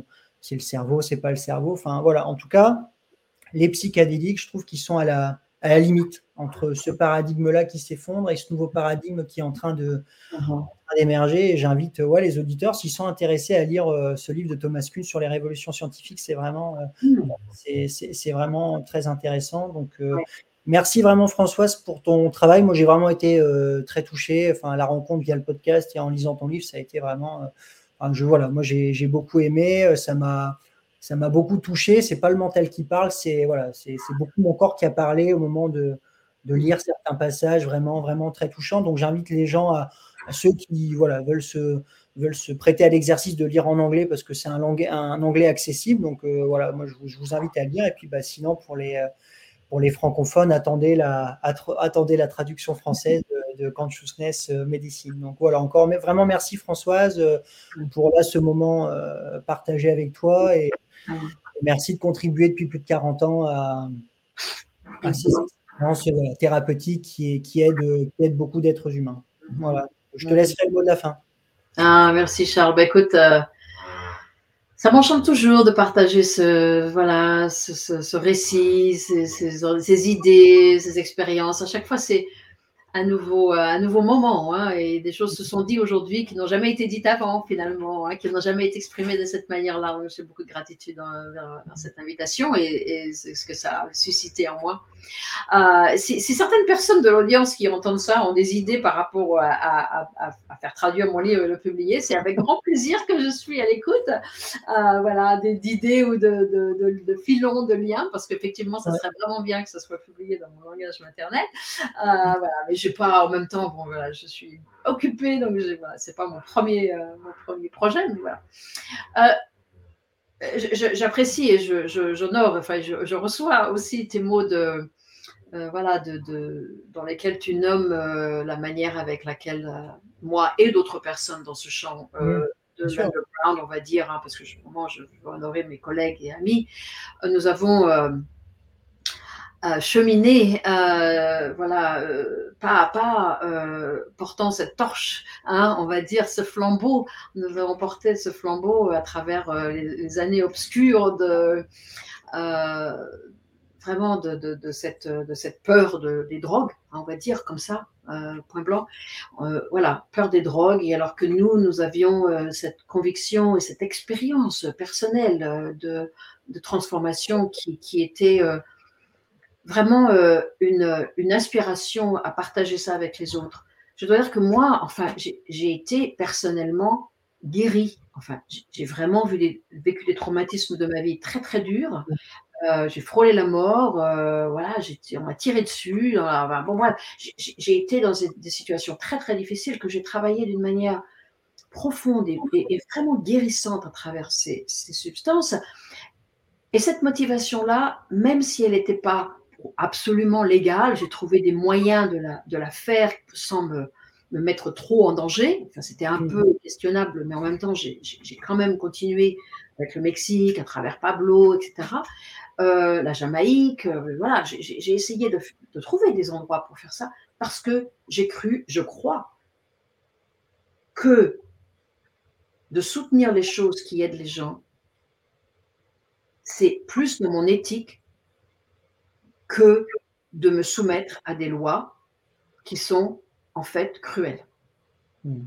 C'est 0.41 0.55
le 0.55 0.63
cerveau, 0.63 1.03
c'est 1.03 1.21
pas 1.21 1.31
le 1.31 1.37
cerveau. 1.37 1.75
Enfin 1.75 2.01
voilà, 2.01 2.27
en 2.27 2.35
tout 2.35 2.49
cas, 2.49 2.79
les 3.53 3.69
psychédéliques, 3.69 4.41
je 4.41 4.49
trouve 4.49 4.65
qu'ils 4.65 4.79
sont 4.79 4.97
à 4.97 5.05
la, 5.05 5.41
à 5.61 5.69
la 5.69 5.81
limite 5.81 6.23
entre 6.39 6.73
ce 6.73 6.93
paradigme-là 6.93 7.65
qui 7.65 7.81
s'effondre 7.81 8.31
et 8.31 8.37
ce 8.37 8.53
nouveau 8.53 8.69
paradigme 8.69 9.25
qui 9.25 9.41
est 9.41 9.43
en 9.43 9.51
train 9.51 9.75
de 9.75 10.05
uh-huh. 10.33 10.65
d'émerger. 10.97 11.57
J'invite 11.57 11.99
ouais, 11.99 12.23
les 12.23 12.39
auditeurs, 12.39 12.77
s'ils 12.77 12.93
sont 12.93 13.07
intéressés, 13.07 13.57
à 13.57 13.65
lire 13.65 13.89
euh, 13.89 14.15
ce 14.15 14.31
livre 14.31 14.49
de 14.49 14.55
Thomas 14.55 14.89
Kuhn 14.91 15.03
sur 15.03 15.19
les 15.19 15.27
révolutions 15.27 15.73
scientifiques. 15.73 16.21
C'est 16.21 16.35
vraiment, 16.35 16.77
euh, 16.79 16.85
hmm. 17.03 17.33
c'est 17.89 18.31
vraiment 18.31 18.81
très 18.83 19.09
intéressant. 19.09 19.69
Donc, 19.71 19.91
euh, 20.01 20.17
merci 20.65 21.03
vraiment 21.03 21.27
Françoise 21.27 21.75
pour 21.75 22.03
ton 22.03 22.31
travail. 22.31 22.63
Moi, 22.63 22.75
j'ai 22.75 22.85
vraiment 22.85 23.09
été 23.09 23.43
très 23.85 24.05
touché. 24.05 24.53
Enfin, 24.53 24.77
la 24.77 24.87
rencontre 24.87 25.25
via 25.25 25.35
le 25.35 25.43
podcast 25.43 25.91
et 25.97 25.99
en 25.99 26.09
lisant 26.09 26.37
ton 26.37 26.47
livre, 26.47 26.65
ça 26.65 26.77
a 26.77 26.81
été 26.81 27.01
vraiment. 27.01 27.51
je, 28.13 28.25
voilà, 28.25 28.49
moi, 28.49 28.63
j'ai 28.63 29.09
beaucoup 29.09 29.41
aimé. 29.41 29.97
Ça 29.97 30.15
m'a 30.15 30.61
ça 31.01 31.17
m'a 31.17 31.29
beaucoup 31.29 31.59
touché. 31.59 32.03
C'est 32.03 32.21
pas 32.21 32.31
le 32.31 32.37
mental 32.37 32.71
qui 32.71 32.85
parle, 32.85 33.11
c'est 33.13 33.45
voilà, 33.45 33.73
c'est 33.73 33.97
beaucoup 34.19 34.41
mon 34.43 34.53
corps 34.53 34.77
qui 34.77 34.85
a 34.85 34.91
parlé 34.91 35.33
au 35.33 35.39
moment 35.39 35.69
de, 35.69 35.99
de 36.45 36.55
lire 36.55 36.81
certains 36.81 37.15
passages 37.15 37.65
vraiment 37.65 38.01
vraiment 38.01 38.31
très 38.31 38.49
touchants. 38.49 38.81
Donc 38.81 38.99
j'invite 38.99 39.31
les 39.31 39.47
gens 39.47 39.73
à, 39.73 39.91
ceux 40.31 40.53
qui 40.53 40.95
voilà 40.95 41.21
veulent 41.23 41.43
se 41.43 41.83
veulent 42.17 42.35
se 42.35 42.53
prêter 42.53 42.85
à 42.85 42.89
l'exercice 42.89 43.37
de 43.37 43.45
lire 43.45 43.69
en 43.69 43.79
anglais 43.79 44.07
parce 44.07 44.23
que 44.23 44.35
c'est 44.35 44.49
un, 44.49 44.63
un, 44.63 45.23
anglais 45.23 45.47
accessible. 45.47 46.03
Donc 46.03 46.25
euh, 46.25 46.45
voilà, 46.45 46.73
moi 46.73 46.87
je 46.87 46.95
vous, 46.95 47.09
je 47.09 47.19
vous, 47.19 47.35
invite 47.35 47.57
à 47.57 47.65
lire. 47.65 47.87
Et 47.87 47.93
puis 47.93 48.09
bah, 48.09 48.23
sinon 48.23 48.57
pour 48.57 48.77
les 48.77 48.97
euh, 48.97 49.07
pour 49.69 49.81
les 49.81 49.91
francophones, 49.91 50.51
attendez 50.51 50.95
la, 50.97 51.39
attendez 51.43 52.17
la 52.17 52.27
traduction 52.27 52.75
française 52.75 53.23
de, 53.59 53.65
de 53.65 53.71
Consciousness 53.71 54.49
euh, 54.49 54.65
Medicine. 54.65 55.19
Donc 55.21 55.37
voilà, 55.41 55.61
encore 55.61 55.89
vraiment 56.01 56.25
merci 56.25 56.57
Françoise 56.57 57.23
pour 57.93 58.11
là 58.17 58.23
ce 58.23 58.39
moment 58.39 58.91
partagé 59.47 59.91
avec 59.91 60.13
toi 60.13 60.57
et 60.57 60.71
Merci 61.63 61.95
de 61.95 61.99
contribuer 61.99 62.49
depuis 62.49 62.67
plus 62.67 62.79
de 62.79 62.85
40 62.85 63.23
ans 63.23 63.47
à, 63.47 63.89
ces 65.13 65.31
expériences 65.79 66.39
thérapeutiques 66.39 67.03
qui, 67.03 67.43
qui, 67.43 67.63
aident, 67.63 68.37
beaucoup 68.37 68.61
d'êtres 68.61 68.95
humains. 68.95 69.23
Voilà. 69.59 69.87
Je 70.15 70.27
te 70.27 70.35
laisserai 70.35 70.67
le 70.67 70.73
mot 70.73 70.83
de 70.83 70.87
la 70.87 70.97
fin. 70.97 71.17
Ah, 71.77 72.11
merci 72.13 72.45
Charles. 72.47 72.75
Bah, 72.75 72.83
écoute, 72.83 73.15
euh, 73.15 73.41
ça 74.77 74.91
m'enchante 74.91 75.25
toujours 75.25 75.65
de 75.65 75.71
partager 75.71 76.23
ce, 76.23 76.89
voilà, 76.89 77.49
ce, 77.51 78.17
récit, 78.17 78.95
ces, 78.95 79.27
ces, 79.27 80.11
idées, 80.11 80.79
ces 80.81 80.99
expériences. 80.99 81.63
À 81.63 81.67
chaque 81.67 81.87
fois, 81.87 81.99
c'est 81.99 82.27
un 82.95 83.05
nouveau, 83.05 83.53
euh, 83.53 83.59
un 83.59 83.81
nouveau 83.81 84.03
moment. 84.03 84.55
Hein, 84.55 84.71
et 84.71 85.01
des 85.01 85.13
choses 85.13 85.37
se 85.37 85.45
sont 85.45 85.63
dites 85.63 85.79
aujourd'hui 85.79 86.25
qui 86.25 86.35
n'ont 86.35 86.47
jamais 86.47 86.73
été 86.73 86.87
dites 86.87 87.07
avant, 87.07 87.45
finalement, 87.47 88.07
hein, 88.07 88.17
qui 88.17 88.29
n'ont 88.29 88.41
jamais 88.41 88.67
été 88.67 88.79
exprimées 88.79 89.19
de 89.19 89.25
cette 89.25 89.49
manière-là. 89.49 90.01
J'ai 90.15 90.23
beaucoup 90.23 90.43
de 90.43 90.49
gratitude 90.49 90.97
dans, 90.97 91.77
cette 91.77 91.99
invitation 91.99 92.55
et, 92.55 93.13
ce 93.13 93.47
que 93.47 93.55
ça 93.55 93.83
a 93.83 93.89
suscité 93.93 94.49
en 94.49 94.61
moi. 94.61 94.83
Euh, 95.55 95.97
si, 95.97 96.21
certaines 96.21 96.67
personnes 96.67 97.03
de 97.03 97.09
l'audience 97.09 97.55
qui 97.57 97.69
entendent 97.69 98.01
ça 98.01 98.25
ont 98.25 98.33
des 98.33 98.57
idées 98.57 98.79
par 98.79 98.95
rapport 98.95 99.39
à, 99.41 100.09
faire 100.61 100.75
traduire 100.75 101.07
mon 101.13 101.21
livre 101.21 101.45
et 101.45 101.49
le 101.49 101.59
publier, 101.59 102.01
c'est 102.01 102.17
avec 102.17 102.37
grand 102.37 102.61
plaisir 102.61 102.99
que 103.07 103.19
je 103.19 103.31
suis 103.31 103.61
à 103.61 103.65
l'écoute 103.65 104.09
euh, 104.09 105.01
voilà, 105.01 105.41
d'idées 105.41 106.05
ou 106.05 106.17
de, 106.17 106.19
de, 106.19 107.05
de, 107.05 107.17
filons, 107.25 107.65
de 107.65 107.75
liens, 107.75 108.09
parce 108.13 108.27
qu'effectivement, 108.27 108.79
ça 108.79 108.93
serait 108.93 109.11
vraiment 109.21 109.43
bien 109.43 109.63
que 109.63 109.71
ça 109.71 109.79
soit 109.79 109.99
publié 109.99 110.39
dans 110.39 110.49
mon 110.51 110.71
langage 110.71 111.01
maternel. 111.01 111.45
voilà, 112.03 112.51
mais 112.69 112.75
j'ai 112.75 112.93
pas 112.93 113.27
en 113.27 113.31
même 113.31 113.49
temps, 113.49 113.69
bon, 113.71 113.85
voilà, 113.85 114.13
je 114.13 114.27
suis 114.27 114.61
occupée, 114.89 115.39
donc 115.39 115.57
voilà, 115.79 115.99
c'est 115.99 116.17
pas 116.17 116.27
mon 116.27 116.41
premier, 116.41 116.93
euh, 116.93 116.99
mon 117.23 117.33
premier 117.47 117.69
projet, 117.69 118.07
mais 118.09 118.21
voilà. 118.21 118.43
Euh, 120.43 120.59
j'apprécie 120.73 121.51
et 121.51 121.59
j'honore, 121.59 122.55
je, 122.55 122.59
enfin, 122.59 122.81
je, 122.81 123.15
reçois 123.15 123.71
aussi 123.71 124.07
tes 124.07 124.21
mots 124.21 124.47
de, 124.47 124.91
euh, 125.55 125.71
voilà, 125.71 125.99
de, 125.99 126.19
de, 126.19 126.85
dans 126.91 127.05
lesquels 127.05 127.39
tu 127.39 127.55
nommes 127.55 127.93
la 127.93 128.57
manière 128.57 128.99
avec 128.99 129.25
laquelle 129.25 129.69
moi 130.23 130.53
et 130.59 130.71
d'autres 130.71 131.01
personnes 131.01 131.43
dans 131.43 131.55
ce 131.55 131.69
champ 131.69 132.11
de 132.15 132.53
background, 132.79 133.61
on 133.63 133.67
va 133.67 133.81
dire, 133.81 134.11
hein, 134.11 134.21
parce 134.23 134.37
que 134.37 134.45
je, 134.45 134.59
moi, 134.65 134.87
je 134.89 135.03
veux 135.03 135.09
honorer 135.25 135.65
mes 135.65 135.79
collègues 135.79 136.19
et 136.21 136.33
amis, 136.33 136.69
nous 137.25 137.47
avons 137.47 137.89
cheminer, 139.81 140.63
euh, 140.67 141.53
voilà, 141.55 142.01
euh, 142.01 142.55
pas 142.61 142.83
à 142.83 142.87
pas, 142.87 143.41
euh, 143.43 144.05
portant 144.17 144.51
cette 144.51 144.77
torche, 144.77 145.25
hein, 145.45 145.77
on 145.81 145.87
va 145.87 146.01
dire 146.01 146.29
ce 146.29 146.43
flambeau. 146.43 147.07
Nous 147.35 147.59
avons 147.59 147.77
porté 147.77 148.15
ce 148.15 148.31
flambeau 148.31 148.91
à 148.91 149.01
travers 149.01 149.53
les, 149.71 150.19
années 150.19 150.43
obscures 150.43 151.17
de 151.17 151.67
vraiment 153.81 154.17
de, 154.19 154.35
de, 154.35 154.71
cette, 154.71 155.09
de 155.09 155.35
cette 155.35 155.63
peur 155.63 155.99
de, 155.99 156.27
des 156.29 156.41
drogues, 156.41 156.73
on 156.93 157.05
va 157.05 157.17
dire 157.17 157.45
comme 157.45 157.59
ça, 157.59 157.87
point 158.49 158.63
blanc. 158.63 158.87
voilà, 159.71 160.07
peur 160.13 160.29
des 160.29 160.43
drogues. 160.43 160.85
Et 160.85 160.95
alors 160.95 161.17
que 161.17 161.27
nous, 161.27 161.59
nous 161.59 161.81
avions 161.81 162.27
cette 162.53 162.83
conviction 162.87 163.57
et 163.57 163.61
cette 163.61 163.83
expérience 163.83 164.67
personnelle 164.77 165.77
de, 165.81 166.13
transformation 166.63 167.49
qui, 167.49 168.03
était 168.03 168.43
vraiment 169.69 170.11
une, 170.61 171.09
une, 171.17 171.33
inspiration 171.33 172.17
à 172.17 172.31
partager 172.31 172.79
ça 172.79 172.95
avec 172.95 173.19
les 173.19 173.37
autres. 173.37 173.67
Je 173.97 174.07
dois 174.07 174.19
dire 174.19 174.31
que 174.31 174.41
moi, 174.41 174.81
enfin, 174.83 175.15
j'ai 175.17 175.73
été 175.73 176.15
personnellement 176.19 177.11
guérie. 177.45 177.99
Enfin, 178.17 178.41
j'ai 178.73 178.85
vraiment 178.85 179.25
vu 179.25 179.39
des, 179.39 179.63
vécu 179.71 180.05
des 180.05 180.15
traumatismes 180.15 180.77
de 180.77 180.87
ma 180.87 181.03
vie 181.03 181.21
très 181.21 181.41
très 181.41 181.61
durs. 181.61 182.05
Euh, 182.69 182.89
j'ai 182.89 183.01
frôlé 183.01 183.33
la 183.33 183.47
mort, 183.47 184.03
euh, 184.03 184.49
voilà, 184.49 184.77
on 185.17 185.21
m'a 185.21 185.35
tiré 185.35 185.63
dessus. 185.63 186.17
bon, 186.17 186.77
voilà, 186.77 186.97
j'ai 187.37 187.77
été 187.77 188.01
dans 188.01 188.13
des, 188.37 188.51
situations 188.51 188.97
très 188.97 189.19
très 189.19 189.37
difficiles 189.37 189.79
que 189.79 189.89
j'ai 189.89 190.03
travaillé 190.03 190.45
d'une 190.47 190.61
manière 190.61 191.03
profonde 191.71 192.29
et, 192.29 192.39
vraiment 192.93 193.17
guérissante 193.17 193.87
à 193.87 193.91
travers 193.91 194.33
ces, 194.33 194.65
substances. 194.67 195.55
Et 196.73 196.81
cette 196.81 197.03
motivation-là, 197.03 198.03
même 198.11 198.43
si 198.43 198.65
elle 198.65 198.73
n'était 198.73 198.95
pas 198.95 199.38
absolument 199.77 200.43
légale, 200.43 200.97
j'ai 200.97 201.09
trouvé 201.09 201.41
des 201.41 201.53
moyens 201.53 202.11
de 202.11 202.19
la, 202.19 202.43
de 202.47 202.57
la 202.57 202.71
faire 202.71 203.13
sans 203.33 203.63
me, 203.63 203.91
me 204.31 204.41
mettre 204.41 204.71
trop 204.71 205.09
en 205.09 205.13
danger. 205.13 205.67
Enfin, 205.69 205.81
c'était 205.81 206.07
un 206.07 206.21
mmh. 206.21 206.29
peu 206.29 206.59
questionnable, 206.63 207.25
mais 207.25 207.35
en 207.35 207.41
même 207.41 207.59
temps, 207.59 207.75
j'ai 207.75 208.01
quand 208.47 208.57
même 208.57 208.79
continué 208.79 209.37
avec 209.79 209.95
le 209.95 210.03
Mexique, 210.03 210.59
à 210.59 210.65
travers 210.65 210.99
Pablo, 211.01 211.55
etc. 211.55 211.89
Euh, 212.61 213.03
la 213.03 213.13
Jamaïque, 213.13 213.87
euh, 213.87 214.17
voilà, 214.19 214.43
j'ai 214.45 214.93
essayé 214.93 215.31
de, 215.31 215.39
de, 215.75 215.81
trouver 215.81 216.13
des 216.13 216.33
endroits 216.33 216.67
pour 216.67 216.79
faire 216.79 216.93
ça 216.93 217.11
parce 217.39 217.61
que 217.61 217.89
j'ai 218.09 218.27
cru, 218.27 218.65
je 218.67 218.81
crois, 218.81 219.31
que 220.95 221.39
de 222.73 222.81
soutenir 222.81 223.33
les 223.33 223.45
choses 223.45 223.83
qui 223.83 224.03
aident 224.03 224.19
les 224.19 224.27
gens, 224.27 224.63
c'est 226.43 226.83
plus 226.89 227.21
de 227.21 227.29
mon 227.29 227.47
éthique 227.47 228.03
que 229.49 229.87
de 230.33 230.51
me 230.51 230.63
soumettre 230.63 231.21
à 231.25 231.35
des 231.35 231.49
lois 231.49 231.97
qui 232.65 232.77
sont 232.77 233.21
en 233.55 233.63
fait 233.63 234.01
cruel. 234.01 234.45
Hmm. 235.25 235.45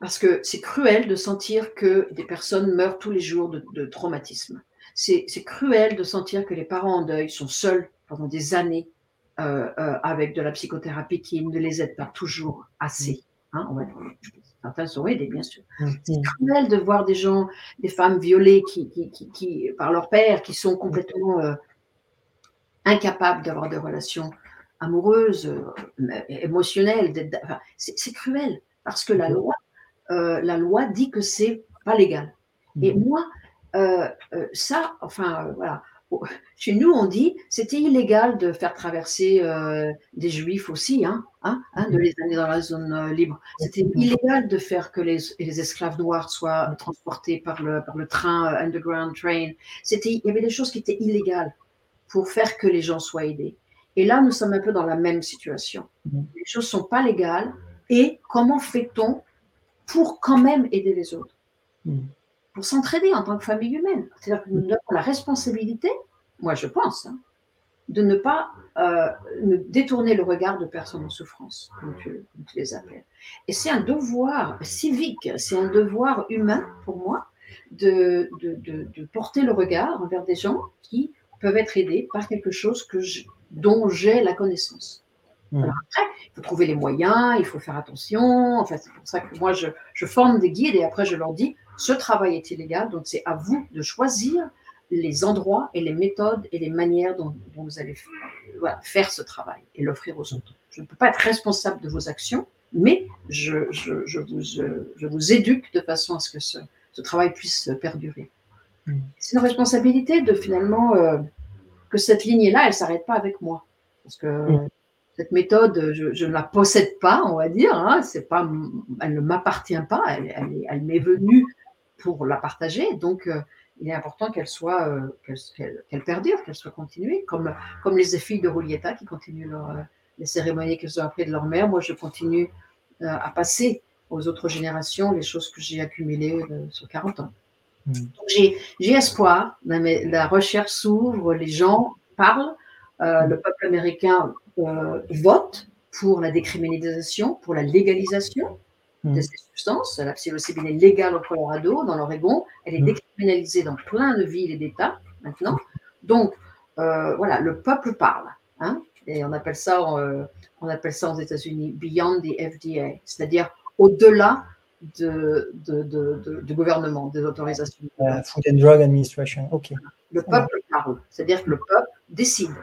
Parce 0.00 0.18
que 0.18 0.40
c'est 0.42 0.60
cruel 0.60 1.06
de 1.06 1.14
sentir 1.14 1.74
que 1.74 2.08
des 2.12 2.24
personnes 2.24 2.74
meurent 2.74 2.98
tous 2.98 3.10
les 3.10 3.20
jours 3.20 3.48
de, 3.48 3.86
traumatisme. 3.86 4.62
C'est 4.94 5.26
cruel 5.44 5.96
de 5.96 6.02
sentir 6.02 6.44
que 6.44 6.54
les 6.54 6.64
parents 6.64 7.00
en 7.00 7.02
deuil 7.02 7.30
sont 7.30 7.46
seuls 7.46 7.88
pendant 8.08 8.26
des 8.26 8.54
années 8.54 8.88
euh, 9.38 9.70
euh, 9.78 9.98
avec 10.02 10.34
de 10.34 10.42
la 10.42 10.50
psychothérapie 10.52 11.20
qui 11.20 11.44
ne 11.44 11.58
les 11.58 11.80
aide 11.80 11.94
pas 11.94 12.06
toujours 12.06 12.66
assez. 12.80 13.22
Hein, 13.52 13.68
certains 14.62 14.86
sont 14.86 15.06
aidés, 15.06 15.28
bien 15.28 15.42
sûr. 15.42 15.62
Hmm. 15.78 15.90
C'est 16.02 16.20
cruel 16.22 16.68
de 16.68 16.76
voir 16.78 17.04
des 17.04 17.14
gens, 17.14 17.48
des 17.78 17.88
femmes 17.88 18.18
violées 18.18 18.62
qui, 18.68 18.90
qui, 19.10 19.70
par 19.78 19.92
leur 19.92 20.08
père, 20.08 20.42
qui 20.42 20.54
sont 20.54 20.76
complètement 20.76 21.40
euh, 21.40 21.54
incapables 22.84 23.44
d'avoir 23.44 23.68
des 23.68 23.76
relations 23.76 24.30
amoureuse, 24.82 25.46
euh, 25.46 26.20
émotionnelle. 26.28 27.30
c'est 27.76 28.12
cruel 28.12 28.60
parce 28.84 29.04
que 29.04 29.12
la 29.12 29.28
loi, 29.28 29.54
euh, 30.10 30.40
la 30.42 30.56
loi 30.56 30.86
dit 30.86 31.10
que 31.10 31.20
c'est 31.20 31.64
pas 31.84 31.96
légal. 31.96 32.34
Et 32.82 32.92
mhm. 32.92 33.04
moi, 33.04 33.24
euh, 33.76 34.08
ça, 34.52 34.96
enfin, 35.00 35.52
voilà. 35.56 35.82
Chez 36.56 36.74
nous, 36.74 36.90
on 36.90 37.06
dit 37.06 37.36
c'était 37.48 37.80
illégal 37.80 38.36
de 38.36 38.52
faire 38.52 38.74
traverser 38.74 39.42
des 40.12 40.28
juifs 40.28 40.68
aussi, 40.68 41.06
hein, 41.06 41.24
hein, 41.42 41.62
hein 41.74 41.88
de 41.88 41.96
mhm. 41.96 42.02
les 42.02 42.14
amener 42.20 42.36
dans 42.36 42.48
la 42.48 42.60
zone 42.60 43.12
libre. 43.12 43.40
C'était 43.58 43.86
illégal 43.94 44.46
de 44.46 44.58
faire 44.58 44.92
que 44.92 45.00
les, 45.00 45.16
les, 45.38 45.60
esclaves 45.60 45.98
noirs 45.98 46.28
soient 46.28 46.74
transportés 46.78 47.38
par 47.40 47.62
le, 47.62 47.82
par 47.86 47.96
le 47.96 48.06
train 48.06 48.44
underground 48.56 49.16
train. 49.16 49.52
C'était, 49.82 50.12
il 50.12 50.20
y 50.22 50.30
avait 50.30 50.42
des 50.42 50.50
choses 50.50 50.70
qui 50.70 50.80
étaient 50.80 50.98
illégales 51.00 51.54
pour 52.12 52.28
faire 52.28 52.58
que 52.58 52.66
les 52.66 52.82
gens 52.82 52.98
soient 52.98 53.24
aidés. 53.24 53.56
Et 53.96 54.04
là, 54.04 54.20
nous 54.20 54.30
sommes 54.30 54.52
un 54.52 54.60
peu 54.60 54.72
dans 54.72 54.84
la 54.84 54.96
même 54.96 55.22
situation. 55.22 55.88
Mhm. 56.04 56.26
Les 56.36 56.44
choses 56.44 56.64
ne 56.64 56.78
sont 56.78 56.84
pas 56.84 57.02
légales. 57.02 57.52
Et 57.88 58.20
comment 58.28 58.58
fait-on 58.58 59.22
pour 59.86 60.20
quand 60.20 60.38
même 60.38 60.68
aider 60.72 60.94
les 60.94 61.14
autres? 61.14 61.34
Mhm. 61.86 62.06
Pour 62.54 62.64
s'entraider 62.64 63.12
en 63.14 63.22
tant 63.22 63.38
que 63.38 63.44
famille 63.44 63.74
humaine. 63.74 64.08
C'est-à-dire 64.20 64.44
que 64.44 64.50
nous 64.50 64.64
avons 64.66 64.90
la 64.90 65.00
responsabilité, 65.00 65.90
moi 66.40 66.54
je 66.54 66.66
pense, 66.66 67.06
hein, 67.06 67.18
de 67.88 68.02
ne 68.02 68.14
pas 68.14 68.50
euh, 68.78 69.08
détourner 69.68 70.14
le 70.14 70.22
regard 70.22 70.58
de 70.58 70.66
personnes 70.66 71.04
en 71.04 71.10
souffrance, 71.10 71.70
comme 71.80 71.96
tu, 71.96 72.24
les 72.54 72.74
appelles. 72.74 73.04
Et 73.48 73.52
c'est 73.52 73.70
un 73.70 73.80
devoir 73.80 74.58
civique, 74.64 75.30
c'est 75.36 75.56
un 75.56 75.68
devoir 75.68 76.26
humain 76.28 76.66
pour 76.84 76.98
moi 76.98 77.26
de, 77.70 78.30
de, 78.40 79.04
porter 79.12 79.42
le 79.42 79.52
regard 79.52 80.02
envers 80.02 80.24
des 80.24 80.34
gens 80.34 80.62
qui 80.82 81.12
peuvent 81.42 81.56
être 81.56 81.76
aidés 81.76 82.08
par 82.12 82.26
quelque 82.26 82.50
chose 82.50 82.84
que 82.84 83.00
je, 83.00 83.24
dont 83.50 83.88
j'ai 83.88 84.22
la 84.22 84.32
connaissance. 84.32 85.04
Hmm. 85.50 85.64
après, 85.64 86.02
il 86.24 86.30
faut 86.36 86.40
trouver 86.40 86.66
les 86.66 86.74
moyens, 86.74 87.36
il 87.38 87.44
faut 87.44 87.58
faire 87.58 87.76
attention. 87.76 88.58
Enfin, 88.58 88.78
c'est 88.78 88.90
pour 88.90 89.06
ça 89.06 89.20
que 89.20 89.38
moi, 89.38 89.52
je, 89.52 90.06
forme 90.06 90.38
des 90.38 90.50
guides 90.50 90.76
et 90.76 90.84
après, 90.84 91.04
je 91.04 91.14
leur 91.14 91.34
dis, 91.34 91.56
ce 91.76 91.92
travail 91.92 92.36
est 92.36 92.50
illégal, 92.50 92.88
donc 92.88 93.02
c'est 93.04 93.22
à 93.26 93.34
vous 93.34 93.68
de 93.70 93.82
choisir 93.82 94.48
les 94.90 95.24
endroits 95.24 95.68
et 95.74 95.82
les 95.82 95.92
méthodes 95.92 96.48
et 96.52 96.58
les 96.58 96.70
manières 96.70 97.16
dont, 97.16 97.34
vous 97.54 97.78
allez 97.78 97.96
faire 98.82 99.10
ce 99.10 99.20
travail 99.22 99.60
et 99.74 99.82
l'offrir 99.82 100.18
aux 100.18 100.34
autres. 100.34 100.54
Je 100.70 100.80
ne 100.80 100.86
peux 100.86 100.96
pas 100.96 101.08
être 101.08 101.20
responsable 101.20 101.82
de 101.82 101.88
vos 101.88 102.08
actions, 102.08 102.46
mais 102.72 103.06
je, 103.28 103.70
je, 103.70 104.18
vous, 104.20 104.40
je 104.40 105.06
vous, 105.06 105.32
éduque 105.32 105.70
de 105.74 105.80
façon 105.80 106.14
à 106.14 106.20
ce 106.20 106.30
que 106.30 106.40
ce, 106.40 106.58
travail 107.02 107.32
puisse 107.32 107.70
perdurer. 107.80 108.30
C'est 109.18 109.36
une 109.36 109.42
responsabilité 109.42 110.22
de 110.22 110.34
finalement... 110.34 110.94
Euh, 110.94 111.18
que 111.92 111.98
cette 111.98 112.24
lignée-là, 112.24 112.62
elle 112.62 112.68
ne 112.68 112.72
s'arrête 112.72 113.06
pas 113.06 113.14
avec 113.14 113.40
moi. 113.40 113.64
Parce 114.02 114.16
que 114.16 114.26
mm. 114.26 114.68
cette 115.16 115.30
méthode, 115.30 115.92
je, 115.92 116.24
ne 116.24 116.32
la 116.32 116.42
possède 116.42 116.98
pas, 116.98 117.22
on 117.26 117.36
va 117.36 117.48
dire. 117.48 117.74
Hein. 117.74 118.02
c'est 118.02 118.28
pas, 118.28 118.50
elle 119.00 119.14
ne 119.14 119.20
m'appartient 119.20 119.78
pas. 119.88 120.02
Elle, 120.08 120.64
elle, 120.68 120.82
m'est 120.82 120.98
venue 120.98 121.44
pour 121.98 122.26
la 122.26 122.36
partager. 122.36 122.94
Donc, 122.94 123.26
euh, 123.28 123.40
il 123.80 123.88
est 123.88 123.92
important 123.92 124.30
qu'elle 124.30 124.48
soit, 124.48 124.88
euh, 124.88 125.18
qu'elle, 125.56 126.02
perdure, 126.04 126.42
qu'elle 126.44 126.54
soit 126.54 126.70
continuée, 126.70 127.24
comme, 127.26 127.54
comme 127.82 127.96
les 127.96 128.04
filles 128.18 128.40
de 128.40 128.48
Rolieta 128.48 128.94
qui 128.94 129.04
continuent 129.04 129.50
leur, 129.50 129.76
les 130.18 130.26
cérémonies 130.26 130.78
qu'elles 130.78 130.98
ont 130.98 131.04
apprises 131.04 131.26
de 131.26 131.32
leur 131.32 131.44
mère. 131.44 131.68
Moi, 131.68 131.80
je 131.80 131.92
continue 131.92 132.50
à 133.00 133.30
passer 133.30 133.82
aux 134.08 134.28
autres 134.28 134.48
générations 134.48 135.12
les 135.12 135.22
choses 135.22 135.50
que 135.50 135.60
j'ai 135.60 135.80
accumulées 135.80 136.42
sur 136.70 136.88
40 136.88 137.20
ans. 137.20 137.32
Mm. 137.86 137.92
J'ai 138.28 138.92
espoir, 138.92 139.58
la, 139.64 140.26
recherche 140.26 140.70
s'ouvre, 140.70 141.34
les 141.34 141.48
gens 141.48 141.94
parlent, 142.16 142.54
euh, 143.00 143.26
le 143.26 143.40
peuple 143.40 143.66
américain 143.66 144.34
euh, 144.58 145.00
vote 145.10 145.66
pour 145.98 146.20
la 146.20 146.30
décriminalisation, 146.30 147.34
pour 147.34 147.54
la 147.54 147.62
légalisation 147.62 148.58
de 149.04 149.18
mm. 149.18 149.22
ces 149.22 149.36
substances. 149.50 149.98
La 149.98 150.12
psilocybine 150.12 150.66
est 150.66 150.72
légale 150.72 151.14
au 151.14 151.20
Colorado, 151.20 151.84
dans 151.84 151.96
l'Oregon, 151.96 152.44
elle 152.64 152.74
est 152.74 152.80
mm. 152.80 152.86
décriminalisée 152.86 153.62
dans 153.62 153.76
plein 153.76 154.16
de 154.16 154.24
villes 154.24 154.52
et 154.52 154.58
d'États 154.58 155.00
maintenant. 155.22 155.56
Donc, 156.02 156.32
euh, 156.78 157.16
voilà, 157.16 157.40
le 157.40 157.60
peuple 157.60 157.94
parle. 157.94 158.28
Hein, 158.60 158.80
et 159.06 159.24
on 159.24 159.32
appelle 159.32 159.56
ça, 159.56 159.82
on 159.82 160.68
appelle 160.68 160.92
ça 160.92 161.10
aux 161.10 161.18
États-Unis 161.18 161.72
Beyond 161.72 162.20
the 162.20 162.38
FDA, 162.38 163.00
c'est-à-dire 163.04 163.50
au-delà 163.78 164.44
de, 164.98 165.52
de, 165.54 166.54
gouvernement, 166.54 167.08
des 167.08 167.24
autorisations. 167.24 167.84
Uh, 168.00 168.22
Food 168.24 168.44
and 168.50 168.56
Drug 168.56 168.82
Administration, 168.82 169.48
ok. 169.52 169.72
Le 170.10 170.22
peuple 170.22 170.60
parle, 170.70 171.00
c'est-à-dire 171.08 171.44
que 171.44 171.50
le 171.50 171.56
peuple 171.58 171.88
décide. 172.08 172.54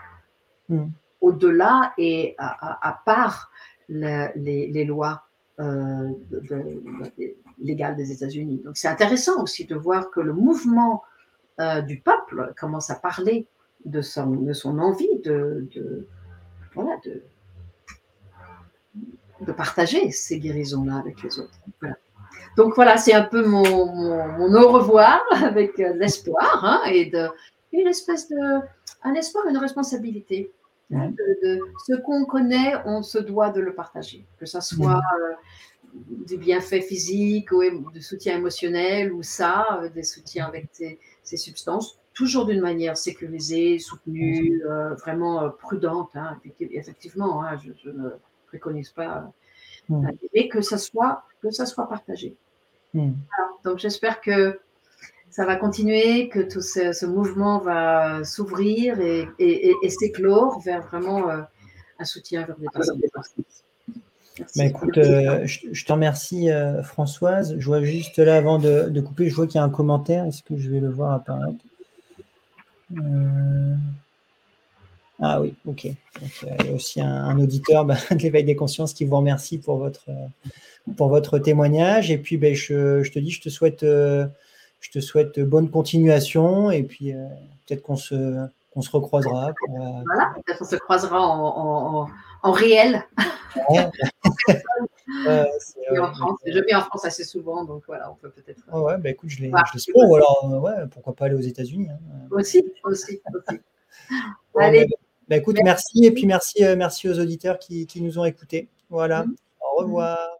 Hmm. 0.68 0.90
Au-delà 1.22 1.94
et 1.98 2.36
à, 2.38 3.02
part 3.06 3.52
les, 3.90 4.32
les, 4.36 4.86
lois 4.86 5.24
euh, 5.60 6.10
légales 7.60 7.96
des 7.96 8.12
États-Unis. 8.12 8.62
Donc 8.64 8.78
c'est 8.78 8.88
intéressant 8.88 9.42
aussi 9.44 9.66
de 9.66 9.76
voir 9.76 10.12
que 10.12 10.22
le 10.22 10.32
mouvement 10.32 11.04
euh, 11.60 11.82
du 11.82 12.00
peuple 12.00 12.54
commence 12.58 12.90
à 12.90 12.96
parler 12.96 13.48
de 13.84 14.02
son, 14.02 14.28
de 14.28 14.54
son 14.54 14.80
envie 14.80 15.20
de, 15.26 15.68
voilà, 16.74 16.98
de, 17.04 17.24
de 19.42 19.52
partager 19.52 20.12
ces 20.12 20.40
guérisons-là 20.40 20.98
avec 20.98 21.22
les 21.24 21.40
autres. 21.40 21.60
Voilà. 21.82 21.98
Donc 22.60 22.76
voilà, 22.76 22.98
c'est 22.98 23.14
un 23.14 23.24
peu 23.24 23.46
mon, 23.46 23.64
au 23.64 24.72
revoir 24.74 25.24
avec 25.32 25.80
euh, 25.80 25.94
l'espoir 25.94 26.60
hein, 26.66 26.82
et 26.92 27.06
de, 27.06 27.30
une 27.72 27.88
espèce 27.88 28.28
de 28.28 28.60
un 29.02 29.14
espoir, 29.14 29.48
une 29.48 29.58
responsabilité. 29.58 30.52
Hein, 30.94 31.12
de, 31.42 31.62
ce 31.88 31.96
qu'on 32.02 32.26
connaît, 32.26 32.74
on 32.84 33.02
se 33.02 33.18
doit 33.18 33.50
de 33.52 33.62
le 33.62 33.74
partager, 33.74 34.26
que 34.38 34.46
ce 34.46 34.60
soit 34.60 35.00
euh, 35.22 35.34
du 36.28 36.36
bienfait 36.36 36.82
physique 36.82 37.54
ou 37.54 37.92
du 37.94 38.02
soutien 38.02 38.36
émotionnel 38.36 39.14
ou 39.14 39.24
ça, 39.24 39.80
euh, 39.82 39.88
des 39.88 40.04
soutiens 40.04 40.48
avec 40.48 40.68
ces, 40.74 41.38
substances, 41.38 41.98
toujours 42.14 42.46
d'une 42.46 42.60
manière 42.60 42.98
sécurisée, 42.98 43.80
soutenue, 43.80 44.62
vraiment 45.02 45.50
prudente. 45.50 46.10
Hein, 46.16 46.38
effectivement, 46.60 47.42
je, 47.64 47.72
je, 47.82 47.90
ne 47.90 48.10
préconise 48.48 48.90
pas, 48.90 49.32
et 50.34 50.50
que 50.50 50.60
ça 50.60 50.78
soit, 50.78 51.24
que 51.42 51.52
ça 51.52 51.66
soit 51.66 51.88
partagé. 51.88 52.36
Mmh. 52.96 53.12
donc 53.64 53.78
j'espère 53.78 54.20
que 54.20 54.60
ça 55.30 55.46
va 55.46 55.56
continuer, 55.56 56.28
que 56.28 56.40
tout 56.40 56.62
ce, 56.62 57.06
mouvement 57.06 57.60
va 57.60 58.24
s'ouvrir 58.24 59.00
et, 59.00 59.28
et, 59.40 59.90
s'éclore 59.90 60.60
vers 60.62 60.82
vraiment 60.82 61.30
euh, 61.30 61.42
un 62.00 62.06
soutien 62.06 62.46
vers 62.46 62.58
des 62.58 62.68
personnes. 62.74 63.00
Bah, 64.56 64.66
écoute, 64.66 64.98
euh, 64.98 65.46
je, 65.46 65.86
te 65.86 65.92
remercie 65.92 66.50
euh, 66.50 66.82
Françoise. 66.82 67.56
Je 67.60 67.66
vois 67.66 67.84
juste 67.84 68.18
là 68.18 68.38
avant 68.38 68.58
de, 68.58 69.02
couper, 69.02 69.30
je 69.30 69.36
vois 69.36 69.48
qu'il 69.48 69.56
y 69.56 69.60
a 69.60 69.64
un 69.64 69.70
commentaire. 69.70 70.26
Est-ce 70.26 70.44
que 70.44 70.58
je 70.58 70.70
vais 70.70 70.80
le 70.80 70.90
voir 70.90 71.14
apparaître? 71.14 71.64
Ah 75.22 75.42
oui, 75.42 75.54
ok. 75.66 75.86
il 75.86 75.96
y 76.66 76.70
a 76.70 76.74
aussi 76.74 77.02
un, 77.02 77.38
auditeur 77.40 77.86
bah, 77.86 77.98
de 78.12 78.18
l'éveil 78.18 78.44
des 78.44 78.56
consciences 78.56 78.94
qui 78.94 79.06
vous 79.06 79.18
remercie 79.18 79.58
pour 79.58 79.78
votre, 79.78 80.10
pour 80.96 81.10
votre 81.10 81.40
témoignage. 81.40 82.10
Et 82.12 82.18
puis, 82.18 82.38
ben, 82.38 82.56
je, 82.56 83.04
je, 83.04 83.12
te 83.12 83.20
dis, 83.20 83.32
je 83.32 83.42
te 83.42 83.50
souhaite 83.50 83.84
je 84.80 84.92
te 84.92 85.00
souhaite 85.00 85.40
bonne 85.40 85.70
continuation 85.70 86.72
et 86.72 86.84
puis 86.84 87.14
euh, 87.14 87.26
peut-être 87.66 87.82
qu'on 87.82 87.96
se, 87.96 88.48
qu'on 88.72 88.82
se 88.82 88.92
recroisera. 88.92 89.54
voilà, 89.68 90.34
peut-être 90.36 90.60
qu'on 90.60 90.66
se 90.66 90.76
croisera 90.78 91.20
en, 91.22 92.08
en, 92.44 92.52
réel. 92.52 93.04
je 96.46 96.66
viens 96.66 96.80
en 96.80 96.84
France 96.84 97.06
assez 97.06 97.24
souvent, 97.24 97.64
donc 97.66 97.84
voilà, 97.88 98.12
on 98.12 98.16
peut 98.16 98.30
peut-être. 98.30 98.62
ouais, 98.72 98.98
bah, 98.98 99.10
écoute, 99.10 99.30
je 99.30 99.42
l'espère. 99.42 99.96
Ou 99.96 100.16
alors, 100.16 100.50
euh, 100.52 100.60
ouais, 100.60 100.88
pourquoi 100.92 101.14
pas 101.14 101.26
aller 101.26 101.36
aux 101.36 101.42
États-Unis. 101.42 101.90
Hein. 101.90 102.00
Aussi, 102.32 102.64
aussi, 102.84 103.22
aussi. 103.34 103.60
Allez. 104.56 104.88
Bah, 105.30 105.38
écoute, 105.38 105.58
merci. 105.64 106.04
et 106.04 106.12
puis 106.12 106.26
merci, 106.26 106.64
euh, 106.66 106.76
merci 106.76 107.08
aux 107.08 107.20
auditeurs 107.20 107.60
qui, 107.60 107.86
qui 107.86 108.02
nous 108.02 108.18
ont 108.18 108.26
écoutés. 108.26 108.68
Voilà. 108.90 109.24
Mm-hmm. 109.24 109.36
Au 109.62 109.76
revoir. 109.82 110.39